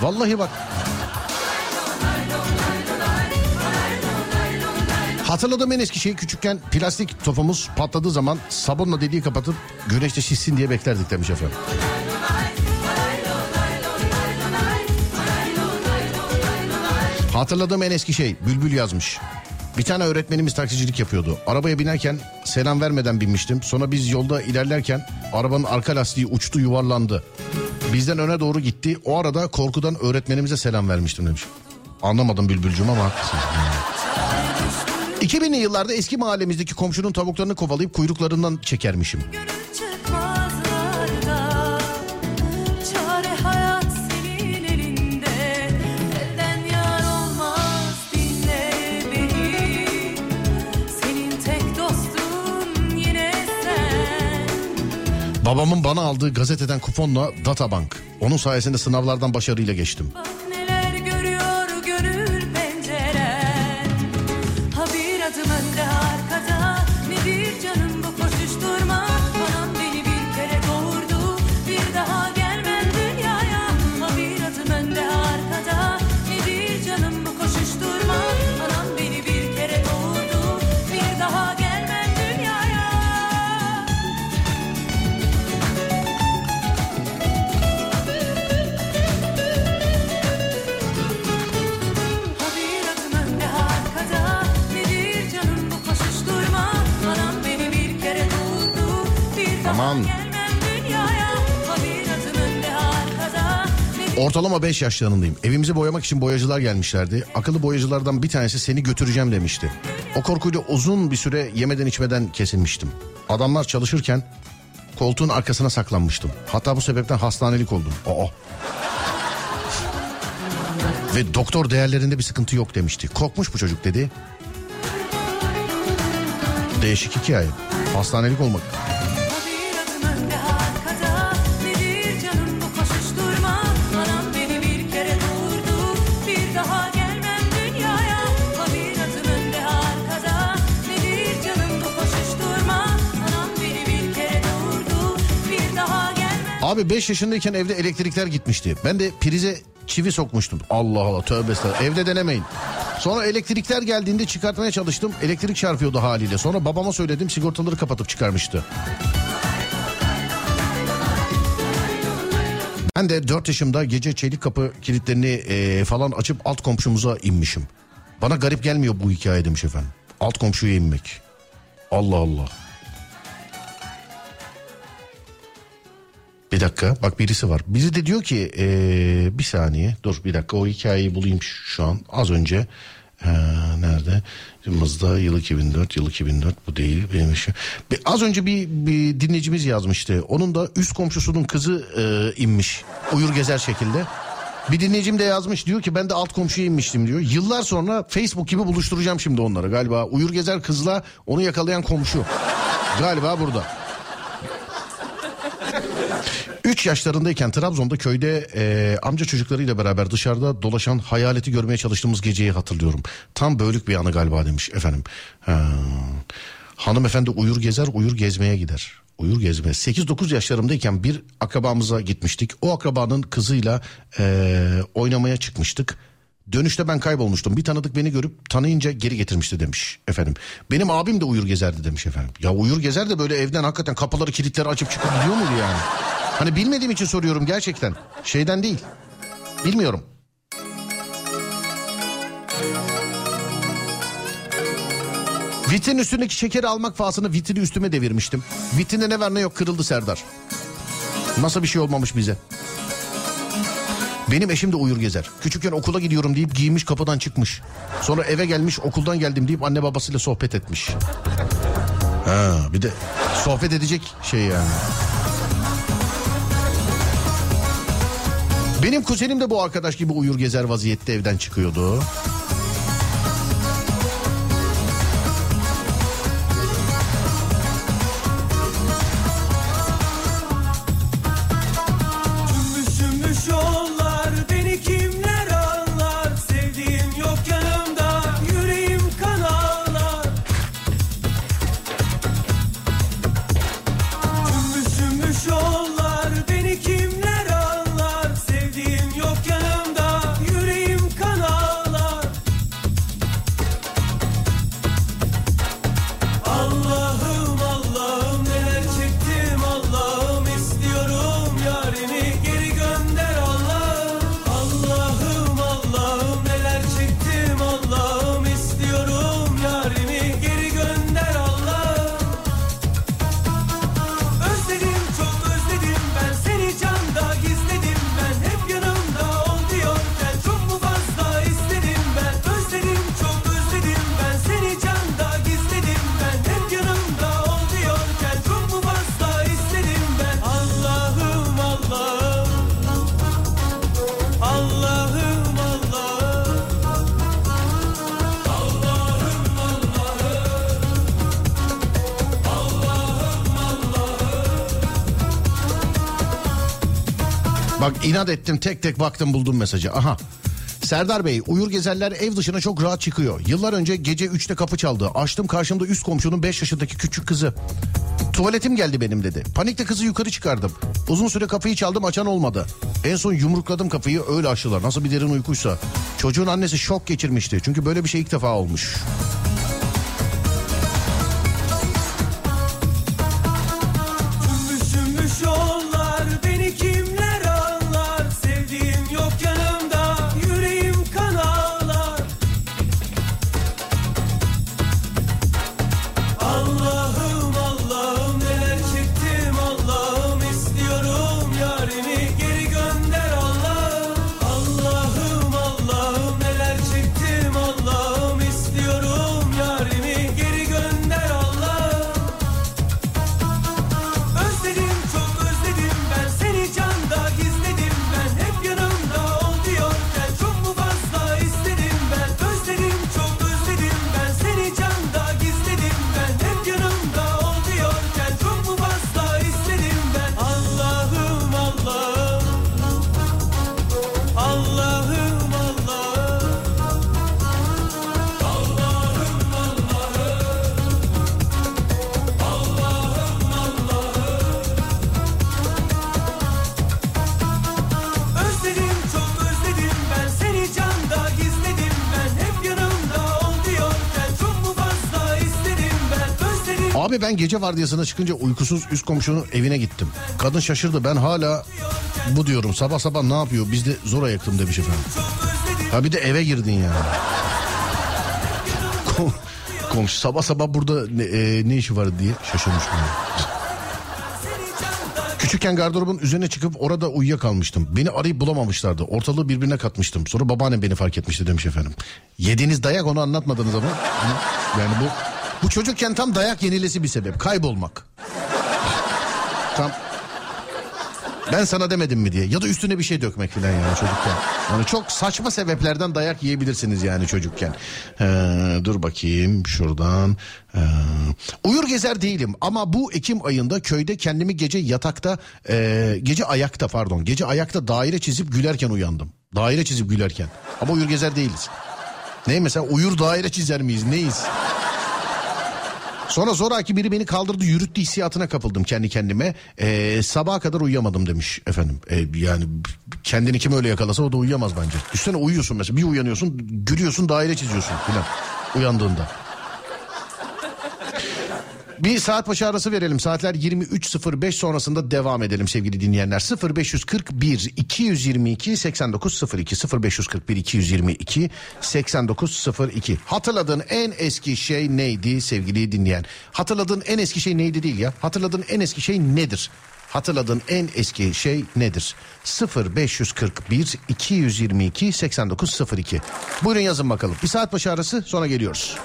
Vallahi 0.01 0.39
bak. 0.39 0.49
Hatırladım 5.24 5.72
en 5.72 5.80
eski 5.80 5.99
şey 5.99 6.15
küçükken 6.15 6.59
plastik 6.72 7.24
topumuz 7.24 7.70
patladığı 7.76 8.11
zaman 8.11 8.38
sabunla 8.49 9.01
deliği 9.01 9.22
kapatıp 9.22 9.55
güneşte 9.88 10.22
şişsin 10.22 10.57
diye 10.57 10.70
beklerdik 10.70 11.11
demiş 11.11 11.30
efendim. 11.30 11.57
Hatırladığım 17.34 17.84
en 17.84 17.91
eski 17.91 18.13
şey 18.13 18.36
Bülbül 18.47 18.74
yazmış. 18.74 19.17
Bir 19.78 19.84
tane 19.84 20.03
öğretmenimiz 20.03 20.53
taksicilik 20.53 20.99
yapıyordu. 20.99 21.38
Arabaya 21.47 21.80
binerken 21.80 22.20
selam 22.45 22.82
vermeden 22.82 23.22
binmiştim. 23.22 23.63
Sonra 23.63 23.91
biz 23.91 24.09
yolda 24.09 24.41
ilerlerken 24.41 25.05
arabanın 25.34 25.63
arka 25.63 25.95
lastiği 25.95 26.25
uçtu 26.25 26.59
yuvarlandı. 26.59 27.23
Bizden 27.93 28.19
öne 28.19 28.39
doğru 28.39 28.59
gitti. 28.59 28.97
O 29.05 29.19
arada 29.19 29.47
korkudan 29.47 29.95
öğretmenimize 30.01 30.57
selam 30.57 30.89
vermiştim 30.89 31.25
demiş. 31.25 31.43
Anlamadım 32.01 32.49
Bülbülcüm 32.49 32.89
ama 32.89 33.03
haklısın. 33.03 33.38
2000'li 35.21 35.57
yıllarda 35.57 35.93
eski 35.93 36.17
mahallemizdeki 36.17 36.75
komşunun 36.75 37.11
tavuklarını 37.11 37.55
kovalayıp 37.55 37.93
kuyruklarından 37.93 38.59
çekermişim. 38.61 39.23
Babamın 55.50 55.84
bana 55.84 56.02
aldığı 56.02 56.34
gazeteden 56.34 56.80
kuponla 56.80 57.32
Databank. 57.45 57.95
Onun 58.22 58.38
sayesinde 58.38 58.78
sınavlardan 58.78 59.34
başarıyla 59.34 59.74
geçtim. 59.74 60.12
Nedir 99.98 100.30
Ortalama 104.20 104.64
5 104.64 104.82
yaşlarındayım. 104.82 105.36
Evimizi 105.44 105.76
boyamak 105.76 106.06
için 106.06 106.22
boyacılar 106.22 106.60
gelmişlerdi. 106.60 107.24
Akıllı 107.36 107.64
boyacılardan 107.64 108.24
bir 108.24 108.30
tanesi 108.30 108.60
seni 108.60 108.84
götüreceğim 108.84 109.32
demişti. 109.32 109.72
O 110.16 110.22
korkuyla 110.22 110.60
uzun 110.60 111.12
bir 111.12 111.16
süre 111.16 111.52
yemeden 111.56 111.86
içmeden 111.86 112.32
kesilmiştim. 112.32 112.92
Adamlar 113.30 113.64
çalışırken 113.64 114.24
koltuğun 115.00 115.30
arkasına 115.30 115.70
saklanmıştım. 115.70 116.32
Hatta 116.48 116.76
bu 116.76 116.82
sebepten 116.82 117.18
hastanelik 117.18 117.74
oldum. 117.74 117.94
Aa. 118.08 118.26
Ve 121.16 121.34
doktor 121.34 121.70
değerlerinde 121.70 122.18
bir 122.18 122.24
sıkıntı 122.24 122.56
yok 122.56 122.76
demişti. 122.76 123.08
Korkmuş 123.08 123.54
bu 123.54 123.58
çocuk 123.58 123.84
dedi. 123.84 124.12
Değişik 126.82 127.18
hikaye. 127.18 127.48
Hastanelik 127.96 128.42
olmak. 128.42 128.62
Abi 146.70 146.89
5 146.89 147.09
yaşındayken 147.09 147.53
evde 147.53 147.74
elektrikler 147.74 148.28
gitmişti. 148.28 148.76
Ben 148.86 148.99
de 148.99 149.11
prize 149.22 149.57
çivi 149.88 150.11
sokmuştum. 150.11 150.59
Allah 150.70 150.99
Allah 150.99 151.22
tövbe 151.22 151.51
estağfurullah. 151.51 151.82
Evde 151.82 152.05
denemeyin. 152.05 152.43
Sonra 152.99 153.26
elektrikler 153.26 153.82
geldiğinde 153.82 154.26
çıkartmaya 154.26 154.72
çalıştım. 154.72 155.11
Elektrik 155.22 155.55
çarpıyordu 155.57 155.99
haliyle. 156.01 156.38
Sonra 156.38 156.65
babama 156.65 156.93
söyledim 156.93 157.30
sigortaları 157.30 157.78
kapatıp 157.78 158.09
çıkarmıştı. 158.09 158.65
Ben 162.95 163.09
de 163.09 163.28
4 163.28 163.47
yaşımda 163.47 163.84
gece 163.84 164.13
çelik 164.13 164.41
kapı 164.41 164.72
kilitlerini 164.82 165.28
eee, 165.28 165.86
falan 165.86 166.11
açıp 166.11 166.47
alt 166.47 166.61
komşumuza 166.61 167.17
inmişim. 167.24 167.63
Bana 168.22 168.36
garip 168.36 168.63
gelmiyor 168.63 168.95
bu 169.03 169.11
hikaye 169.11 169.45
demiş 169.45 169.63
efendim. 169.63 169.89
Alt 170.20 170.38
komşuya 170.38 170.74
inmek. 170.76 171.22
Allah 171.91 172.15
Allah. 172.15 172.45
Bir 176.60 176.64
dakika 176.64 176.95
bak 177.01 177.20
birisi 177.20 177.49
var. 177.49 177.62
Biri 177.68 177.95
de 177.95 178.05
diyor 178.05 178.24
ki 178.24 178.51
eee, 178.57 179.38
bir 179.38 179.43
saniye 179.43 179.95
dur 180.03 180.22
bir 180.26 180.34
dakika 180.34 180.57
o 180.57 180.68
hikayeyi 180.68 181.16
bulayım 181.16 181.41
şu 181.41 181.84
an 181.84 181.99
az 182.10 182.32
önce. 182.32 182.68
Ee, 183.26 183.30
nerede? 183.80 184.24
Mızda 184.66 185.20
yıl 185.20 185.38
2004 185.38 185.97
yıl 185.97 186.10
2004 186.10 186.55
bu 186.68 186.76
değil 186.76 187.03
benim 187.14 187.34
işim. 187.34 187.53
Bir, 187.91 187.99
az 188.05 188.22
önce 188.22 188.45
bir, 188.45 188.68
bir 188.70 189.20
dinleyicimiz 189.20 189.66
yazmıştı. 189.66 190.24
Onun 190.28 190.55
da 190.55 190.68
üst 190.76 190.93
komşusunun 190.93 191.43
kızı 191.43 191.86
e, 191.97 192.34
inmiş 192.41 192.84
uyur 193.14 193.34
gezer 193.34 193.57
şekilde. 193.57 194.03
Bir 194.72 194.80
dinleyicim 194.80 195.20
de 195.20 195.24
yazmış 195.24 195.66
diyor 195.66 195.82
ki 195.82 195.95
ben 195.95 196.10
de 196.10 196.14
alt 196.14 196.34
komşuya 196.34 196.68
inmiştim 196.68 197.07
diyor. 197.07 197.20
Yıllar 197.20 197.62
sonra 197.62 198.05
Facebook 198.10 198.47
gibi 198.47 198.66
buluşturacağım 198.66 199.20
şimdi 199.20 199.41
onları 199.41 199.70
galiba. 199.70 200.05
Uyur 200.05 200.30
gezer 200.30 200.62
kızla 200.62 201.03
onu 201.28 201.41
yakalayan 201.41 201.82
komşu. 201.82 202.26
Galiba 202.99 203.39
burada. 203.39 203.78
3 206.70 206.86
yaşlarındayken 206.86 207.51
Trabzon'da 207.51 207.97
köyde 207.97 208.47
e, 208.55 208.97
amca 209.03 209.26
çocuklarıyla 209.26 209.78
beraber 209.78 210.11
dışarıda 210.11 210.61
dolaşan 210.61 210.99
hayaleti 210.99 211.51
görmeye 211.51 211.78
çalıştığımız 211.78 212.22
geceyi 212.22 212.51
hatırlıyorum. 212.51 213.03
Tam 213.36 213.59
bölük 213.59 213.88
bir 213.88 213.95
anı 213.95 214.11
galiba 214.11 214.45
demiş 214.45 214.70
efendim. 214.70 215.03
Ha. 215.39 215.70
Hanımefendi 216.76 217.30
uyur 217.30 217.61
gezer 217.61 217.88
uyur 217.93 218.17
gezmeye 218.17 218.57
gider. 218.57 218.93
Uyur 219.17 219.39
gezme. 219.39 219.72
8-9 219.72 220.34
yaşlarımdayken 220.34 221.03
bir 221.03 221.24
akrabamıza 221.39 222.01
gitmiştik. 222.01 222.51
O 222.61 222.74
akrabanın 222.74 223.22
kızıyla 223.22 223.82
e, 224.20 224.65
oynamaya 224.93 225.38
çıkmıştık. 225.38 225.97
Dönüşte 226.51 226.88
ben 226.88 226.99
kaybolmuştum. 226.99 227.57
Bir 227.57 227.63
tanıdık 227.63 227.95
beni 227.95 228.11
görüp 228.11 228.49
tanıyınca 228.49 228.91
geri 228.91 229.17
getirmişti 229.17 229.59
demiş 229.59 229.99
efendim. 230.07 230.34
Benim 230.72 230.91
abim 230.91 231.22
de 231.22 231.26
uyur 231.26 231.45
gezerdi 231.47 231.84
demiş 231.84 232.05
efendim. 232.05 232.32
Ya 232.39 232.53
uyur 232.53 232.80
gezer 232.80 233.09
de 233.09 233.20
böyle 233.20 233.36
evden 233.36 233.63
hakikaten 233.63 233.95
kapıları 233.95 234.32
kilitleri 234.32 234.70
açıp 234.70 234.91
çıkıp 234.91 235.11
gidiyor 235.13 235.36
muydu 235.36 235.51
yani? 235.59 235.80
Hani 236.40 236.56
bilmediğim 236.56 236.92
için 236.92 237.06
soruyorum 237.06 237.46
gerçekten. 237.46 237.96
Şeyden 238.24 238.64
değil. 238.64 238.80
Bilmiyorum. 239.66 240.04
Vitrin 245.72 245.98
üstündeki 245.98 246.36
şekeri 246.36 246.68
almak 246.68 246.98
pahasına 246.98 247.32
vitrini 247.32 247.60
üstüme 247.60 247.92
devirmiştim. 247.92 248.44
Vitrinde 248.78 249.10
ne 249.10 249.20
var 249.20 249.36
ne 249.36 249.40
yok 249.40 249.56
kırıldı 249.56 249.84
Serdar. 249.84 250.24
Nasıl 251.42 251.64
bir 251.64 251.68
şey 251.68 251.82
olmamış 251.82 252.16
bize. 252.16 252.38
Benim 254.32 254.52
eşim 254.52 254.72
de 254.72 254.76
uyur 254.76 254.98
gezer. 254.98 255.30
Küçükken 255.42 255.72
okula 255.72 256.00
gidiyorum 256.00 256.36
deyip 256.36 256.56
giymiş 256.56 256.84
kapıdan 256.84 257.18
çıkmış. 257.18 257.62
Sonra 258.02 258.24
eve 258.24 258.46
gelmiş 258.46 258.80
okuldan 258.80 259.20
geldim 259.20 259.48
deyip 259.48 259.64
anne 259.64 259.84
babasıyla 259.84 260.20
sohbet 260.20 260.56
etmiş. 260.56 260.90
Ha, 262.26 262.58
bir 262.74 262.82
de 262.82 262.92
sohbet 263.44 263.74
edecek 263.74 264.02
şey 264.24 264.40
yani. 264.40 264.70
Benim 268.84 269.03
kuzenim 269.03 269.41
de 269.41 269.49
bu 269.49 269.61
arkadaş 269.61 269.95
gibi 269.95 270.13
uyur 270.13 270.38
gezer 270.38 270.63
vaziyette 270.63 271.13
evden 271.13 271.38
çıkıyordu. 271.38 271.99
Bak 357.90 358.06
inat 358.06 358.30
ettim 358.30 358.58
tek 358.58 358.82
tek 358.82 359.00
baktım 359.00 359.34
buldum 359.34 359.58
mesajı. 359.58 359.94
Aha. 359.94 360.18
Serdar 360.84 361.26
Bey 361.26 361.42
uyur 361.48 361.70
gezerler 361.70 362.12
ev 362.12 362.36
dışına 362.36 362.60
çok 362.60 362.84
rahat 362.84 363.02
çıkıyor. 363.02 363.42
Yıllar 363.48 363.74
önce 363.74 363.96
gece 363.96 364.26
3'te 364.26 364.56
kapı 364.56 364.78
çaldı. 364.78 365.10
Açtım 365.16 365.48
karşımda 365.48 365.86
üst 365.86 366.04
komşunun 366.04 366.44
5 366.44 366.62
yaşındaki 366.62 366.98
küçük 366.98 367.28
kızı. 367.28 367.54
Tuvaletim 368.34 368.76
geldi 368.76 369.02
benim 369.02 369.24
dedi. 369.24 369.44
Panikle 369.56 369.86
kızı 369.86 370.06
yukarı 370.06 370.32
çıkardım. 370.32 370.72
Uzun 371.08 371.28
süre 371.28 371.48
kapıyı 371.48 371.76
çaldım 371.76 372.06
açan 372.06 372.26
olmadı. 372.26 372.66
En 373.06 373.16
son 373.16 373.34
yumrukladım 373.34 373.90
kapıyı 373.90 374.22
öyle 374.30 374.48
açtılar. 374.48 374.84
Nasıl 374.84 375.04
bir 375.04 375.12
derin 375.12 375.30
uykuysa. 375.30 375.78
Çocuğun 376.18 376.48
annesi 376.48 376.78
şok 376.78 377.08
geçirmişti. 377.08 377.60
Çünkü 377.64 377.86
böyle 377.86 378.04
bir 378.04 378.10
şey 378.10 378.22
ilk 378.22 378.32
defa 378.32 378.56
olmuş. 378.56 378.96
Ben 457.30 457.38
gece 457.38 457.61
vardiyasına 457.61 458.05
çıkınca 458.05 458.34
uykusuz 458.34 458.84
üst 458.91 459.05
komşunun 459.05 459.45
evine 459.53 459.77
gittim. 459.77 460.07
Kadın 460.38 460.59
şaşırdı 460.59 461.03
ben 461.03 461.15
hala 461.15 461.65
bu 462.36 462.47
diyorum 462.47 462.73
sabah 462.73 462.99
sabah 462.99 463.23
ne 463.23 463.34
yapıyor 463.34 463.65
biz 463.71 463.86
de 463.86 463.95
zor 464.05 464.23
ayıktım 464.23 464.59
demiş 464.59 464.80
efendim. 464.80 465.01
Ha 465.91 466.03
bir 466.03 466.11
de 466.11 466.17
eve 466.17 466.43
girdin 466.43 466.71
yani. 466.71 466.95
Kom- 469.17 469.34
Komşu 469.89 470.17
sabah 470.17 470.41
sabah 470.41 470.67
burada 470.67 471.07
ne, 471.11 471.23
e, 471.23 471.69
ne 471.69 471.77
işi 471.77 471.97
var 471.97 472.19
diye 472.19 472.34
şaşırmış. 472.51 472.84
Küçükken 475.39 475.75
gardırobun 475.75 476.17
üzerine 476.17 476.47
çıkıp 476.47 476.73
orada 476.80 477.09
uyuyakalmıştım. 477.09 477.88
Beni 477.91 478.09
arayıp 478.09 478.39
bulamamışlardı. 478.39 479.03
Ortalığı 479.03 479.49
birbirine 479.49 479.77
katmıştım. 479.77 480.27
Sonra 480.27 480.49
babaannem 480.49 480.82
beni 480.82 480.95
fark 480.95 481.17
etmişti 481.17 481.47
demiş 481.47 481.65
efendim. 481.65 481.93
Yediğiniz 482.38 482.84
dayak 482.84 483.05
onu 483.05 483.21
anlatmadınız 483.21 483.75
ama. 483.75 483.88
Yani 484.80 484.91
bu 485.01 485.28
bu 485.64 485.70
çocukken 485.70 486.14
tam 486.14 486.36
dayak 486.36 486.64
yenilesi 486.64 487.03
bir 487.03 487.07
sebep. 487.07 487.39
Kaybolmak. 487.39 488.05
tam 489.76 489.91
ben 491.51 491.66
sana 491.66 491.89
demedim 491.89 492.20
mi 492.20 492.32
diye. 492.32 492.45
Ya 492.45 492.62
da 492.62 492.68
üstüne 492.68 492.99
bir 492.99 493.03
şey 493.03 493.22
dökmek 493.22 493.51
falan 493.51 493.72
yani 493.72 493.95
çocukken. 493.95 494.36
Yani 494.72 494.86
çok 494.86 495.12
saçma 495.12 495.51
sebeplerden 495.51 496.16
dayak 496.16 496.43
yiyebilirsiniz 496.43 497.03
yani 497.03 497.28
çocukken. 497.28 497.76
Ee, 498.22 498.78
dur 498.84 499.03
bakayım 499.03 499.66
şuradan. 499.68 500.38
Ee, 500.76 500.80
uyur 501.64 501.88
gezer 501.88 502.22
değilim 502.22 502.55
ama 502.62 502.93
bu 502.93 503.14
Ekim 503.14 503.45
ayında 503.45 503.80
köyde 503.80 504.18
kendimi 504.18 504.57
gece 504.57 504.78
yatakta, 504.78 505.38
e, 505.70 506.16
gece 506.24 506.45
ayakta 506.45 506.88
pardon, 506.88 507.26
gece 507.26 507.45
ayakta 507.45 507.88
daire 507.88 508.20
çizip 508.20 508.51
gülerken 508.51 508.89
uyandım. 508.89 509.34
Daire 509.55 509.86
çizip 509.86 510.10
gülerken. 510.10 510.47
Ama 510.82 510.93
uyur 510.93 511.07
gezer 511.07 511.36
değiliz. 511.36 511.70
Ne 512.47 512.60
mesela 512.60 512.86
uyur 512.86 513.18
daire 513.18 513.49
çizer 513.49 513.82
miyiz 513.82 514.03
neyiz? 514.03 514.43
Sonra 516.30 516.53
zoraki 516.53 516.95
biri 516.97 517.11
beni 517.11 517.25
kaldırdı 517.25 517.63
yürüttü 517.65 518.01
hissiyatına 518.01 518.49
kapıldım 518.49 518.84
kendi 518.84 519.09
kendime. 519.09 519.55
Ee, 519.77 520.21
sabaha 520.23 520.59
kadar 520.59 520.82
uyuyamadım 520.82 521.27
demiş 521.27 521.61
efendim. 521.67 521.99
Ee, 522.09 522.25
yani 522.36 522.65
kendini 523.23 523.59
kim 523.59 523.73
öyle 523.73 523.88
yakalasa 523.89 524.23
o 524.23 524.32
da 524.32 524.38
uyuyamaz 524.38 524.71
bence. 524.77 524.97
Üstüne 525.13 525.38
uyuyorsun 525.38 525.77
mesela 525.77 525.97
bir 525.97 526.03
uyanıyorsun 526.03 526.57
gülüyorsun 526.86 527.30
daire 527.30 527.55
çiziyorsun 527.55 527.95
filan 528.07 528.23
uyandığında. 528.75 529.49
Bir 532.04 532.20
saat 532.20 532.47
başı 532.47 532.68
arası 532.68 532.91
verelim. 532.91 533.20
Saatler 533.20 533.56
23.05 533.56 534.52
sonrasında 534.52 535.12
devam 535.12 535.43
edelim 535.43 535.68
sevgili 535.68 536.02
dinleyenler. 536.02 536.39
0541 536.76 537.74
222 537.78 538.78
8902 538.78 539.76
0541 540.04 540.56
222 540.56 541.50
8902. 541.82 543.18
Hatırladığın 543.26 543.84
en 543.89 544.14
eski 544.18 544.58
şey 544.58 544.97
neydi 544.97 545.41
sevgili 545.41 545.91
dinleyen? 545.91 546.26
Hatırladığın 546.52 547.04
en 547.06 547.18
eski 547.18 547.41
şey 547.41 547.58
neydi 547.58 547.84
değil 547.84 548.00
ya. 548.00 548.14
Hatırladığın 548.22 548.66
en 548.70 548.80
eski 548.80 549.02
şey 549.02 549.20
nedir? 549.20 549.70
Hatırladığın 550.10 550.62
en 550.70 550.89
eski 550.95 551.34
şey 551.34 551.66
nedir? 551.76 552.16
0541 552.95 553.95
222 554.10 555.12
8902. 555.12 556.22
Buyurun 556.64 556.82
yazın 556.82 557.10
bakalım. 557.10 557.36
Bir 557.43 557.47
saat 557.47 557.74
başı 557.74 557.91
arası 557.91 558.22
sonra 558.22 558.47
geliyoruz. 558.47 558.97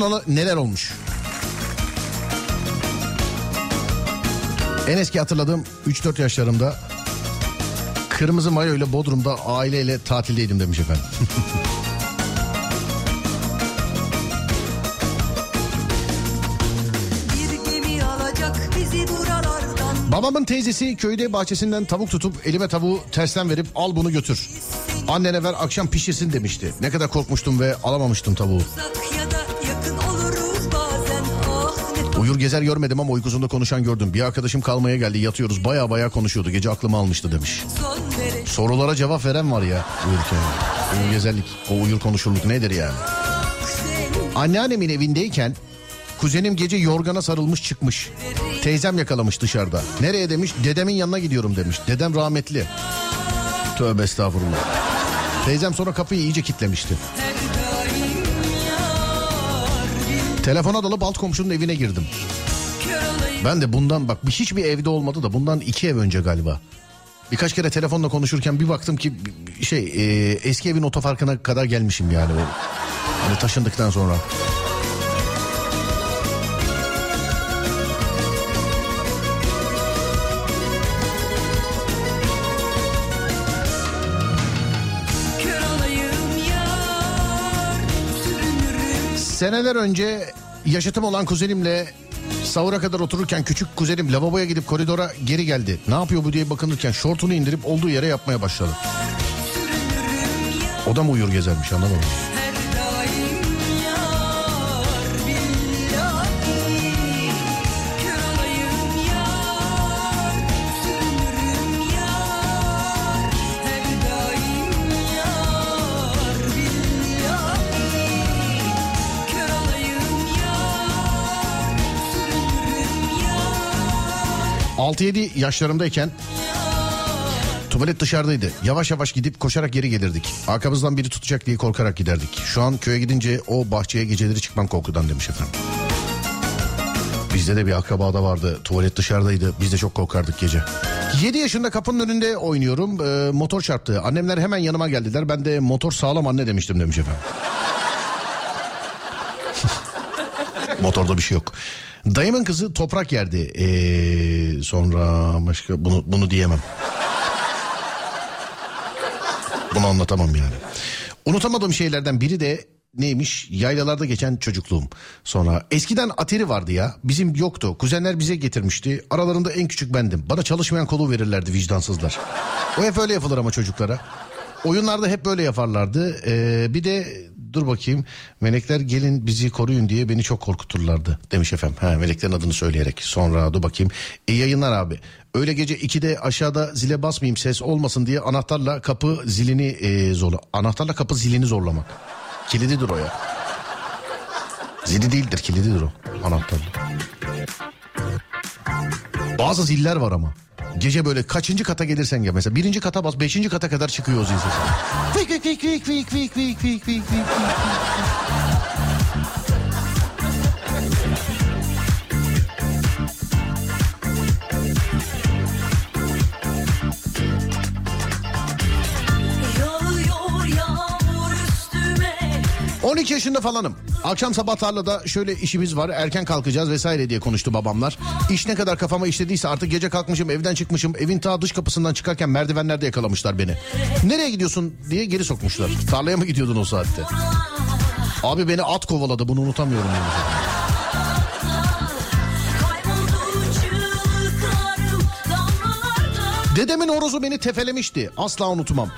Bakalım 0.00 0.22
neler 0.26 0.56
olmuş. 0.56 0.92
En 4.88 4.98
eski 4.98 5.18
hatırladığım 5.18 5.64
3-4 5.88 6.22
yaşlarımda 6.22 6.76
kırmızı 8.08 8.50
mayo 8.50 8.74
ile 8.74 8.92
Bodrum'da 8.92 9.46
aileyle 9.46 9.98
tatildeydim 9.98 10.60
demiş 10.60 10.78
efendim. 10.78 11.02
Babamın 20.12 20.44
teyzesi 20.44 20.96
köyde 20.96 21.32
bahçesinden 21.32 21.84
tavuk 21.84 22.10
tutup 22.10 22.46
elime 22.46 22.68
tavuğu 22.68 23.00
tersten 23.12 23.50
verip 23.50 23.66
al 23.74 23.96
bunu 23.96 24.12
götür. 24.12 24.48
Annene 25.08 25.44
ver 25.44 25.54
akşam 25.58 25.88
pişirsin 25.88 26.32
demişti. 26.32 26.72
Ne 26.80 26.90
kadar 26.90 27.08
korkmuştum 27.08 27.60
ve 27.60 27.74
alamamıştım 27.84 28.34
tavuğu. 28.34 28.62
Uyur 32.22 32.38
gezer 32.38 32.62
görmedim 32.62 33.00
ama 33.00 33.12
uykusunda 33.12 33.48
konuşan 33.48 33.82
gördüm. 33.82 34.14
Bir 34.14 34.20
arkadaşım 34.20 34.60
kalmaya 34.60 34.96
geldi 34.96 35.18
yatıyoruz 35.18 35.64
baya 35.64 35.90
baya 35.90 36.08
konuşuyordu. 36.08 36.50
Gece 36.50 36.70
aklımı 36.70 36.96
almıştı 36.96 37.32
demiş. 37.32 37.64
Sorulara 38.44 38.94
cevap 38.94 39.24
veren 39.24 39.52
var 39.52 39.62
ya 39.62 39.86
uyurken. 40.08 40.38
Uyur 41.02 41.12
gezerlik, 41.12 41.44
o 41.70 41.74
uyur 41.74 42.00
konuşurluk 42.00 42.44
nedir 42.44 42.70
yani? 42.70 42.94
Anneannemin 44.34 44.88
evindeyken 44.88 45.56
kuzenim 46.20 46.56
gece 46.56 46.76
yorgana 46.76 47.22
sarılmış 47.22 47.62
çıkmış. 47.62 48.10
Teyzem 48.62 48.98
yakalamış 48.98 49.40
dışarıda. 49.40 49.82
Nereye 50.00 50.30
demiş? 50.30 50.54
Dedemin 50.64 50.94
yanına 50.94 51.18
gidiyorum 51.18 51.56
demiş. 51.56 51.80
Dedem 51.86 52.14
rahmetli. 52.14 52.64
Tövbe 53.78 54.02
estağfurullah. 54.02 54.82
Teyzem 55.44 55.74
sonra 55.74 55.92
kapıyı 55.92 56.20
iyice 56.20 56.42
kitlemişti. 56.42 56.94
Telefona 60.44 60.82
dalıp 60.82 61.02
alt 61.02 61.18
komşunun 61.18 61.50
evine 61.50 61.74
girdim. 61.74 62.06
Ben 63.44 63.60
de 63.60 63.72
bundan 63.72 64.08
bak 64.08 64.26
bir 64.26 64.30
hiçbir 64.30 64.64
evde 64.64 64.88
olmadı 64.88 65.22
da 65.22 65.32
bundan 65.32 65.60
iki 65.60 65.88
ev 65.88 65.96
önce 65.96 66.20
galiba. 66.20 66.60
Birkaç 67.32 67.52
kere 67.52 67.70
telefonla 67.70 68.08
konuşurken 68.08 68.60
bir 68.60 68.68
baktım 68.68 68.96
ki 68.96 69.12
şey 69.62 69.78
e, 69.78 70.32
eski 70.32 70.68
evin 70.68 70.82
otofarkına 70.82 71.38
kadar 71.38 71.64
gelmişim 71.64 72.10
yani. 72.10 72.32
Hani 73.28 73.38
taşındıktan 73.38 73.90
sonra. 73.90 74.16
Seneler 89.42 89.76
önce 89.76 90.30
yaşıtım 90.66 91.04
olan 91.04 91.24
kuzenimle 91.24 91.86
sahura 92.44 92.78
kadar 92.78 93.00
otururken 93.00 93.42
küçük 93.44 93.76
kuzenim 93.76 94.12
lavaboya 94.12 94.44
gidip 94.44 94.66
koridora 94.66 95.12
geri 95.24 95.46
geldi. 95.46 95.78
Ne 95.88 95.94
yapıyor 95.94 96.24
bu 96.24 96.32
diye 96.32 96.50
bakınırken 96.50 96.92
şortunu 96.92 97.34
indirip 97.34 97.66
olduğu 97.66 97.88
yere 97.88 98.06
yapmaya 98.06 98.42
başladı. 98.42 98.70
O 100.90 100.96
da 100.96 101.02
mı 101.02 101.10
uyur 101.10 101.28
gezermiş 101.28 101.72
anlamadım. 101.72 102.00
6-7 124.82 125.38
yaşlarımdayken 125.38 126.10
tuvalet 127.70 128.00
dışarıdaydı. 128.00 128.52
Yavaş 128.64 128.90
yavaş 128.90 129.12
gidip 129.12 129.40
koşarak 129.40 129.72
geri 129.72 129.90
gelirdik. 129.90 130.34
Arkamızdan 130.48 130.96
biri 130.96 131.08
tutacak 131.08 131.46
diye 131.46 131.56
korkarak 131.56 131.96
giderdik. 131.96 132.38
Şu 132.44 132.62
an 132.62 132.76
köye 132.76 132.98
gidince 132.98 133.40
o 133.46 133.70
bahçeye 133.70 134.04
geceleri 134.04 134.40
çıkmam 134.40 134.66
korkudan 134.66 135.08
demiş 135.08 135.30
efendim. 135.30 135.54
Bizde 137.34 137.56
de 137.56 137.66
bir 137.66 137.72
akrabada 137.72 138.22
vardı. 138.22 138.60
Tuvalet 138.64 138.96
dışarıdaydı. 138.96 139.52
Biz 139.60 139.72
de 139.72 139.76
çok 139.76 139.94
korkardık 139.94 140.38
gece. 140.38 140.60
7 141.22 141.38
yaşında 141.38 141.70
kapının 141.70 142.08
önünde 142.08 142.36
oynuyorum. 142.36 143.00
Ee, 143.06 143.30
motor 143.32 143.60
çarptı. 143.60 144.00
Annemler 144.00 144.38
hemen 144.38 144.58
yanıma 144.58 144.88
geldiler. 144.88 145.28
Ben 145.28 145.44
de 145.44 145.60
motor 145.60 145.92
sağlam 145.92 146.26
anne 146.26 146.46
demiştim 146.46 146.80
demiş 146.80 146.98
efendim. 146.98 147.20
Motorda 150.82 151.16
bir 151.16 151.22
şey 151.22 151.34
yok. 151.34 151.52
Dayımın 152.06 152.44
kızı 152.44 152.72
toprak 152.72 153.12
yerdi. 153.12 153.38
Ee, 153.38 154.62
sonra 154.62 155.32
başka 155.46 155.84
bunu 155.84 156.02
bunu 156.06 156.30
diyemem. 156.30 156.60
Bunu 159.74 159.86
anlatamam 159.86 160.36
yani. 160.36 160.54
Unutamadığım 161.24 161.72
şeylerden 161.72 162.20
biri 162.20 162.40
de 162.40 162.64
neymiş? 162.94 163.48
Yaylalarda 163.50 164.04
geçen 164.04 164.36
çocukluğum. 164.36 164.84
Sonra 165.24 165.66
eskiden 165.70 166.10
ateri 166.16 166.48
vardı 166.48 166.72
ya. 166.72 166.94
Bizim 167.04 167.34
yoktu. 167.34 167.78
Kuzenler 167.78 168.18
bize 168.18 168.36
getirmişti. 168.36 169.04
Aralarında 169.10 169.52
en 169.52 169.68
küçük 169.68 169.94
bendim. 169.94 170.24
Bana 170.30 170.42
çalışmayan 170.42 170.86
kolu 170.86 171.10
verirlerdi 171.10 171.52
vicdansızlar. 171.52 172.18
O 172.78 172.82
hep 172.82 172.98
öyle 172.98 173.12
yapılır 173.12 173.38
ama 173.38 173.50
çocuklara. 173.50 174.00
Oyunlarda 174.64 175.08
hep 175.08 175.24
böyle 175.24 175.42
yaparlardı. 175.42 176.20
Ee, 176.26 176.74
bir 176.74 176.84
de 176.84 177.26
dur 177.52 177.66
bakayım. 177.66 178.04
Melekler 178.40 178.80
gelin 178.80 179.26
bizi 179.26 179.50
koruyun 179.50 179.88
diye 179.88 180.08
beni 180.08 180.22
çok 180.22 180.40
korkuturlardı 180.40 181.18
demiş 181.32 181.52
efendim. 181.52 181.76
Ha, 181.80 181.90
meleklerin 181.90 182.32
adını 182.32 182.52
söyleyerek. 182.52 183.00
Sonra 183.02 183.52
dur 183.54 183.62
bakayım. 183.62 183.92
İyi 184.26 184.38
yayınlar 184.38 184.72
abi. 184.72 185.00
Öyle 185.34 185.52
gece 185.52 185.78
2'de 185.78 186.18
aşağıda 186.18 186.74
zile 186.74 187.02
basmayayım 187.02 187.36
ses 187.36 187.62
olmasın 187.62 188.06
diye 188.06 188.20
anahtarla 188.20 188.80
kapı 188.80 189.22
zilini 189.26 189.66
e, 189.66 190.14
zorla. 190.14 190.38
Anahtarla 190.52 190.94
kapı 190.94 191.14
zilini 191.14 191.46
zorlamak. 191.46 191.86
Kilididir 192.48 192.88
o 192.88 192.96
ya. 192.96 193.12
Zili 194.84 195.12
değildir 195.12 195.38
kilididir 195.38 195.82
o 195.82 195.92
anahtarla. 196.24 196.64
Bazı 199.38 199.62
ziller 199.62 199.96
var 199.96 200.12
ama. 200.12 200.34
Gece 200.78 201.04
böyle 201.04 201.22
kaçıncı 201.22 201.64
kata 201.64 201.84
gelirsen 201.84 202.22
gel. 202.22 202.32
Mesela 202.32 202.56
birinci 202.56 202.80
kata 202.80 203.04
bas 203.04 203.20
beşinci 203.20 203.48
kata 203.48 203.68
kadar 203.70 203.88
çıkıyor 203.88 204.20
o 204.20 204.24
zil. 204.24 204.34
12 223.02 223.12
yaşında 223.12 223.40
falanım. 223.40 223.76
Akşam 224.04 224.34
sabah 224.34 224.56
tarlada 224.56 225.02
şöyle 225.06 225.34
işimiz 225.34 225.76
var 225.76 225.88
erken 225.88 226.24
kalkacağız 226.24 226.70
vesaire 226.70 227.10
diye 227.10 227.20
konuştu 227.20 227.54
babamlar. 227.54 227.98
İş 228.30 228.46
ne 228.46 228.54
kadar 228.54 228.78
kafama 228.78 229.06
işlediyse 229.06 229.48
artık 229.48 229.70
gece 229.70 229.88
kalkmışım 229.88 230.30
evden 230.30 230.54
çıkmışım. 230.54 230.92
Evin 230.98 231.18
ta 231.18 231.42
dış 231.42 231.52
kapısından 231.52 231.94
çıkarken 231.94 232.30
merdivenlerde 232.30 232.86
yakalamışlar 232.86 233.38
beni. 233.38 233.54
Nereye 234.04 234.30
gidiyorsun 234.30 234.74
diye 234.90 235.04
geri 235.04 235.24
sokmuşlar. 235.24 235.70
Tarlaya 235.90 236.16
mı 236.16 236.24
gidiyordun 236.24 236.56
o 236.56 236.64
saatte? 236.64 237.02
Abi 238.22 238.48
beni 238.48 238.62
at 238.62 238.86
kovaladı 238.86 239.28
bunu 239.28 239.40
unutamıyorum. 239.40 239.90
damlalarda 245.30 246.56
Dedemin 246.56 246.88
horozu 246.88 247.22
beni 247.22 247.38
tefelemişti. 247.38 248.10
Asla 248.16 248.48
unutmam. 248.50 248.88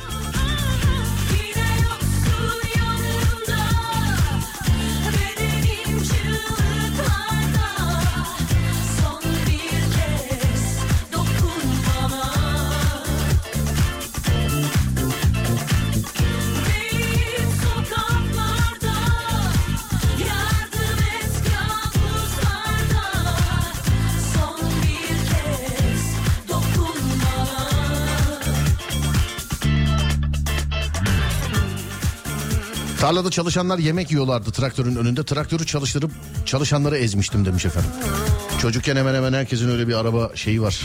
Tarlada 33.04 33.30
çalışanlar 33.30 33.78
yemek 33.78 34.10
yiyorlardı 34.10 34.50
traktörün 34.50 34.96
önünde. 34.96 35.24
Traktörü 35.24 35.66
çalıştırıp 35.66 36.10
çalışanları 36.46 36.96
ezmiştim 36.96 37.44
demiş 37.44 37.66
efendim. 37.66 37.90
Çocukken 38.60 38.96
hemen 38.96 39.14
hemen 39.14 39.32
herkesin 39.32 39.68
öyle 39.68 39.88
bir 39.88 39.94
araba 39.94 40.30
şeyi 40.34 40.62
var. 40.62 40.80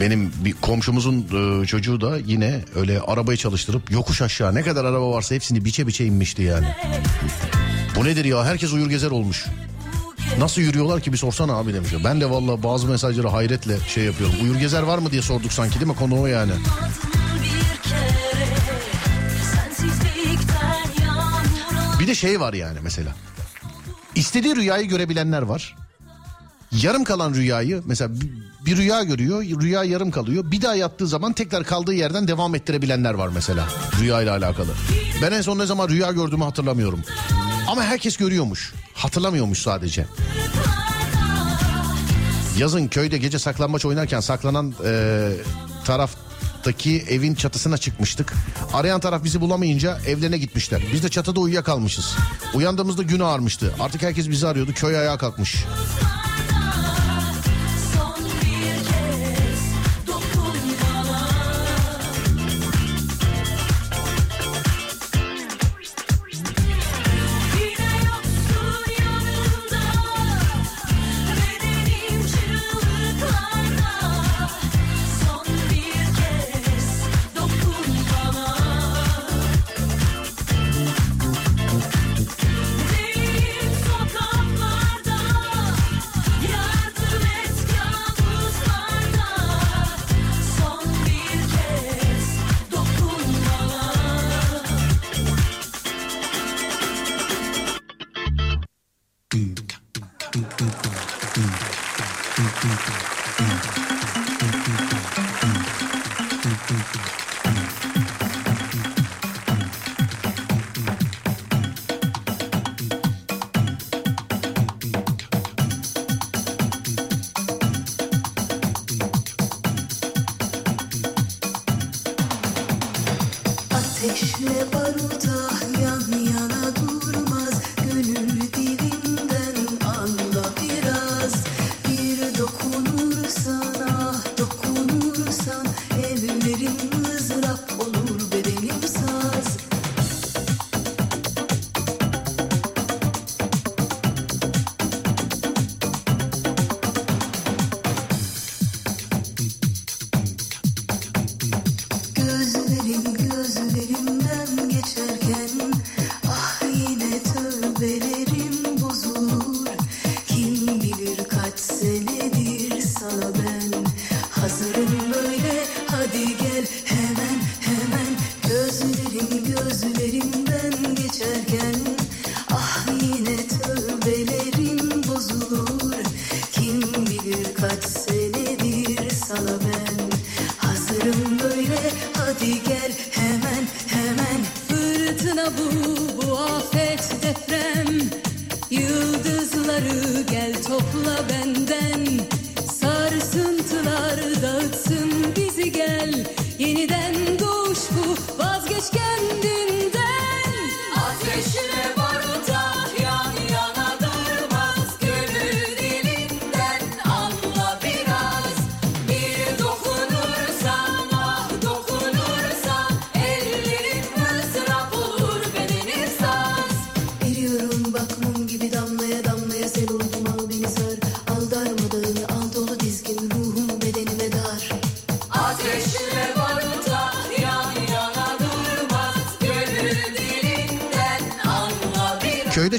Benim 0.00 0.32
bir 0.44 0.52
komşumuzun 0.52 1.26
e, 1.62 1.66
çocuğu 1.66 2.00
da 2.00 2.18
yine 2.18 2.64
öyle 2.76 3.00
arabayı 3.00 3.38
çalıştırıp 3.38 3.90
yokuş 3.90 4.22
aşağı 4.22 4.54
ne 4.54 4.62
kadar 4.62 4.84
araba 4.84 5.10
varsa 5.10 5.34
hepsini 5.34 5.64
biçe 5.64 5.86
biçe 5.86 6.04
inmişti 6.04 6.42
yani. 6.42 6.66
Bu 7.96 8.04
nedir 8.04 8.24
ya 8.24 8.44
herkes 8.44 8.72
uyur 8.72 8.90
gezer 8.90 9.10
olmuş. 9.10 9.46
Nasıl 10.38 10.62
yürüyorlar 10.62 11.00
ki 11.00 11.12
bir 11.12 11.18
sorsana 11.18 11.52
abi 11.52 11.74
demiş. 11.74 11.90
Ben 12.04 12.20
de 12.20 12.30
valla 12.30 12.62
bazı 12.62 12.86
mesajları 12.86 13.28
hayretle 13.28 13.76
şey 13.88 14.04
yapıyorum. 14.04 14.36
Uyur 14.42 14.56
gezer 14.56 14.82
var 14.82 14.98
mı 14.98 15.10
diye 15.10 15.22
sorduk 15.22 15.52
sanki 15.52 15.74
değil 15.74 15.86
mi 15.86 15.96
konu 15.96 16.20
o 16.20 16.26
yani. 16.26 16.52
Bir 22.02 22.06
de 22.06 22.14
şey 22.14 22.40
var 22.40 22.52
yani 22.52 22.78
mesela. 22.82 23.12
İstediği 24.14 24.56
rüyayı 24.56 24.88
görebilenler 24.88 25.42
var. 25.42 25.76
Yarım 26.72 27.04
kalan 27.04 27.34
rüyayı 27.34 27.82
mesela 27.86 28.10
bir- 28.66 28.76
rüya 28.76 29.02
görüyor, 29.02 29.42
rüya 29.42 29.84
yarım 29.84 30.10
kalıyor. 30.10 30.44
Bir 30.50 30.62
daha 30.62 30.74
yattığı 30.74 31.06
zaman 31.06 31.32
tekrar 31.32 31.64
kaldığı 31.64 31.94
yerden 31.94 32.28
devam 32.28 32.54
ettirebilenler 32.54 33.14
var 33.14 33.28
mesela 33.28 33.68
rüya 34.00 34.22
ile 34.22 34.30
alakalı. 34.30 34.68
Ben 35.22 35.32
en 35.32 35.40
son 35.42 35.58
ne 35.58 35.66
zaman 35.66 35.88
rüya 35.88 36.10
gördüğümü 36.12 36.44
hatırlamıyorum. 36.44 37.00
Ama 37.68 37.82
herkes 37.84 38.16
görüyormuş. 38.16 38.72
Hatırlamıyormuş 38.94 39.58
sadece. 39.58 40.06
Yazın 42.58 42.88
köyde 42.88 43.18
gece 43.18 43.38
saklambaç 43.38 43.84
oynarken 43.84 44.20
saklanan 44.20 44.74
e, 44.84 45.30
taraftaki 46.62 47.04
evin 47.08 47.34
çatısına 47.34 47.78
çıkmıştık. 47.78 48.32
Arayan 48.72 49.00
taraf 49.00 49.24
bizi 49.24 49.40
bulamayınca 49.40 49.98
evlerine 50.06 50.38
gitmişler. 50.38 50.82
Biz 50.92 51.02
de 51.02 51.08
çatıda 51.08 51.40
uyuyakalmışız. 51.40 52.16
Uyandığımızda 52.54 53.02
gün 53.02 53.20
ağarmıştı. 53.20 53.74
Artık 53.80 54.02
herkes 54.02 54.30
bizi 54.30 54.46
arıyordu. 54.46 54.72
Köy 54.74 54.98
ayağa 54.98 55.18
kalkmış. 55.18 55.64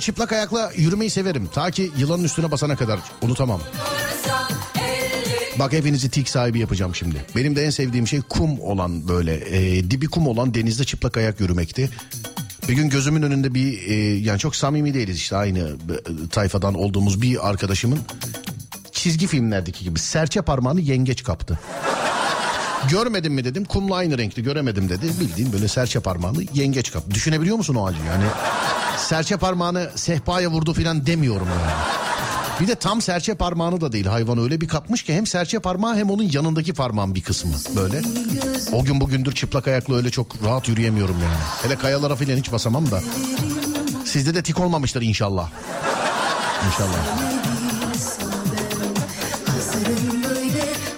Çıplak 0.03 0.31
ayakla 0.31 0.71
yürümeyi 0.75 1.09
severim. 1.09 1.49
Ta 1.53 1.71
ki 1.71 1.91
yılanın 1.97 2.23
üstüne 2.23 2.51
basana 2.51 2.75
kadar 2.75 2.99
unutamam. 3.21 3.61
Bak 5.59 5.73
hepinizi 5.73 6.09
tik 6.09 6.29
sahibi 6.29 6.59
yapacağım 6.59 6.95
şimdi. 6.95 7.25
Benim 7.35 7.55
de 7.55 7.65
en 7.65 7.69
sevdiğim 7.69 8.07
şey 8.07 8.21
kum 8.21 8.59
olan 8.59 9.07
böyle 9.07 9.33
e, 9.57 9.91
dibi 9.91 10.07
kum 10.07 10.27
olan 10.27 10.53
denizde 10.53 10.83
çıplak 10.83 11.17
ayak 11.17 11.39
yürümekti. 11.39 11.89
Bir 12.69 12.73
gün 12.73 12.89
gözümün 12.89 13.21
önünde 13.21 13.53
bir 13.53 13.87
e, 13.87 13.93
yani 14.17 14.39
çok 14.39 14.55
samimi 14.55 14.93
değiliz 14.93 15.17
işte 15.17 15.35
aynı 15.35 15.59
e, 15.59 16.29
tayfadan 16.31 16.73
olduğumuz 16.73 17.21
bir 17.21 17.49
arkadaşımın 17.49 17.99
çizgi 18.91 19.27
filmlerdeki 19.27 19.83
gibi 19.83 19.99
serçe 19.99 20.41
parmağını 20.41 20.81
yengeç 20.81 21.23
kaptı. 21.23 21.59
Görmedim 22.89 23.33
mi 23.33 23.43
dedim 23.43 23.65
kumla 23.65 23.95
aynı 23.95 24.17
renkli 24.17 24.43
göremedim 24.43 24.89
dedi. 24.89 25.05
Bildiğin 25.19 25.53
böyle 25.53 25.67
serçe 25.67 25.99
parmağını 25.99 26.43
yengeç 26.53 26.91
kaptı. 26.91 27.11
Düşünebiliyor 27.11 27.57
musun 27.57 27.75
o 27.75 27.85
halde 27.85 27.97
yani? 28.07 28.25
Serçe 29.03 29.37
parmağını 29.37 29.89
sehpaya 29.95 30.51
vurdu 30.51 30.73
filan 30.73 31.05
demiyorum 31.05 31.47
yani. 31.47 31.71
Bir 32.59 32.67
de 32.67 32.75
tam 32.75 33.01
serçe 33.01 33.35
parmağını 33.35 33.81
da 33.81 33.91
değil 33.91 34.05
hayvan 34.05 34.37
öyle 34.37 34.61
bir 34.61 34.67
kapmış 34.67 35.03
ki 35.03 35.13
hem 35.13 35.27
serçe 35.27 35.59
parmağı 35.59 35.95
hem 35.95 36.09
onun 36.09 36.29
yanındaki 36.31 36.73
parmağın 36.73 37.15
bir 37.15 37.21
kısmı 37.21 37.53
böyle. 37.75 38.01
O 38.71 38.83
gün 38.83 39.01
bugündür 39.01 39.35
çıplak 39.35 39.67
ayakla 39.67 39.95
öyle 39.95 40.09
çok 40.09 40.43
rahat 40.43 40.67
yürüyemiyorum 40.67 41.15
yani. 41.23 41.35
Hele 41.63 41.75
kayalara 41.75 42.15
filan 42.15 42.37
hiç 42.37 42.51
basamam 42.51 42.91
da. 42.91 43.01
Sizde 44.05 44.35
de 44.35 44.43
tik 44.43 44.59
olmamıştır 44.59 45.01
inşallah. 45.01 45.49
İnşallah. 46.67 47.33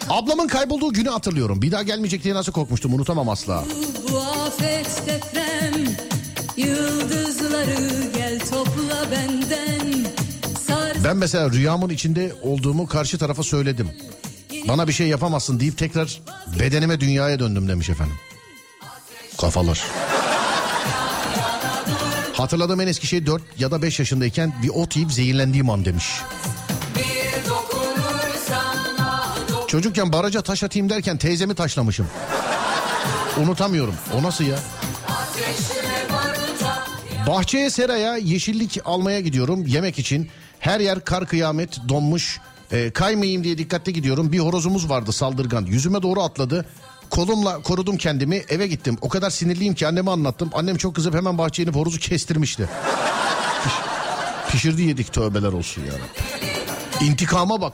Ablamın 0.10 0.48
kaybolduğu 0.48 0.94
günü 0.94 1.10
hatırlıyorum. 1.10 1.62
Bir 1.62 1.72
daha 1.72 1.84
gelmeyecek 1.84 2.24
diye 2.24 2.36
nasıl 2.36 2.52
korkmuştum 2.52 2.94
unutamam 2.94 3.30
asla. 3.30 3.64
bu 4.12 4.20
afet 4.20 5.04
deprem 5.08 5.96
Yıldızları 6.58 6.95
Ben 11.04 11.18
mesela 11.18 11.50
rüyamın 11.50 11.90
içinde 11.90 12.34
olduğumu 12.42 12.88
karşı 12.88 13.18
tarafa 13.18 13.44
söyledim. 13.44 13.90
Bana 14.68 14.88
bir 14.88 14.94
şey 14.94 15.08
yapamazsın 15.08 15.60
deyip 15.60 15.78
tekrar 15.78 16.22
bedenime 16.60 17.00
dünyaya 17.00 17.40
döndüm 17.40 17.68
demiş 17.68 17.90
efendim. 17.90 18.16
Kafalar. 19.42 19.84
Hatırladığım 22.34 22.82
en 22.82 22.88
eski 22.88 23.08
şey 23.08 23.26
4 23.26 23.44
ya 23.58 23.72
da 23.72 23.82
5 23.82 24.00
yaşındayken 24.00 24.54
bir 24.64 24.70
ot 24.70 24.96
yiyip 24.96 25.12
zehirlendiğim 25.12 25.70
an 25.70 25.86
demiş. 25.86 26.06
Çocukken 29.68 30.14
baraja 30.14 30.42
taş 30.42 30.64
atayım 30.64 30.90
derken 30.90 31.18
teyzemi 31.18 31.56
taşlamışım. 31.56 32.08
Unutamıyorum. 33.38 33.96
O 34.14 34.24
nasıl 34.24 34.44
ya? 34.44 34.60
barıta 35.10 35.85
Bahçeye 37.28 37.70
seraya 37.70 38.18
yeşillik 38.18 38.80
almaya 38.86 39.20
gidiyorum 39.20 39.68
yemek 39.68 40.00
için. 40.00 40.30
Her 40.60 40.80
yer 40.80 41.06
kar 41.06 41.26
kıyamet 41.28 41.80
donmuş. 41.90 42.40
Ee, 42.72 42.92
kaymayayım 42.92 43.44
diye 43.44 43.58
dikkatli 43.58 43.94
gidiyorum. 43.94 44.32
Bir 44.32 44.40
horozumuz 44.40 44.90
vardı 44.90 45.12
saldırgan. 45.12 45.66
Yüzüme 45.66 46.02
doğru 46.02 46.22
atladı. 46.22 46.66
Kolumla 47.10 47.62
korudum 47.62 47.98
kendimi 47.98 48.36
eve 48.50 48.68
gittim. 48.68 48.98
O 49.02 49.10
kadar 49.10 49.30
sinirliyim 49.30 49.74
ki 49.76 49.88
anneme 49.88 50.12
anlattım. 50.12 50.50
Annem 50.54 50.78
çok 50.78 50.96
kızıp 50.96 51.14
hemen 51.16 51.38
bahçeye 51.38 51.64
inip 51.64 51.76
horozu 51.76 52.00
kestirmişti. 52.00 52.70
Piş- 53.64 54.52
pişirdi 54.52 54.82
yedik 54.82 55.14
tövbeler 55.14 55.54
olsun 55.54 55.82
ya. 55.82 55.94
İntikama 57.08 57.62
bak. 57.62 57.74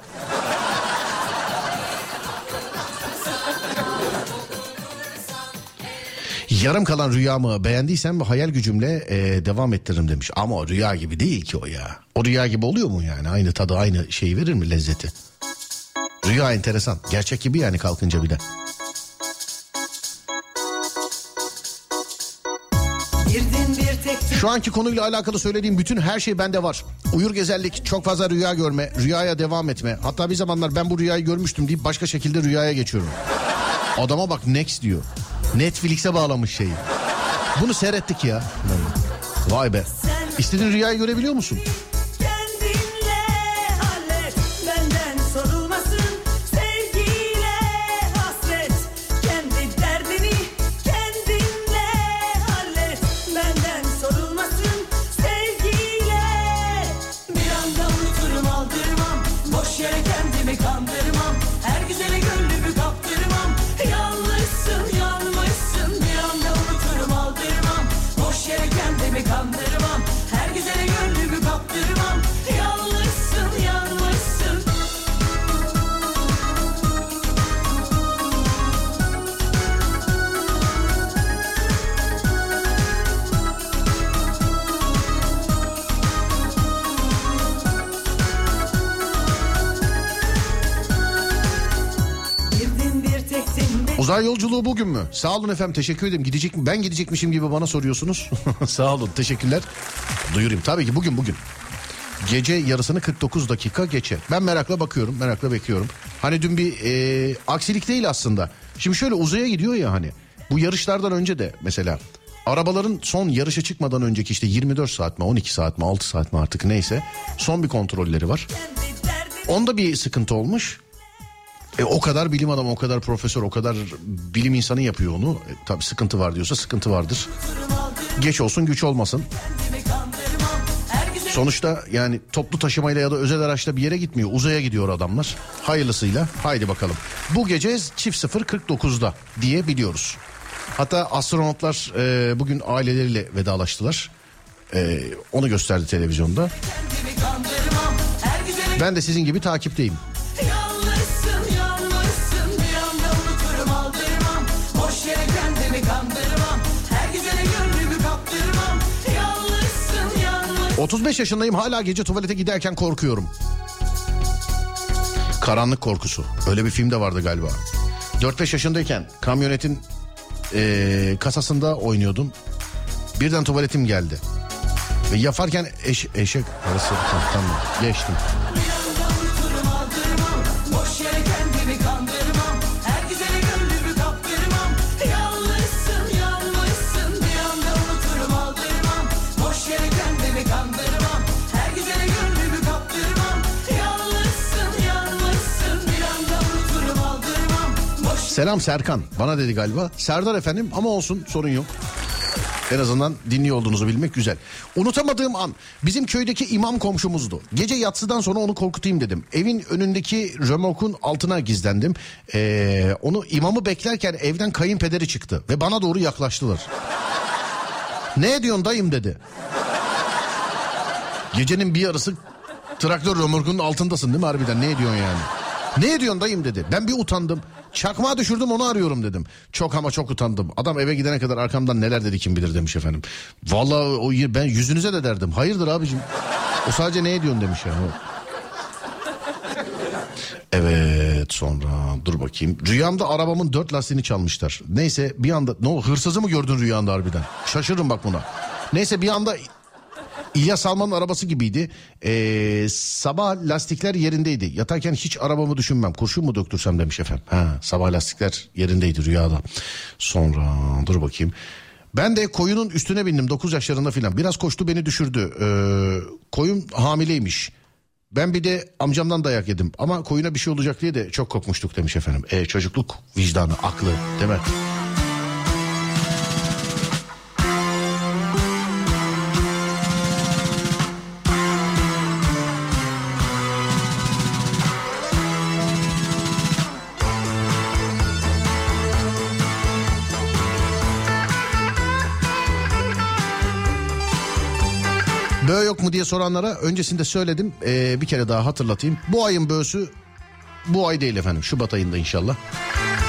Yarım 6.52 6.84
kalan 6.84 7.12
rüyamı 7.12 7.64
beğendiysem 7.64 8.22
hayal 8.22 8.50
gücümle 8.50 9.06
e, 9.10 9.46
devam 9.46 9.74
ettiririm 9.74 10.08
demiş. 10.08 10.32
Ama 10.36 10.56
o 10.56 10.68
rüya 10.68 10.96
gibi 10.96 11.20
değil 11.20 11.46
ki 11.46 11.58
o 11.58 11.66
ya. 11.66 12.00
O 12.16 12.26
rüya 12.26 12.48
gibi 12.48 12.66
oluyor 12.66 12.90
mu 12.90 13.04
yani? 13.04 13.30
Aynı 13.30 13.52
tadı 13.52 13.78
aynı 13.78 14.12
şeyi 14.12 14.38
verir 14.38 14.54
mi 14.54 14.70
lezzeti? 14.70 15.12
Rüya 16.28 16.54
enteresan. 16.54 16.98
Gerçek 17.12 17.42
gibi 17.42 17.60
yani 17.60 17.78
kalkınca 17.78 18.24
bir 18.24 18.30
tek 18.30 18.40
Şu 24.40 24.50
anki 24.50 24.72
konuyla 24.72 25.04
alakalı 25.04 25.40
söylediğim 25.40 25.78
bütün 25.78 26.02
her 26.02 26.20
şey 26.20 26.38
bende 26.38 26.64
var. 26.64 26.86
Uyur 27.14 27.34
gezellik, 27.34 27.86
çok 27.86 28.06
fazla 28.06 28.30
rüya 28.30 28.54
görme, 28.54 28.92
rüyaya 28.98 29.40
devam 29.40 29.70
etme. 29.70 29.98
Hatta 30.02 30.30
bir 30.30 30.36
zamanlar 30.36 30.76
ben 30.76 30.90
bu 30.90 31.00
rüyayı 31.00 31.26
görmüştüm 31.26 31.68
deyip 31.68 31.84
başka 31.84 32.08
şekilde 32.08 32.44
rüyaya 32.44 32.74
geçiyorum. 32.74 33.10
Adama 33.98 34.30
bak 34.30 34.48
next 34.48 34.82
diyor. 34.82 35.02
Netflix'e 35.56 36.14
bağlamış 36.14 36.56
şeyi. 36.56 36.74
Bunu 37.62 37.74
seyrettik 37.74 38.24
ya. 38.24 38.44
Vay 39.50 39.74
be. 39.74 39.84
İstediğin 40.38 40.72
rüyayı 40.72 40.98
görebiliyor 40.98 41.34
musun? 41.34 41.60
Uzay 94.12 94.26
yolculuğu 94.26 94.66
bugün 94.66 94.88
mü? 94.88 95.00
Sağ 95.12 95.36
olun 95.36 95.50
efendim 95.50 95.74
teşekkür 95.74 96.08
ederim. 96.08 96.24
Gidecek 96.24 96.58
mi? 96.58 96.66
Ben 96.66 96.82
gidecekmişim 96.82 97.32
gibi 97.32 97.52
bana 97.52 97.68
soruyorsunuz. 97.68 98.30
Sağ 98.68 98.94
olun 98.94 99.10
teşekkürler. 99.16 99.62
Duyurayım 100.36 100.62
tabii 100.62 100.86
ki 100.86 100.96
bugün 100.96 101.18
bugün. 101.18 101.36
Gece 102.30 102.54
yarısını 102.54 103.02
49 103.02 103.50
dakika 103.50 103.86
geçe. 103.86 104.18
Ben 104.32 104.44
merakla 104.44 104.80
bakıyorum, 104.80 105.18
merakla 105.20 105.52
bekliyorum. 105.52 105.88
Hani 106.22 106.42
dün 106.42 106.58
bir 106.58 106.74
e, 106.84 107.36
aksilik 107.48 107.88
değil 107.88 108.10
aslında. 108.10 108.50
Şimdi 108.78 108.98
şöyle 108.98 109.14
uzaya 109.14 109.48
gidiyor 109.48 109.74
ya 109.74 109.92
hani. 109.92 110.10
Bu 110.50 110.60
yarışlardan 110.60 111.12
önce 111.12 111.40
de 111.40 111.54
mesela 111.62 112.00
arabaların 112.46 113.00
son 113.02 113.30
yarışa 113.30 113.62
çıkmadan 113.62 114.02
önceki 114.02 114.34
işte 114.34 114.48
24 114.48 114.92
saat 114.92 115.20
mi 115.20 115.26
12 115.26 115.54
saat 115.54 115.78
mi 115.78 115.86
6 115.86 116.08
saat 116.08 116.34
mi 116.34 116.40
artık 116.40 116.66
neyse 116.66 117.04
son 117.38 117.64
bir 117.64 117.68
kontrolleri 117.68 118.30
var. 118.30 118.48
Onda 119.48 119.78
bir 119.78 119.96
sıkıntı 119.96 120.36
olmuş. 120.36 120.80
E, 121.80 121.84
o 121.84 122.00
kadar 122.00 122.32
bilim 122.32 122.50
adamı, 122.50 122.72
o 122.72 122.76
kadar 122.76 123.00
profesör, 123.02 123.42
o 123.42 123.50
kadar 123.50 123.76
bilim 124.06 124.54
insanı 124.54 124.82
yapıyor 124.82 125.14
onu. 125.16 125.32
E, 125.50 125.52
tabii 125.66 125.84
sıkıntı 125.84 126.20
var 126.20 126.36
diyorsa 126.36 126.56
sıkıntı 126.56 126.92
vardır. 126.92 127.30
Geç 128.20 128.42
olsun 128.42 128.66
güç 128.66 128.84
olmasın. 128.84 129.24
Sonuçta 131.30 131.84
yani 131.92 132.22
toplu 132.32 132.60
taşımayla 132.60 133.02
ya 133.02 133.12
da 133.12 133.16
özel 133.16 133.42
araçla 133.42 133.76
bir 133.76 133.82
yere 133.82 133.98
gitmiyor. 133.98 134.30
Uzaya 134.34 134.62
gidiyor 134.62 134.90
adamlar. 134.90 135.36
Hayırlısıyla 135.64 136.28
haydi 136.44 136.68
bakalım. 136.68 136.96
Bu 137.30 137.48
gece 137.48 137.78
çift 137.96 138.26
0.49'da 138.26 139.14
diye 139.42 139.68
biliyoruz. 139.68 140.18
Hatta 140.78 141.06
astronotlar 141.06 141.92
e, 141.98 142.40
bugün 142.40 142.62
aileleriyle 142.68 143.30
vedalaştılar. 143.36 144.10
E, 144.74 145.02
onu 145.32 145.50
gösterdi 145.50 145.86
televizyonda. 145.88 146.50
Ben 148.82 148.96
de 148.96 149.02
sizin 149.02 149.26
gibi 149.26 149.40
takipteyim. 149.42 149.94
35 160.82 161.20
yaşındayım 161.20 161.56
hala 161.56 161.82
gece 161.82 162.04
tuvalete 162.04 162.34
giderken 162.34 162.76
korkuyorum. 162.76 163.30
Karanlık 165.42 165.82
korkusu. 165.82 166.26
Öyle 166.50 166.66
bir 166.66 166.70
film 166.70 166.92
de 166.92 167.00
vardı 167.00 167.22
galiba. 167.24 167.48
4-5 168.22 168.40
yaşındayken 168.56 169.06
kamyonetin 169.22 169.80
eee, 170.54 171.18
kasasında 171.20 171.76
oynuyordum. 171.76 172.32
Birden 173.20 173.44
tuvaletim 173.44 173.86
geldi. 173.86 174.18
Ve 175.12 175.18
yaparken 175.18 175.68
eş, 175.86 176.08
eşek 176.16 176.46
arası 176.72 176.94
tamam 177.34 177.52
geçtim. 177.82 178.16
Selam 198.42 198.62
Serkan. 198.62 199.02
Bana 199.20 199.38
dedi 199.38 199.54
galiba. 199.54 199.92
Serdar 199.98 200.36
efendim 200.36 200.72
ama 200.76 200.90
olsun 200.90 201.26
sorun 201.28 201.50
yok. 201.50 201.66
En 202.72 202.80
azından 202.80 203.16
dinliyor 203.32 203.56
olduğunuzu 203.56 203.88
bilmek 203.88 204.14
güzel. 204.14 204.38
Unutamadığım 204.76 205.36
an 205.36 205.56
bizim 205.84 206.06
köydeki 206.06 206.46
imam 206.46 206.80
komşumuzdu. 206.80 207.42
Gece 207.54 207.76
yatsıdan 207.76 208.22
sonra 208.22 208.40
onu 208.40 208.56
korkutayım 208.56 209.02
dedim. 209.02 209.24
Evin 209.34 209.66
önündeki 209.70 210.36
römorkun 210.48 210.96
altına 211.02 211.40
gizlendim. 211.40 211.94
Ee, 212.34 212.96
onu 213.02 213.26
imamı 213.26 213.66
beklerken 213.66 214.18
evden 214.22 214.52
kayınpederi 214.52 215.08
çıktı 215.08 215.44
ve 215.50 215.62
bana 215.62 215.82
doğru 215.82 216.00
yaklaştılar. 216.00 216.68
ne 218.18 218.44
diyorsun 218.44 218.66
dayım 218.66 218.92
dedi. 218.92 219.18
Gecenin 221.34 221.76
bir 221.76 221.82
yarısı 221.82 222.14
traktör 222.80 223.16
römorkunun 223.20 223.60
altındasın 223.60 224.08
değil 224.08 224.20
mi 224.20 224.26
harbiden 224.26 224.62
ne 224.62 224.78
diyorsun 224.78 224.98
yani? 224.98 225.20
Ne 225.78 226.00
diyorsun 226.00 226.22
dayım 226.22 226.44
dedi. 226.44 226.66
Ben 226.72 226.88
bir 226.88 226.94
utandım. 226.94 227.42
Çakmağı 227.74 228.18
düşürdüm 228.18 228.52
onu 228.52 228.64
arıyorum 228.64 229.04
dedim. 229.04 229.26
Çok 229.52 229.76
ama 229.76 229.92
çok 229.92 230.12
utandım. 230.12 230.52
Adam 230.58 230.80
eve 230.80 230.96
gidene 230.96 231.20
kadar 231.20 231.38
arkamdan 231.38 231.82
neler 231.82 232.04
dedi 232.04 232.20
kim 232.20 232.36
bilir 232.36 232.54
demiş 232.54 232.76
efendim. 232.76 233.02
Vallahi 233.48 233.84
o 233.84 234.12
ben 234.12 234.44
yüzünüze 234.44 234.94
de 234.94 235.04
derdim. 235.04 235.32
Hayırdır 235.32 235.68
abicim? 235.68 236.00
O 236.70 236.72
sadece 236.72 237.04
ne 237.04 237.22
diyorsun 237.22 237.42
demiş 237.42 237.66
ya. 237.66 237.74
Evet 240.52 241.34
sonra 241.34 241.68
dur 242.06 242.20
bakayım. 242.20 242.58
Rüyamda 242.68 243.10
arabamın 243.10 243.54
dört 243.54 243.74
lastiğini 243.74 244.04
çalmışlar. 244.04 244.62
Neyse 244.70 245.14
bir 245.18 245.32
anda 245.32 245.56
ne 245.62 245.68
oldu 245.68 245.88
hırsızı 245.88 246.22
mı 246.22 246.30
gördün 246.30 246.58
rüyanda 246.60 246.94
harbiden? 246.94 247.22
Şaşırırım 247.46 247.90
bak 247.90 248.04
buna. 248.04 248.24
Neyse 248.74 249.02
bir 249.02 249.08
anda 249.08 249.36
İlyas 250.36 250.62
Salman'ın 250.62 250.92
arabası 250.92 251.26
gibiydi. 251.26 251.70
Ee, 252.06 252.68
sabah 252.70 253.36
lastikler 253.44 253.96
yerindeydi. 253.96 254.52
Yatarken 254.56 254.94
hiç 254.94 255.18
arabamı 255.22 255.58
düşünmem. 255.58 255.94
Kurşun 255.94 256.26
mu 256.26 256.36
döktürsem 256.36 256.80
demiş 256.80 257.00
efendim. 257.00 257.24
Ha, 257.30 257.60
sabah 257.62 257.92
lastikler 257.92 258.50
yerindeydi 258.56 259.06
rüyada. 259.06 259.42
Sonra 259.98 260.58
dur 260.86 261.02
bakayım. 261.02 261.34
Ben 261.96 262.16
de 262.16 262.28
koyunun 262.28 262.70
üstüne 262.70 263.06
bindim 263.06 263.30
9 263.30 263.54
yaşlarında 263.54 263.92
filan. 263.92 264.18
Biraz 264.18 264.38
koştu 264.38 264.68
beni 264.68 264.86
düşürdü. 264.86 265.32
Ee, 265.42 265.46
koyun 266.32 266.68
hamileymiş. 266.74 267.52
Ben 268.12 268.34
bir 268.34 268.44
de 268.44 268.70
amcamdan 268.80 269.24
dayak 269.24 269.48
yedim. 269.48 269.72
Ama 269.78 270.04
koyuna 270.04 270.34
bir 270.34 270.40
şey 270.40 270.54
olacak 270.54 270.82
diye 270.82 270.94
de 270.94 271.10
çok 271.10 271.30
korkmuştuk 271.30 271.78
demiş 271.78 271.96
efendim. 271.96 272.24
Ee, 272.32 272.46
çocukluk 272.46 272.96
vicdanı, 273.18 273.54
aklı 273.54 273.88
değil 274.20 274.32
mi? 274.32 274.38
Soranlara 296.12 296.56
öncesinde 296.56 297.04
söyledim. 297.06 297.54
Ee, 297.66 298.02
bir 298.02 298.06
kere 298.06 298.28
daha 298.28 298.46
hatırlatayım. 298.46 298.98
Bu 299.08 299.26
ayın 299.26 299.50
böğüsü 299.50 299.90
bu 300.68 300.88
ay 300.88 301.02
değil 301.02 301.16
efendim. 301.16 301.44
Şubat 301.44 301.74
ayında 301.74 301.98
inşallah. 301.98 302.36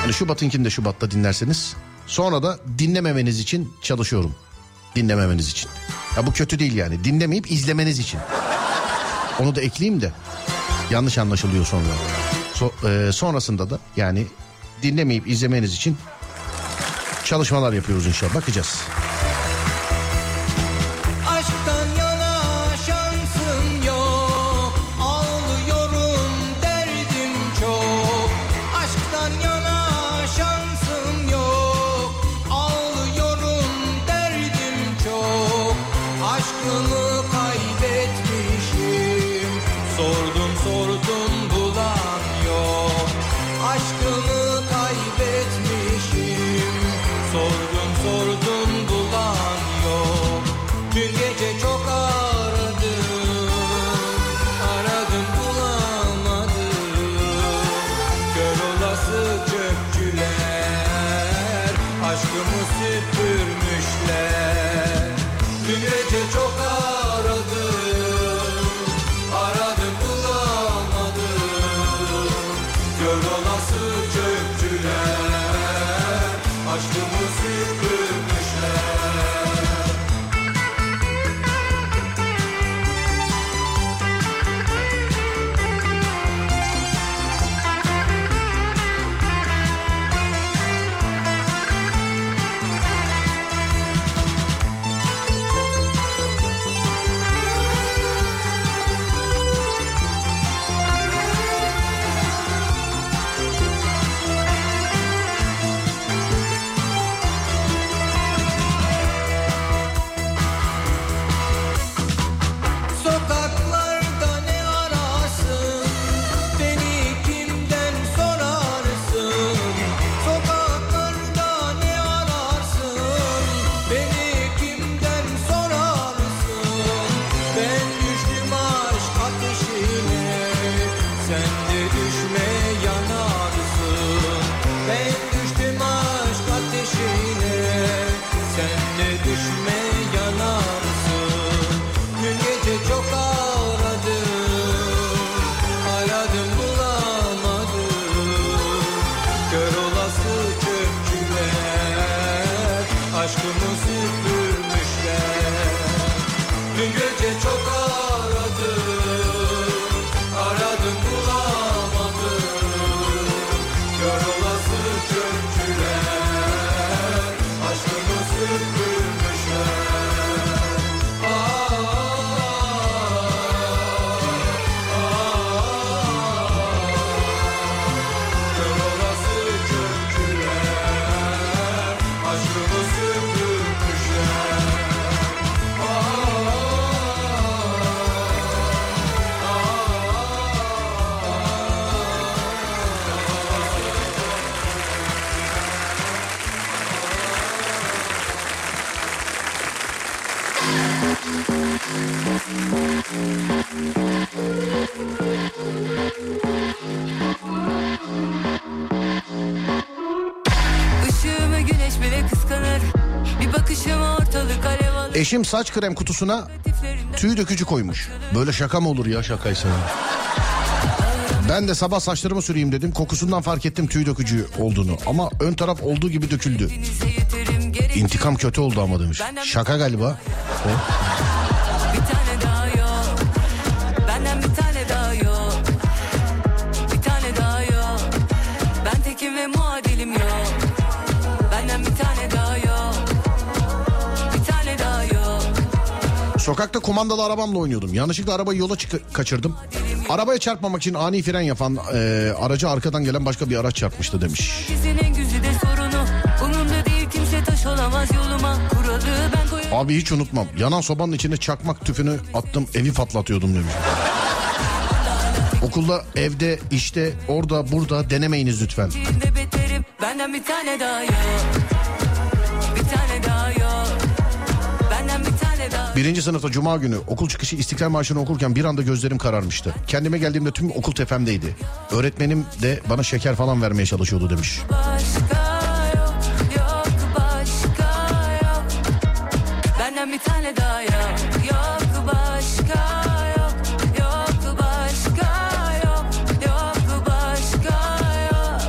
Hani 0.03 0.13
Şubat'ınkini 0.13 0.65
de 0.65 0.71
Şubat'ta 0.71 1.11
dinlerseniz. 1.11 1.77
Sonra 2.07 2.43
da 2.43 2.59
dinlememeniz 2.79 3.41
için 3.41 3.73
çalışıyorum. 3.83 4.35
Dinlememeniz 4.97 5.49
için. 5.51 5.71
Ya 6.17 6.27
bu 6.27 6.33
kötü 6.33 6.59
değil 6.59 6.75
yani. 6.75 7.05
Dinlemeyip 7.05 7.51
izlemeniz 7.51 7.99
için. 7.99 8.21
Onu 9.41 9.55
da 9.55 9.61
ekleyeyim 9.61 10.01
de. 10.01 10.13
Yanlış 10.91 11.19
anlaşılıyor 11.19 11.67
sonra. 11.67 11.85
So- 12.55 13.09
e, 13.09 13.13
sonrasında 13.13 13.71
da 13.71 13.79
yani 13.97 14.27
dinlemeyip 14.83 15.29
izlemeniz 15.29 15.75
için 15.75 15.97
çalışmalar 17.25 17.73
yapıyoruz 17.73 18.07
inşallah. 18.07 18.35
Bakacağız. 18.35 18.83
Sen 131.33 131.41
de 131.41 131.85
düşme 131.85 132.62
Eşim 215.23 215.45
saç 215.45 215.73
krem 215.73 215.95
kutusuna 215.95 216.49
tüy 217.17 217.37
dökücü 217.37 217.65
koymuş. 217.65 218.09
Böyle 218.35 218.53
şaka 218.53 218.81
mı 218.81 218.89
olur 218.89 219.07
ya 219.07 219.23
şakaysa? 219.23 219.69
Ben 221.49 221.69
de 221.69 221.75
sabah 221.75 222.01
saçlarımı 222.01 222.43
süreyim 222.43 222.73
dedim. 222.73 222.93
Kokusundan 222.93 223.43
fark 223.43 223.67
ettim 223.67 223.87
tüy 223.87 224.07
dökücü 224.07 224.47
olduğunu. 224.59 224.97
Ama 225.07 225.31
ön 225.41 225.53
taraf 225.55 225.83
olduğu 225.83 226.11
gibi 226.11 226.31
döküldü. 226.31 226.71
İntikam 227.95 228.37
kötü 228.37 228.61
oldu 228.61 228.83
ama 228.83 229.01
demiş. 229.01 229.23
Şaka 229.45 229.77
galiba. 229.77 230.19
O. 230.67 230.71
Sokakta 246.53 246.81
kumandalı 246.81 247.25
arabamla 247.25 247.59
oynuyordum. 247.59 247.95
Yanlışlıkla 247.95 248.35
arabayı 248.35 248.59
yola 248.59 248.77
çık- 248.77 249.15
kaçırdım. 249.15 249.57
Arabaya 250.09 250.39
çarpmamak 250.39 250.81
için 250.83 250.95
ani 250.95 251.23
fren 251.23 251.41
yapan 251.41 251.79
e, 251.95 252.33
araca 252.41 252.69
arkadan 252.69 253.05
gelen 253.05 253.27
başka 253.27 253.51
bir 253.51 253.57
araç 253.57 253.77
çarpmıştı 253.77 254.21
demiş. 254.21 254.69
Abi 259.73 259.97
hiç 259.97 260.13
unutmam. 260.13 260.47
Yanan 260.59 260.81
sobanın 260.81 261.13
içine 261.13 261.37
çakmak 261.37 261.87
tüpünü 261.87 262.17
attım 262.35 262.67
evi 262.75 262.93
patlatıyordum 262.93 263.55
demiş. 263.55 263.73
Okulda, 265.63 266.05
evde, 266.17 266.59
işte, 266.71 267.13
orada, 267.29 267.73
burada 267.73 268.11
denemeyiniz 268.11 268.63
lütfen. 268.63 268.91
Benden 270.03 270.35
bir 270.35 270.45
tane 270.45 270.81
daha 270.81 271.03
yok 271.03 271.13
Birinci 275.97 276.23
sınıfta 276.23 276.51
cuma 276.51 276.77
günü 276.77 276.97
okul 277.07 277.29
çıkışı 277.29 277.57
İstiklal 277.57 277.89
Marşı'nı 277.91 278.21
okurken 278.21 278.57
bir 278.57 278.65
anda 278.65 278.83
gözlerim 278.83 279.19
kararmıştı. 279.19 279.75
Kendime 279.87 280.19
geldiğimde 280.19 280.51
tüm 280.51 280.71
okul 280.71 280.93
tepemdeydi. 280.93 281.57
Öğretmenim 281.91 282.47
de 282.63 282.81
bana 282.91 283.03
şeker 283.03 283.35
falan 283.35 283.63
vermeye 283.63 283.87
çalışıyordu 283.87 284.31
demiş. 284.31 284.61
Başka 284.71 285.63
yok 285.97 286.15
Yok 286.57 286.87
başka 287.19 288.33
yok 288.43 288.65
Benden 289.79 290.13
bir 290.13 290.19
tane 290.19 290.57
daha 290.57 290.83
yok 290.83 291.15
Yok 291.51 292.07
başka 292.07 293.05
yok 293.39 293.55
Yok 294.01 294.59
başka 294.59 295.53
yok 295.85 296.05
Yok 296.47 297.07
başka 297.07 297.99
yok 298.33 298.63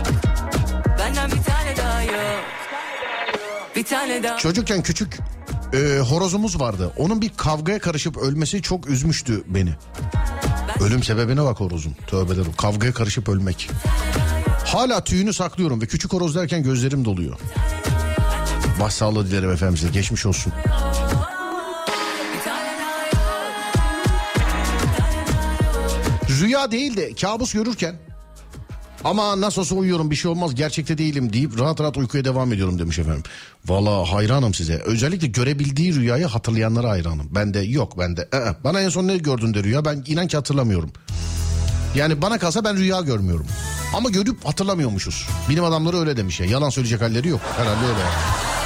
Benden 0.99 1.31
bir 1.31 1.43
tane 1.43 1.77
daha 1.77 2.01
yok 2.03 2.43
Bir 3.75 3.83
tane 3.83 4.23
daha 4.23 4.37
Çocukken 4.37 4.81
küçük 4.83 5.19
e, 5.73 5.99
horozumuz 5.99 6.59
vardı. 6.59 6.91
Onun 6.97 7.21
bir 7.21 7.31
kavgaya 7.37 7.79
karışıp 7.79 8.17
ölmesi 8.17 8.61
çok 8.61 8.89
üzmüştü 8.89 9.43
beni. 9.47 9.73
Ölüm 10.79 11.03
sebebine 11.03 11.43
bak 11.43 11.59
horozun. 11.59 11.95
Tövbe 12.07 12.33
ederim. 12.33 12.53
Kavgaya 12.57 12.93
karışıp 12.93 13.29
ölmek. 13.29 13.69
Hala 14.65 15.03
tüyünü 15.03 15.33
saklıyorum 15.33 15.81
ve 15.81 15.85
küçük 15.85 16.13
horoz 16.13 16.35
derken 16.35 16.63
gözlerim 16.63 17.05
doluyor. 17.05 17.39
Başsağlığı 18.79 19.27
dilerim 19.27 19.51
efendimize. 19.51 19.87
Geçmiş 19.87 20.25
olsun. 20.25 20.53
Rüya 26.39 26.71
değil 26.71 26.97
de 26.97 27.13
kabus 27.13 27.53
görürken 27.53 27.95
ama 29.03 29.41
nasıl 29.41 29.61
olsa 29.61 29.75
uyuyorum 29.75 30.11
bir 30.11 30.15
şey 30.15 30.31
olmaz 30.31 30.55
gerçekte 30.55 30.97
değilim 30.97 31.33
deyip 31.33 31.59
rahat 31.59 31.81
rahat 31.81 31.97
uykuya 31.97 32.25
devam 32.25 32.53
ediyorum 32.53 32.79
demiş 32.79 32.99
efendim. 32.99 33.23
Valla 33.65 34.11
hayranım 34.13 34.53
size. 34.53 34.73
Özellikle 34.85 35.27
görebildiği 35.27 35.95
rüyayı 35.95 36.25
hatırlayanlara 36.25 36.89
hayranım. 36.89 37.27
Bende 37.35 37.59
yok 37.59 37.99
bende. 37.99 38.29
Ee, 38.33 38.63
bana 38.63 38.81
en 38.81 38.89
son 38.89 39.07
ne 39.07 39.17
gördün 39.17 39.53
de 39.53 39.63
rüya 39.63 39.85
ben 39.85 40.03
inan 40.07 40.27
ki 40.27 40.37
hatırlamıyorum. 40.37 40.91
Yani 41.95 42.21
bana 42.21 42.37
kalsa 42.37 42.63
ben 42.63 42.77
rüya 42.77 43.01
görmüyorum. 43.01 43.45
Ama 43.95 44.09
görüp 44.09 44.45
hatırlamıyormuşuz. 44.45 45.27
Bilim 45.49 45.63
adamları 45.63 45.97
öyle 45.97 46.17
demiş 46.17 46.39
ya. 46.39 46.45
Yalan 46.45 46.69
söyleyecek 46.69 47.01
halleri 47.01 47.27
yok. 47.27 47.41
Herhalde 47.57 47.85
öyle. 47.85 47.99
Bende 47.99 48.62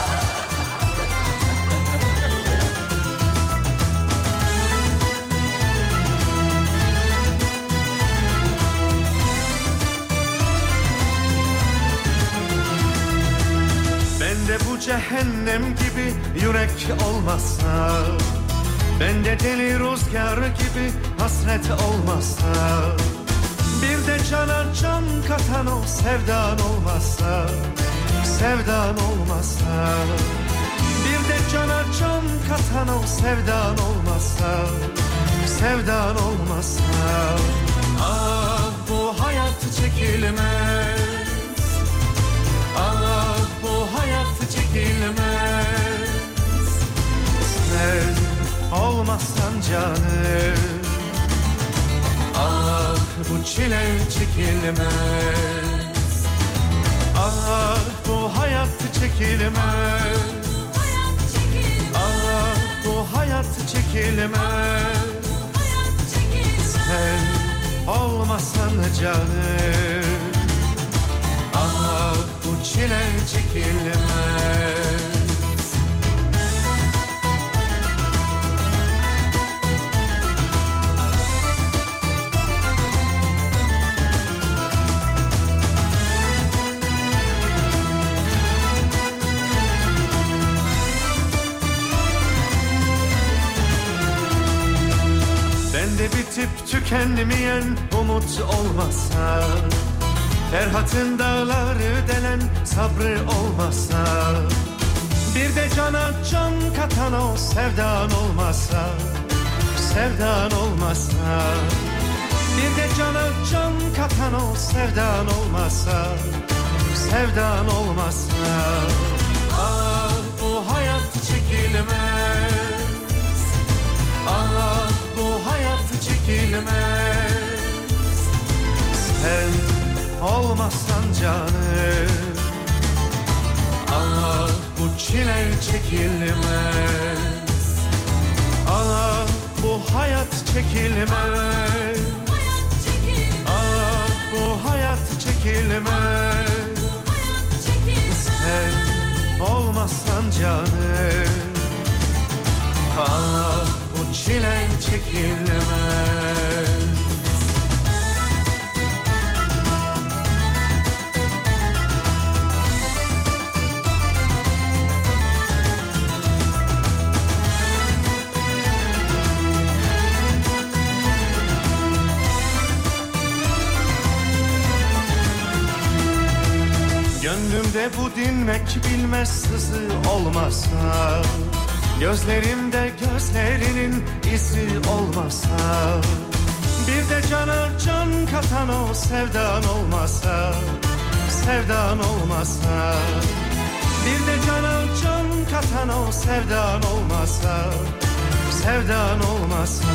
cehennem 15.28 15.64
gibi 15.64 16.14
yürek 16.46 16.70
olmazsa 17.08 18.06
Bende 19.00 19.40
deli 19.40 19.80
rüzgar 19.80 20.38
gibi 20.38 20.92
hasret 21.20 21.66
olmazsa 21.72 22.46
Bir 23.82 24.08
de 24.08 24.24
cana 24.30 24.74
can 24.82 25.04
katan 25.28 25.68
o 25.68 25.82
sevdan 25.88 26.60
olmazsa 26.60 27.50
Sevdan 28.40 28.96
olmazsa 28.98 29.96
Bir 31.06 31.30
de 31.30 31.38
cana 31.54 31.84
can 32.00 32.24
katan 32.50 32.98
o 32.98 33.08
sevdan 33.08 33.78
olmazsa 33.78 34.66
Sevdan 35.60 36.16
olmazsa. 36.16 36.82
Ah 38.02 38.72
bu 38.90 39.24
hayat 39.24 39.62
çekilmez. 39.78 41.18
Ah 42.78 43.17
Sen 47.78 48.78
olmazsan 48.78 49.54
canım. 49.70 50.58
Ah 52.36 52.96
bu 53.30 53.46
çile 53.46 54.00
çekilmez. 54.14 54.88
Ah 57.18 57.80
bu 58.08 58.40
hayat 58.40 58.70
çekilmez. 59.00 60.18
Ah 61.96 62.58
bu 62.86 63.18
hayat 63.18 63.46
çekilmez. 63.74 64.38
Sen 66.74 67.22
olmasan 67.92 68.74
canım. 69.02 70.06
Ah 71.56 72.16
bu 72.44 72.64
çile 72.64 73.02
çekilmez 73.34 74.97
bitip 96.08 96.68
tükenmeyen 96.68 97.64
umut 98.00 98.42
olmasa 98.42 99.44
Ferhat'ın 100.52 101.20
dağları 101.20 102.08
delen 102.08 102.42
sabrı 102.66 103.18
olmasa 103.40 104.06
Bir 105.36 105.56
de 105.56 105.70
cana 105.76 106.12
can 106.32 106.54
katan 106.76 107.14
o 107.14 107.38
sevdan 107.38 108.12
olmasa 108.12 108.90
Sevdan 109.94 110.52
olmasa 110.52 111.44
Bir 112.58 112.82
de 112.82 112.88
cana 112.98 113.28
can 113.52 113.74
katan 113.96 114.34
o 114.34 114.56
sevdan 114.56 115.28
olmasa 115.28 116.08
Sevdan 117.12 117.68
olmasa. 117.70 118.28
Ah 119.52 120.12
bu 120.42 120.74
hayat 120.74 121.14
çekilmez 121.14 122.37
çekilmez 126.58 127.60
Sen 129.22 129.52
olmazsan 130.28 131.04
canım. 131.22 132.12
Ah 133.92 134.50
bu 134.80 134.98
çile 134.98 135.46
çekilmez. 135.72 136.38
Ah 138.70 139.28
bu 139.64 139.96
hayat 139.96 140.32
çekilmez. 140.54 142.00
Ah 143.48 144.10
bu 144.34 144.70
hayat 144.70 145.00
çekilmez. 145.20 146.48
Sen 148.28 148.74
olmazsan 149.46 150.24
canım. 150.40 151.58
Ah 153.00 153.66
bu 153.94 154.14
çile 154.14 154.68
çekilmez 154.86 156.27
Gönlümde 177.52 177.90
bu 177.98 178.16
dinmek 178.16 178.78
bilmez 178.90 179.30
sızı 179.30 180.10
olmasa 180.10 181.22
Gözlerimde 182.00 182.92
gözlerinin 183.00 184.04
izi 184.34 184.90
olmasa 184.90 185.50
Bir 186.88 187.16
de 187.16 187.28
cana 187.30 187.70
can 187.86 188.26
katan 188.26 188.70
o 188.70 188.94
sevdan 188.94 189.64
olmasa 189.64 190.54
Sevdan 191.30 192.00
olmasa 192.00 192.96
Bir 194.06 194.28
de 194.28 194.46
cana 194.46 194.84
can 195.04 195.28
katan 195.52 195.90
o 195.90 196.12
sevdan 196.12 196.82
olmasa 196.84 197.70
sevdan 198.52 199.20
olmasa. 199.20 199.88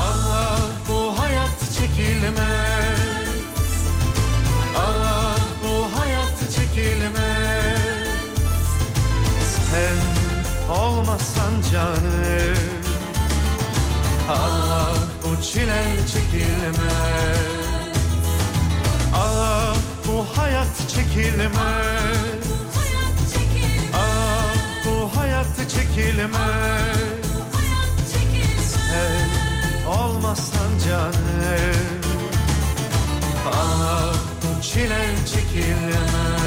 Allah 0.00 0.58
bu 0.88 1.18
hayat 1.18 1.58
çekilmez 1.78 3.11
çekilmez. 6.74 7.82
Sen 9.70 9.96
olmasan 10.74 11.52
canım 11.72 12.56
Allah 14.28 14.94
bu 15.24 15.42
çile 15.42 15.84
çekilmez. 16.12 17.38
Ah 19.14 19.76
bu 20.08 20.38
hayat 20.38 20.88
çekilmez. 20.88 21.52
Ah 23.94 24.54
bu 24.84 25.18
hayat 25.18 25.56
çekilmez. 25.56 26.32
Sen 28.90 29.28
olmasan 29.88 30.70
canım 30.88 32.02
Ah 33.46 34.14
bu 34.42 34.62
çile 34.62 35.14
çekilmez 35.26 36.41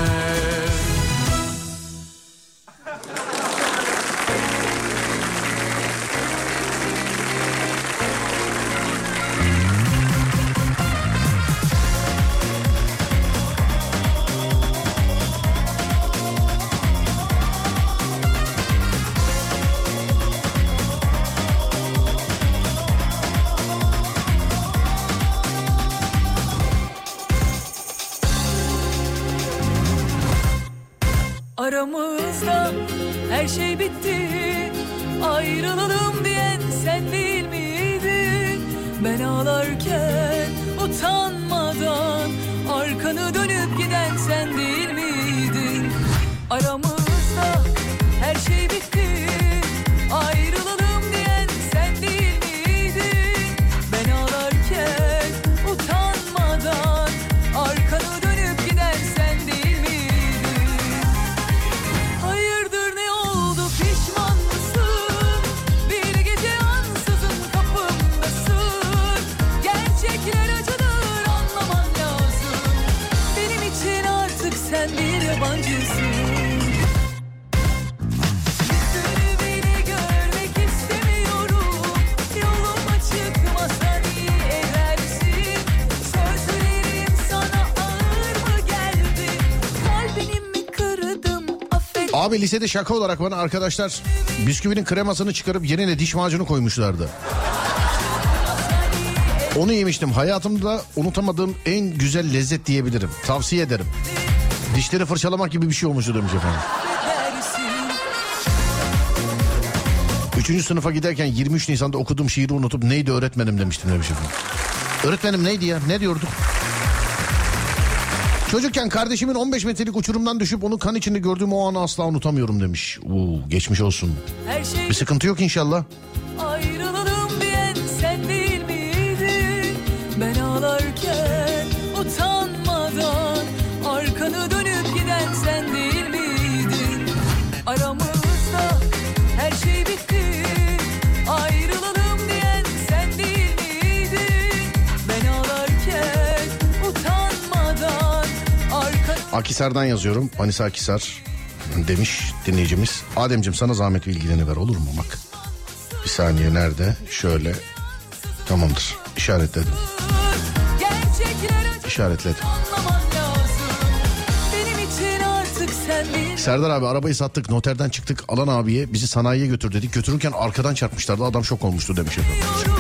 Aramızda 31.66 32.72
her 33.30 33.48
şey 33.48 33.80
bitti 33.80 34.30
Ayrılalım 35.24 36.26
diyen 36.26 36.60
sen 36.84 37.12
değil 37.12 37.48
miydin? 37.48 38.62
Ben 39.04 39.24
ağlarken 39.24 40.50
utanmadan 40.84 41.55
mi 90.54 90.66
kırdım? 90.66 91.46
Affet. 91.72 92.10
Abi 92.14 92.42
lisede 92.42 92.68
şaka 92.68 92.94
olarak 92.94 93.20
bana 93.20 93.36
arkadaşlar 93.36 94.02
bisküvinin 94.48 94.86
kremasını 94.86 95.34
çıkarıp 95.34 95.70
yerine 95.70 96.00
diş 96.00 96.16
macunu 96.16 96.46
koymuşlardı. 96.46 97.10
Onu 99.60 99.74
yemiştim. 99.74 100.12
Hayatımda 100.12 100.82
unutamadığım 100.96 101.56
en 101.66 101.90
güzel 101.90 102.34
lezzet 102.34 102.66
diyebilirim. 102.66 103.10
Tavsiye 103.26 103.62
ederim. 103.64 103.86
Dişleri 104.76 105.06
fırçalamak 105.06 105.52
gibi 105.52 105.70
bir 105.70 105.74
şey 105.76 105.90
olmuştu 105.90 106.16
demiş 106.16 106.34
efendim. 106.34 106.60
Üçüncü 110.38 110.64
sınıfa 110.64 110.92
giderken 110.92 111.26
23 111.26 111.70
Nisan'da 111.70 111.98
okuduğum 111.98 112.30
şiiri 112.30 112.54
unutup 112.54 112.84
neydi 112.84 113.12
öğretmenim 113.12 113.58
demiştim 113.60 113.92
demiş 113.92 114.12
efendim. 114.12 114.32
Öğretmenim 115.04 115.44
neydi 115.44 115.66
ya? 115.66 115.80
Ne 115.88 116.00
diyorduk? 116.00 116.30
Çocukken 118.52 118.90
kardeşimin 118.90 119.36
15 119.36 119.66
metrelik 119.66 119.96
uçurumdan 119.98 120.40
düşüp 120.40 120.64
onu 120.64 120.78
kan 120.80 120.96
içinde 120.96 121.20
gördüğüm 121.20 121.54
o 121.54 121.68
anı 121.70 121.80
asla 121.82 122.06
unutamıyorum 122.06 122.62
demiş. 122.62 123.00
Oo, 123.14 123.50
geçmiş 123.50 123.82
olsun. 123.82 124.16
Her 124.48 124.64
şey 124.64 124.90
Bir 124.90 124.94
sıkıntı 124.94 125.28
yok 125.28 125.42
inşallah. 125.42 125.84
ayrılalım 126.48 127.05
Akisar'dan 149.36 149.86
yazıyorum. 149.86 150.30
Manisa 150.40 150.64
Akisar 150.64 151.24
demiş 151.88 152.34
dinleyicimiz. 152.46 153.02
Ademcim 153.16 153.54
sana 153.54 153.74
zahmet 153.74 154.08
bilgilerini 154.08 154.48
ver 154.48 154.56
olur 154.56 154.78
mu 154.78 154.90
bak. 154.98 155.18
Bir 156.04 156.10
saniye 156.10 156.54
nerede? 156.54 156.98
Şöyle. 157.10 157.54
Tamamdır. 158.48 158.96
İşaretledim. 159.18 159.74
İşaretledim. 161.88 162.44
Serdar 166.38 166.70
abi 166.70 166.88
arabayı 166.88 167.16
sattık 167.16 167.50
noterden 167.50 167.90
çıktık 167.90 168.24
alan 168.28 168.48
abiye 168.48 168.94
bizi 168.94 169.08
sanayiye 169.08 169.48
götür 169.48 169.72
dedik. 169.72 169.94
Götürürken 169.94 170.32
arkadan 170.32 170.74
çarpmışlardı 170.74 171.24
adam 171.24 171.46
şok 171.46 171.64
olmuştu 171.64 171.98
demiş 171.98 172.18
efendim. 172.18 172.75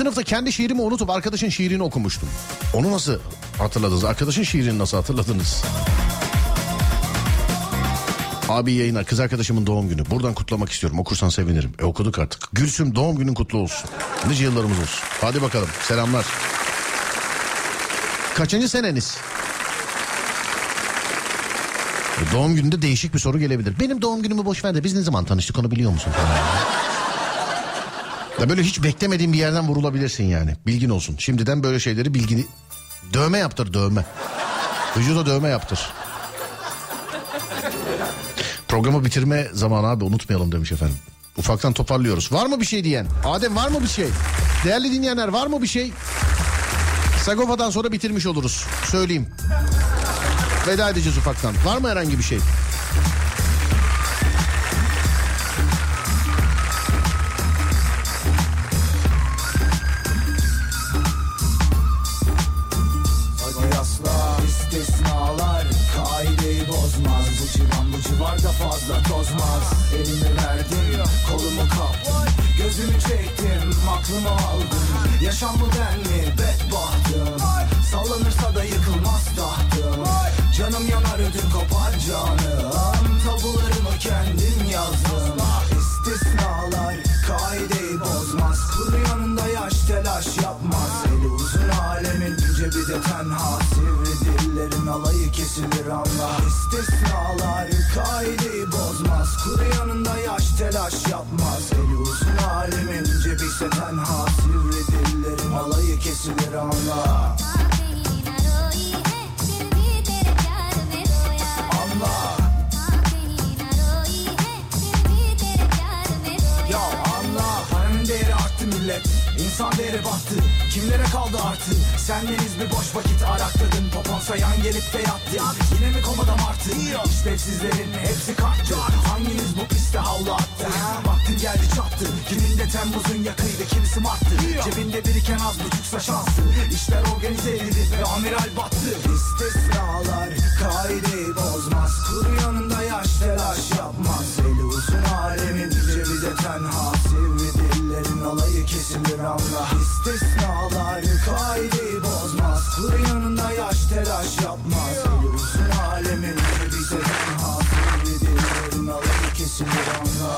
Sınıfta 0.00 0.22
kendi 0.22 0.52
şiirimi 0.52 0.80
unutup 0.80 1.10
arkadaşın 1.10 1.48
şiirini 1.48 1.82
okumuştum. 1.82 2.28
Onu 2.74 2.92
nasıl 2.92 3.18
hatırladınız? 3.58 4.04
Arkadaşın 4.04 4.42
şiirini 4.42 4.78
nasıl 4.78 4.96
hatırladınız? 4.96 5.62
Abi 8.48 8.72
yayına 8.72 9.04
kız 9.04 9.20
arkadaşımın 9.20 9.66
doğum 9.66 9.88
günü. 9.88 10.10
Buradan 10.10 10.34
kutlamak 10.34 10.70
istiyorum. 10.70 10.98
Okursan 10.98 11.28
sevinirim. 11.28 11.72
E 11.78 11.84
okuduk 11.84 12.18
artık. 12.18 12.48
Gülsüm 12.52 12.94
doğum 12.94 13.16
günün 13.16 13.34
kutlu 13.34 13.58
olsun. 13.58 13.90
Nice 14.28 14.44
yıllarımız 14.44 14.78
olsun. 14.78 15.00
Hadi 15.20 15.42
bakalım. 15.42 15.68
Selamlar. 15.82 16.26
Kaçıncı 18.34 18.68
seneniz? 18.68 19.18
E, 22.20 22.32
Doğum 22.34 22.54
gününde 22.54 22.82
değişik 22.82 23.14
bir 23.14 23.18
soru 23.18 23.38
gelebilir. 23.38 23.74
Benim 23.80 24.02
doğum 24.02 24.22
günümü 24.22 24.44
boş 24.44 24.64
ver 24.64 24.74
de 24.74 24.84
biz 24.84 24.94
ne 24.94 25.00
zaman 25.00 25.24
tanıştık 25.24 25.58
onu 25.58 25.70
biliyor 25.70 25.90
musun. 25.90 26.12
Ya 28.40 28.48
böyle 28.48 28.62
hiç 28.62 28.82
beklemediğin 28.82 29.32
bir 29.32 29.38
yerden 29.38 29.68
vurulabilirsin 29.68 30.24
yani. 30.24 30.56
Bilgin 30.66 30.88
olsun. 30.90 31.16
Şimdiden 31.18 31.62
böyle 31.62 31.80
şeyleri 31.80 32.14
bilgini 32.14 32.46
Dövme 33.12 33.38
yaptır 33.38 33.72
dövme. 33.74 34.04
Vücuda 34.96 35.26
dövme 35.26 35.48
yaptır. 35.48 35.80
Programı 38.68 39.04
bitirme 39.04 39.48
zamanı 39.52 39.86
abi 39.86 40.04
unutmayalım 40.04 40.52
demiş 40.52 40.72
efendim. 40.72 40.96
Ufaktan 41.36 41.72
toparlıyoruz. 41.72 42.32
Var 42.32 42.46
mı 42.46 42.60
bir 42.60 42.66
şey 42.66 42.84
diyen? 42.84 43.06
Adem 43.24 43.56
var 43.56 43.68
mı 43.68 43.82
bir 43.82 43.88
şey? 43.88 44.08
Değerli 44.64 44.92
dinleyenler 44.92 45.28
var 45.28 45.46
mı 45.46 45.62
bir 45.62 45.66
şey? 45.66 45.92
Sagopa'dan 47.24 47.70
sonra 47.70 47.92
bitirmiş 47.92 48.26
oluruz. 48.26 48.64
Söyleyeyim. 48.90 49.28
Veda 50.66 50.90
edeceğiz 50.90 51.18
ufaktan. 51.18 51.54
Var 51.64 51.78
mı 51.78 51.88
herhangi 51.88 52.18
bir 52.18 52.22
şey? 52.22 52.38
Yaşam 75.40 75.56
ben 75.60 75.98
mi 75.98 76.32
bedbahtım 76.32 77.38
Sallanırsa 77.90 78.54
da 78.54 78.64
yıkılmaz 78.64 79.24
tahtım 79.36 80.04
Canım 80.58 80.88
yanar 80.88 81.18
ödüm 81.18 81.50
kopar 81.52 81.98
canım 81.98 83.18
Tabularımı 83.24 83.98
kendim 84.00 84.70
yazdım 84.72 85.40
İstisnalar 85.78 86.96
kaideyi 87.26 88.00
bozmaz. 88.00 88.58
Kuru 88.70 88.96
yanında 89.08 89.48
yaş 89.48 89.74
telaş 89.86 90.36
yapmaz. 90.36 91.04
Eli 91.06 91.28
uzun 91.28 91.68
alemin 91.68 92.36
cebi 92.56 92.88
de 92.88 93.00
tenha 93.02 93.59
alayı 94.90 95.30
kesilir 95.32 95.86
anla 95.86 96.30
İstisnalar 96.48 97.68
kaideyi 97.94 98.66
bozmaz. 98.72 99.36
Kuru 99.44 99.64
yanında 99.78 100.18
yaş 100.18 100.48
telaş 100.58 101.08
yapmaz. 101.08 101.70
Eli 101.72 101.96
uzun 101.96 102.36
alemin 102.36 103.04
cebi 103.04 103.46
ise 103.46 103.70
tenha 103.70 104.26
Sivri 104.26 104.82
dillerin 104.86 105.52
alayı 105.52 105.98
kesilir 105.98 106.54
anla 106.54 107.36
Anla 111.82 112.36
Ya 116.70 116.78
anla 117.18 117.62
Paranın 117.70 118.06
değeri 118.08 118.34
arttı 118.34 118.66
millet 118.66 119.19
Değeri 119.60 120.04
battı. 120.04 120.36
Kimlere 120.72 121.02
kaldı 121.02 121.38
artı? 121.50 121.70
Sendeniz 121.98 122.60
bir 122.60 122.70
boş 122.70 122.96
vakit 122.96 123.22
arakladın 123.22 123.90
Popon 123.94 124.20
sayan 124.20 124.62
gelip 124.62 124.92
de 124.92 124.98
yattı 124.98 125.54
Yine 125.74 125.96
mi 125.96 126.02
komada 126.02 126.36
martı 126.36 126.70
İşlevsizlerin 127.10 127.92
hepsi 128.06 128.34
kalktı. 128.36 128.74
Hanginiz 129.08 129.56
bu 129.58 129.74
piste 129.74 129.98
havlu 129.98 130.32
attı? 130.32 130.66
Vaktin 131.06 131.38
geldi 131.38 131.66
çattı. 131.76 132.04
Kimin 132.28 132.58
de 132.58 132.68
Temmuz'un 132.68 133.22
yakıydı. 133.24 133.64
Kimisi 133.70 134.00
marttı. 134.00 134.34
Cebinde 134.64 135.04
biriken 135.04 135.38
az 135.38 135.64
buçuksa 135.64 136.00
şansı 136.00 136.42
İşler 136.74 137.02
organize 137.16 137.50
edildi 137.56 137.82
ve 137.92 138.04
amiral 138.04 138.50
battı. 138.56 138.90
İstisnalar 139.14 140.28
kaideyi 140.60 141.36
bozmaz. 141.36 141.92
Kuru 142.08 142.34
yanında 142.42 142.82
yaş 142.82 143.08
telaş 143.18 143.70
yapmaz. 143.78 144.26
Eli 144.38 144.64
uzun 144.64 145.02
alemin 145.02 145.70
cebi 145.70 146.22
de 146.22 146.34
tenha. 146.42 146.92
Sivri 147.08 147.49
dillerin 148.04 148.24
alayı 148.24 148.66
kesilir 148.66 149.18
anla 149.18 149.68
İstisnalar 149.82 151.04
kaideyi 151.26 152.02
bozmaz. 152.02 152.76
Kuru 152.76 153.08
yanında 153.08 153.52
yaş 153.52 153.86
telaş 153.86 154.40
yapmaz. 154.44 154.96
Uzun 155.34 155.70
alemin 155.90 156.36
cebi 156.36 156.82
de 156.90 157.02
tenha 157.02 157.58
Sivri 158.04 158.20
dillerin 158.20 158.88
alayı 158.88 159.34
kesilir 159.34 159.88
anla 160.00 160.36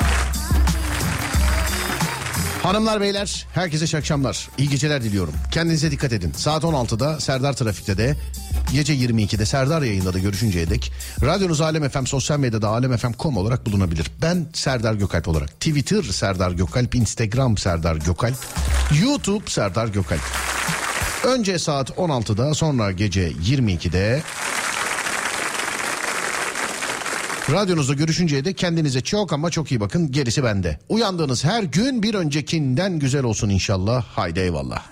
Hanımlar 2.62 3.01
beyler 3.01 3.47
herkese 3.55 3.86
iyi 3.86 3.98
akşamlar. 3.98 4.48
İyi 4.59 4.68
geceler 4.68 5.02
diliyorum. 5.02 5.34
Kendinize 5.51 5.90
dikkat 5.90 6.12
edin. 6.12 6.32
Saat 6.36 6.64
16'da 6.64 7.20
Serdar 7.20 7.52
Trafik'te 7.52 7.98
de 7.98 8.16
gece 8.72 8.94
22'de 8.94 9.47
Serdar 9.47 9.82
yayında 9.82 10.14
da 10.14 10.18
görüşünceye 10.18 10.70
dek 10.70 10.93
radyonuz 11.22 11.60
Alem 11.60 11.89
FM 11.89 12.05
sosyal 12.05 12.39
medyada 12.39 12.68
alemfm.com 12.68 13.36
olarak 13.36 13.66
bulunabilir. 13.66 14.06
Ben 14.22 14.47
Serdar 14.52 14.94
Gökalp 14.94 15.28
olarak 15.28 15.60
Twitter 15.60 16.02
Serdar 16.02 16.51
Gökalp, 16.51 16.94
Instagram 16.94 17.59
Serdar 17.59 17.97
Gökalp, 17.97 18.36
YouTube 19.02 19.51
Serdar 19.51 19.89
Gökalp. 19.89 20.22
Önce 21.24 21.59
saat 21.59 21.90
16'da 21.90 22.55
sonra 22.55 22.93
gece 22.93 23.30
22'de 23.30 24.22
Radyonuzda 27.53 27.95
görüşünceye 27.95 28.45
dek 28.45 28.59
kendinize 28.59 29.01
çok 29.01 29.33
ama 29.33 29.51
çok 29.51 29.70
iyi 29.73 29.81
bakın. 29.81 30.11
Gerisi 30.12 30.45
bende. 30.45 30.79
Uyandığınız 30.89 31.45
her 31.45 31.62
gün 31.62 32.03
bir 32.03 32.15
öncekinden 32.15 32.99
güzel 32.99 33.24
olsun 33.24 33.49
inşallah. 33.49 34.05
Haydi 34.05 34.41
eyvallah. 34.41 34.83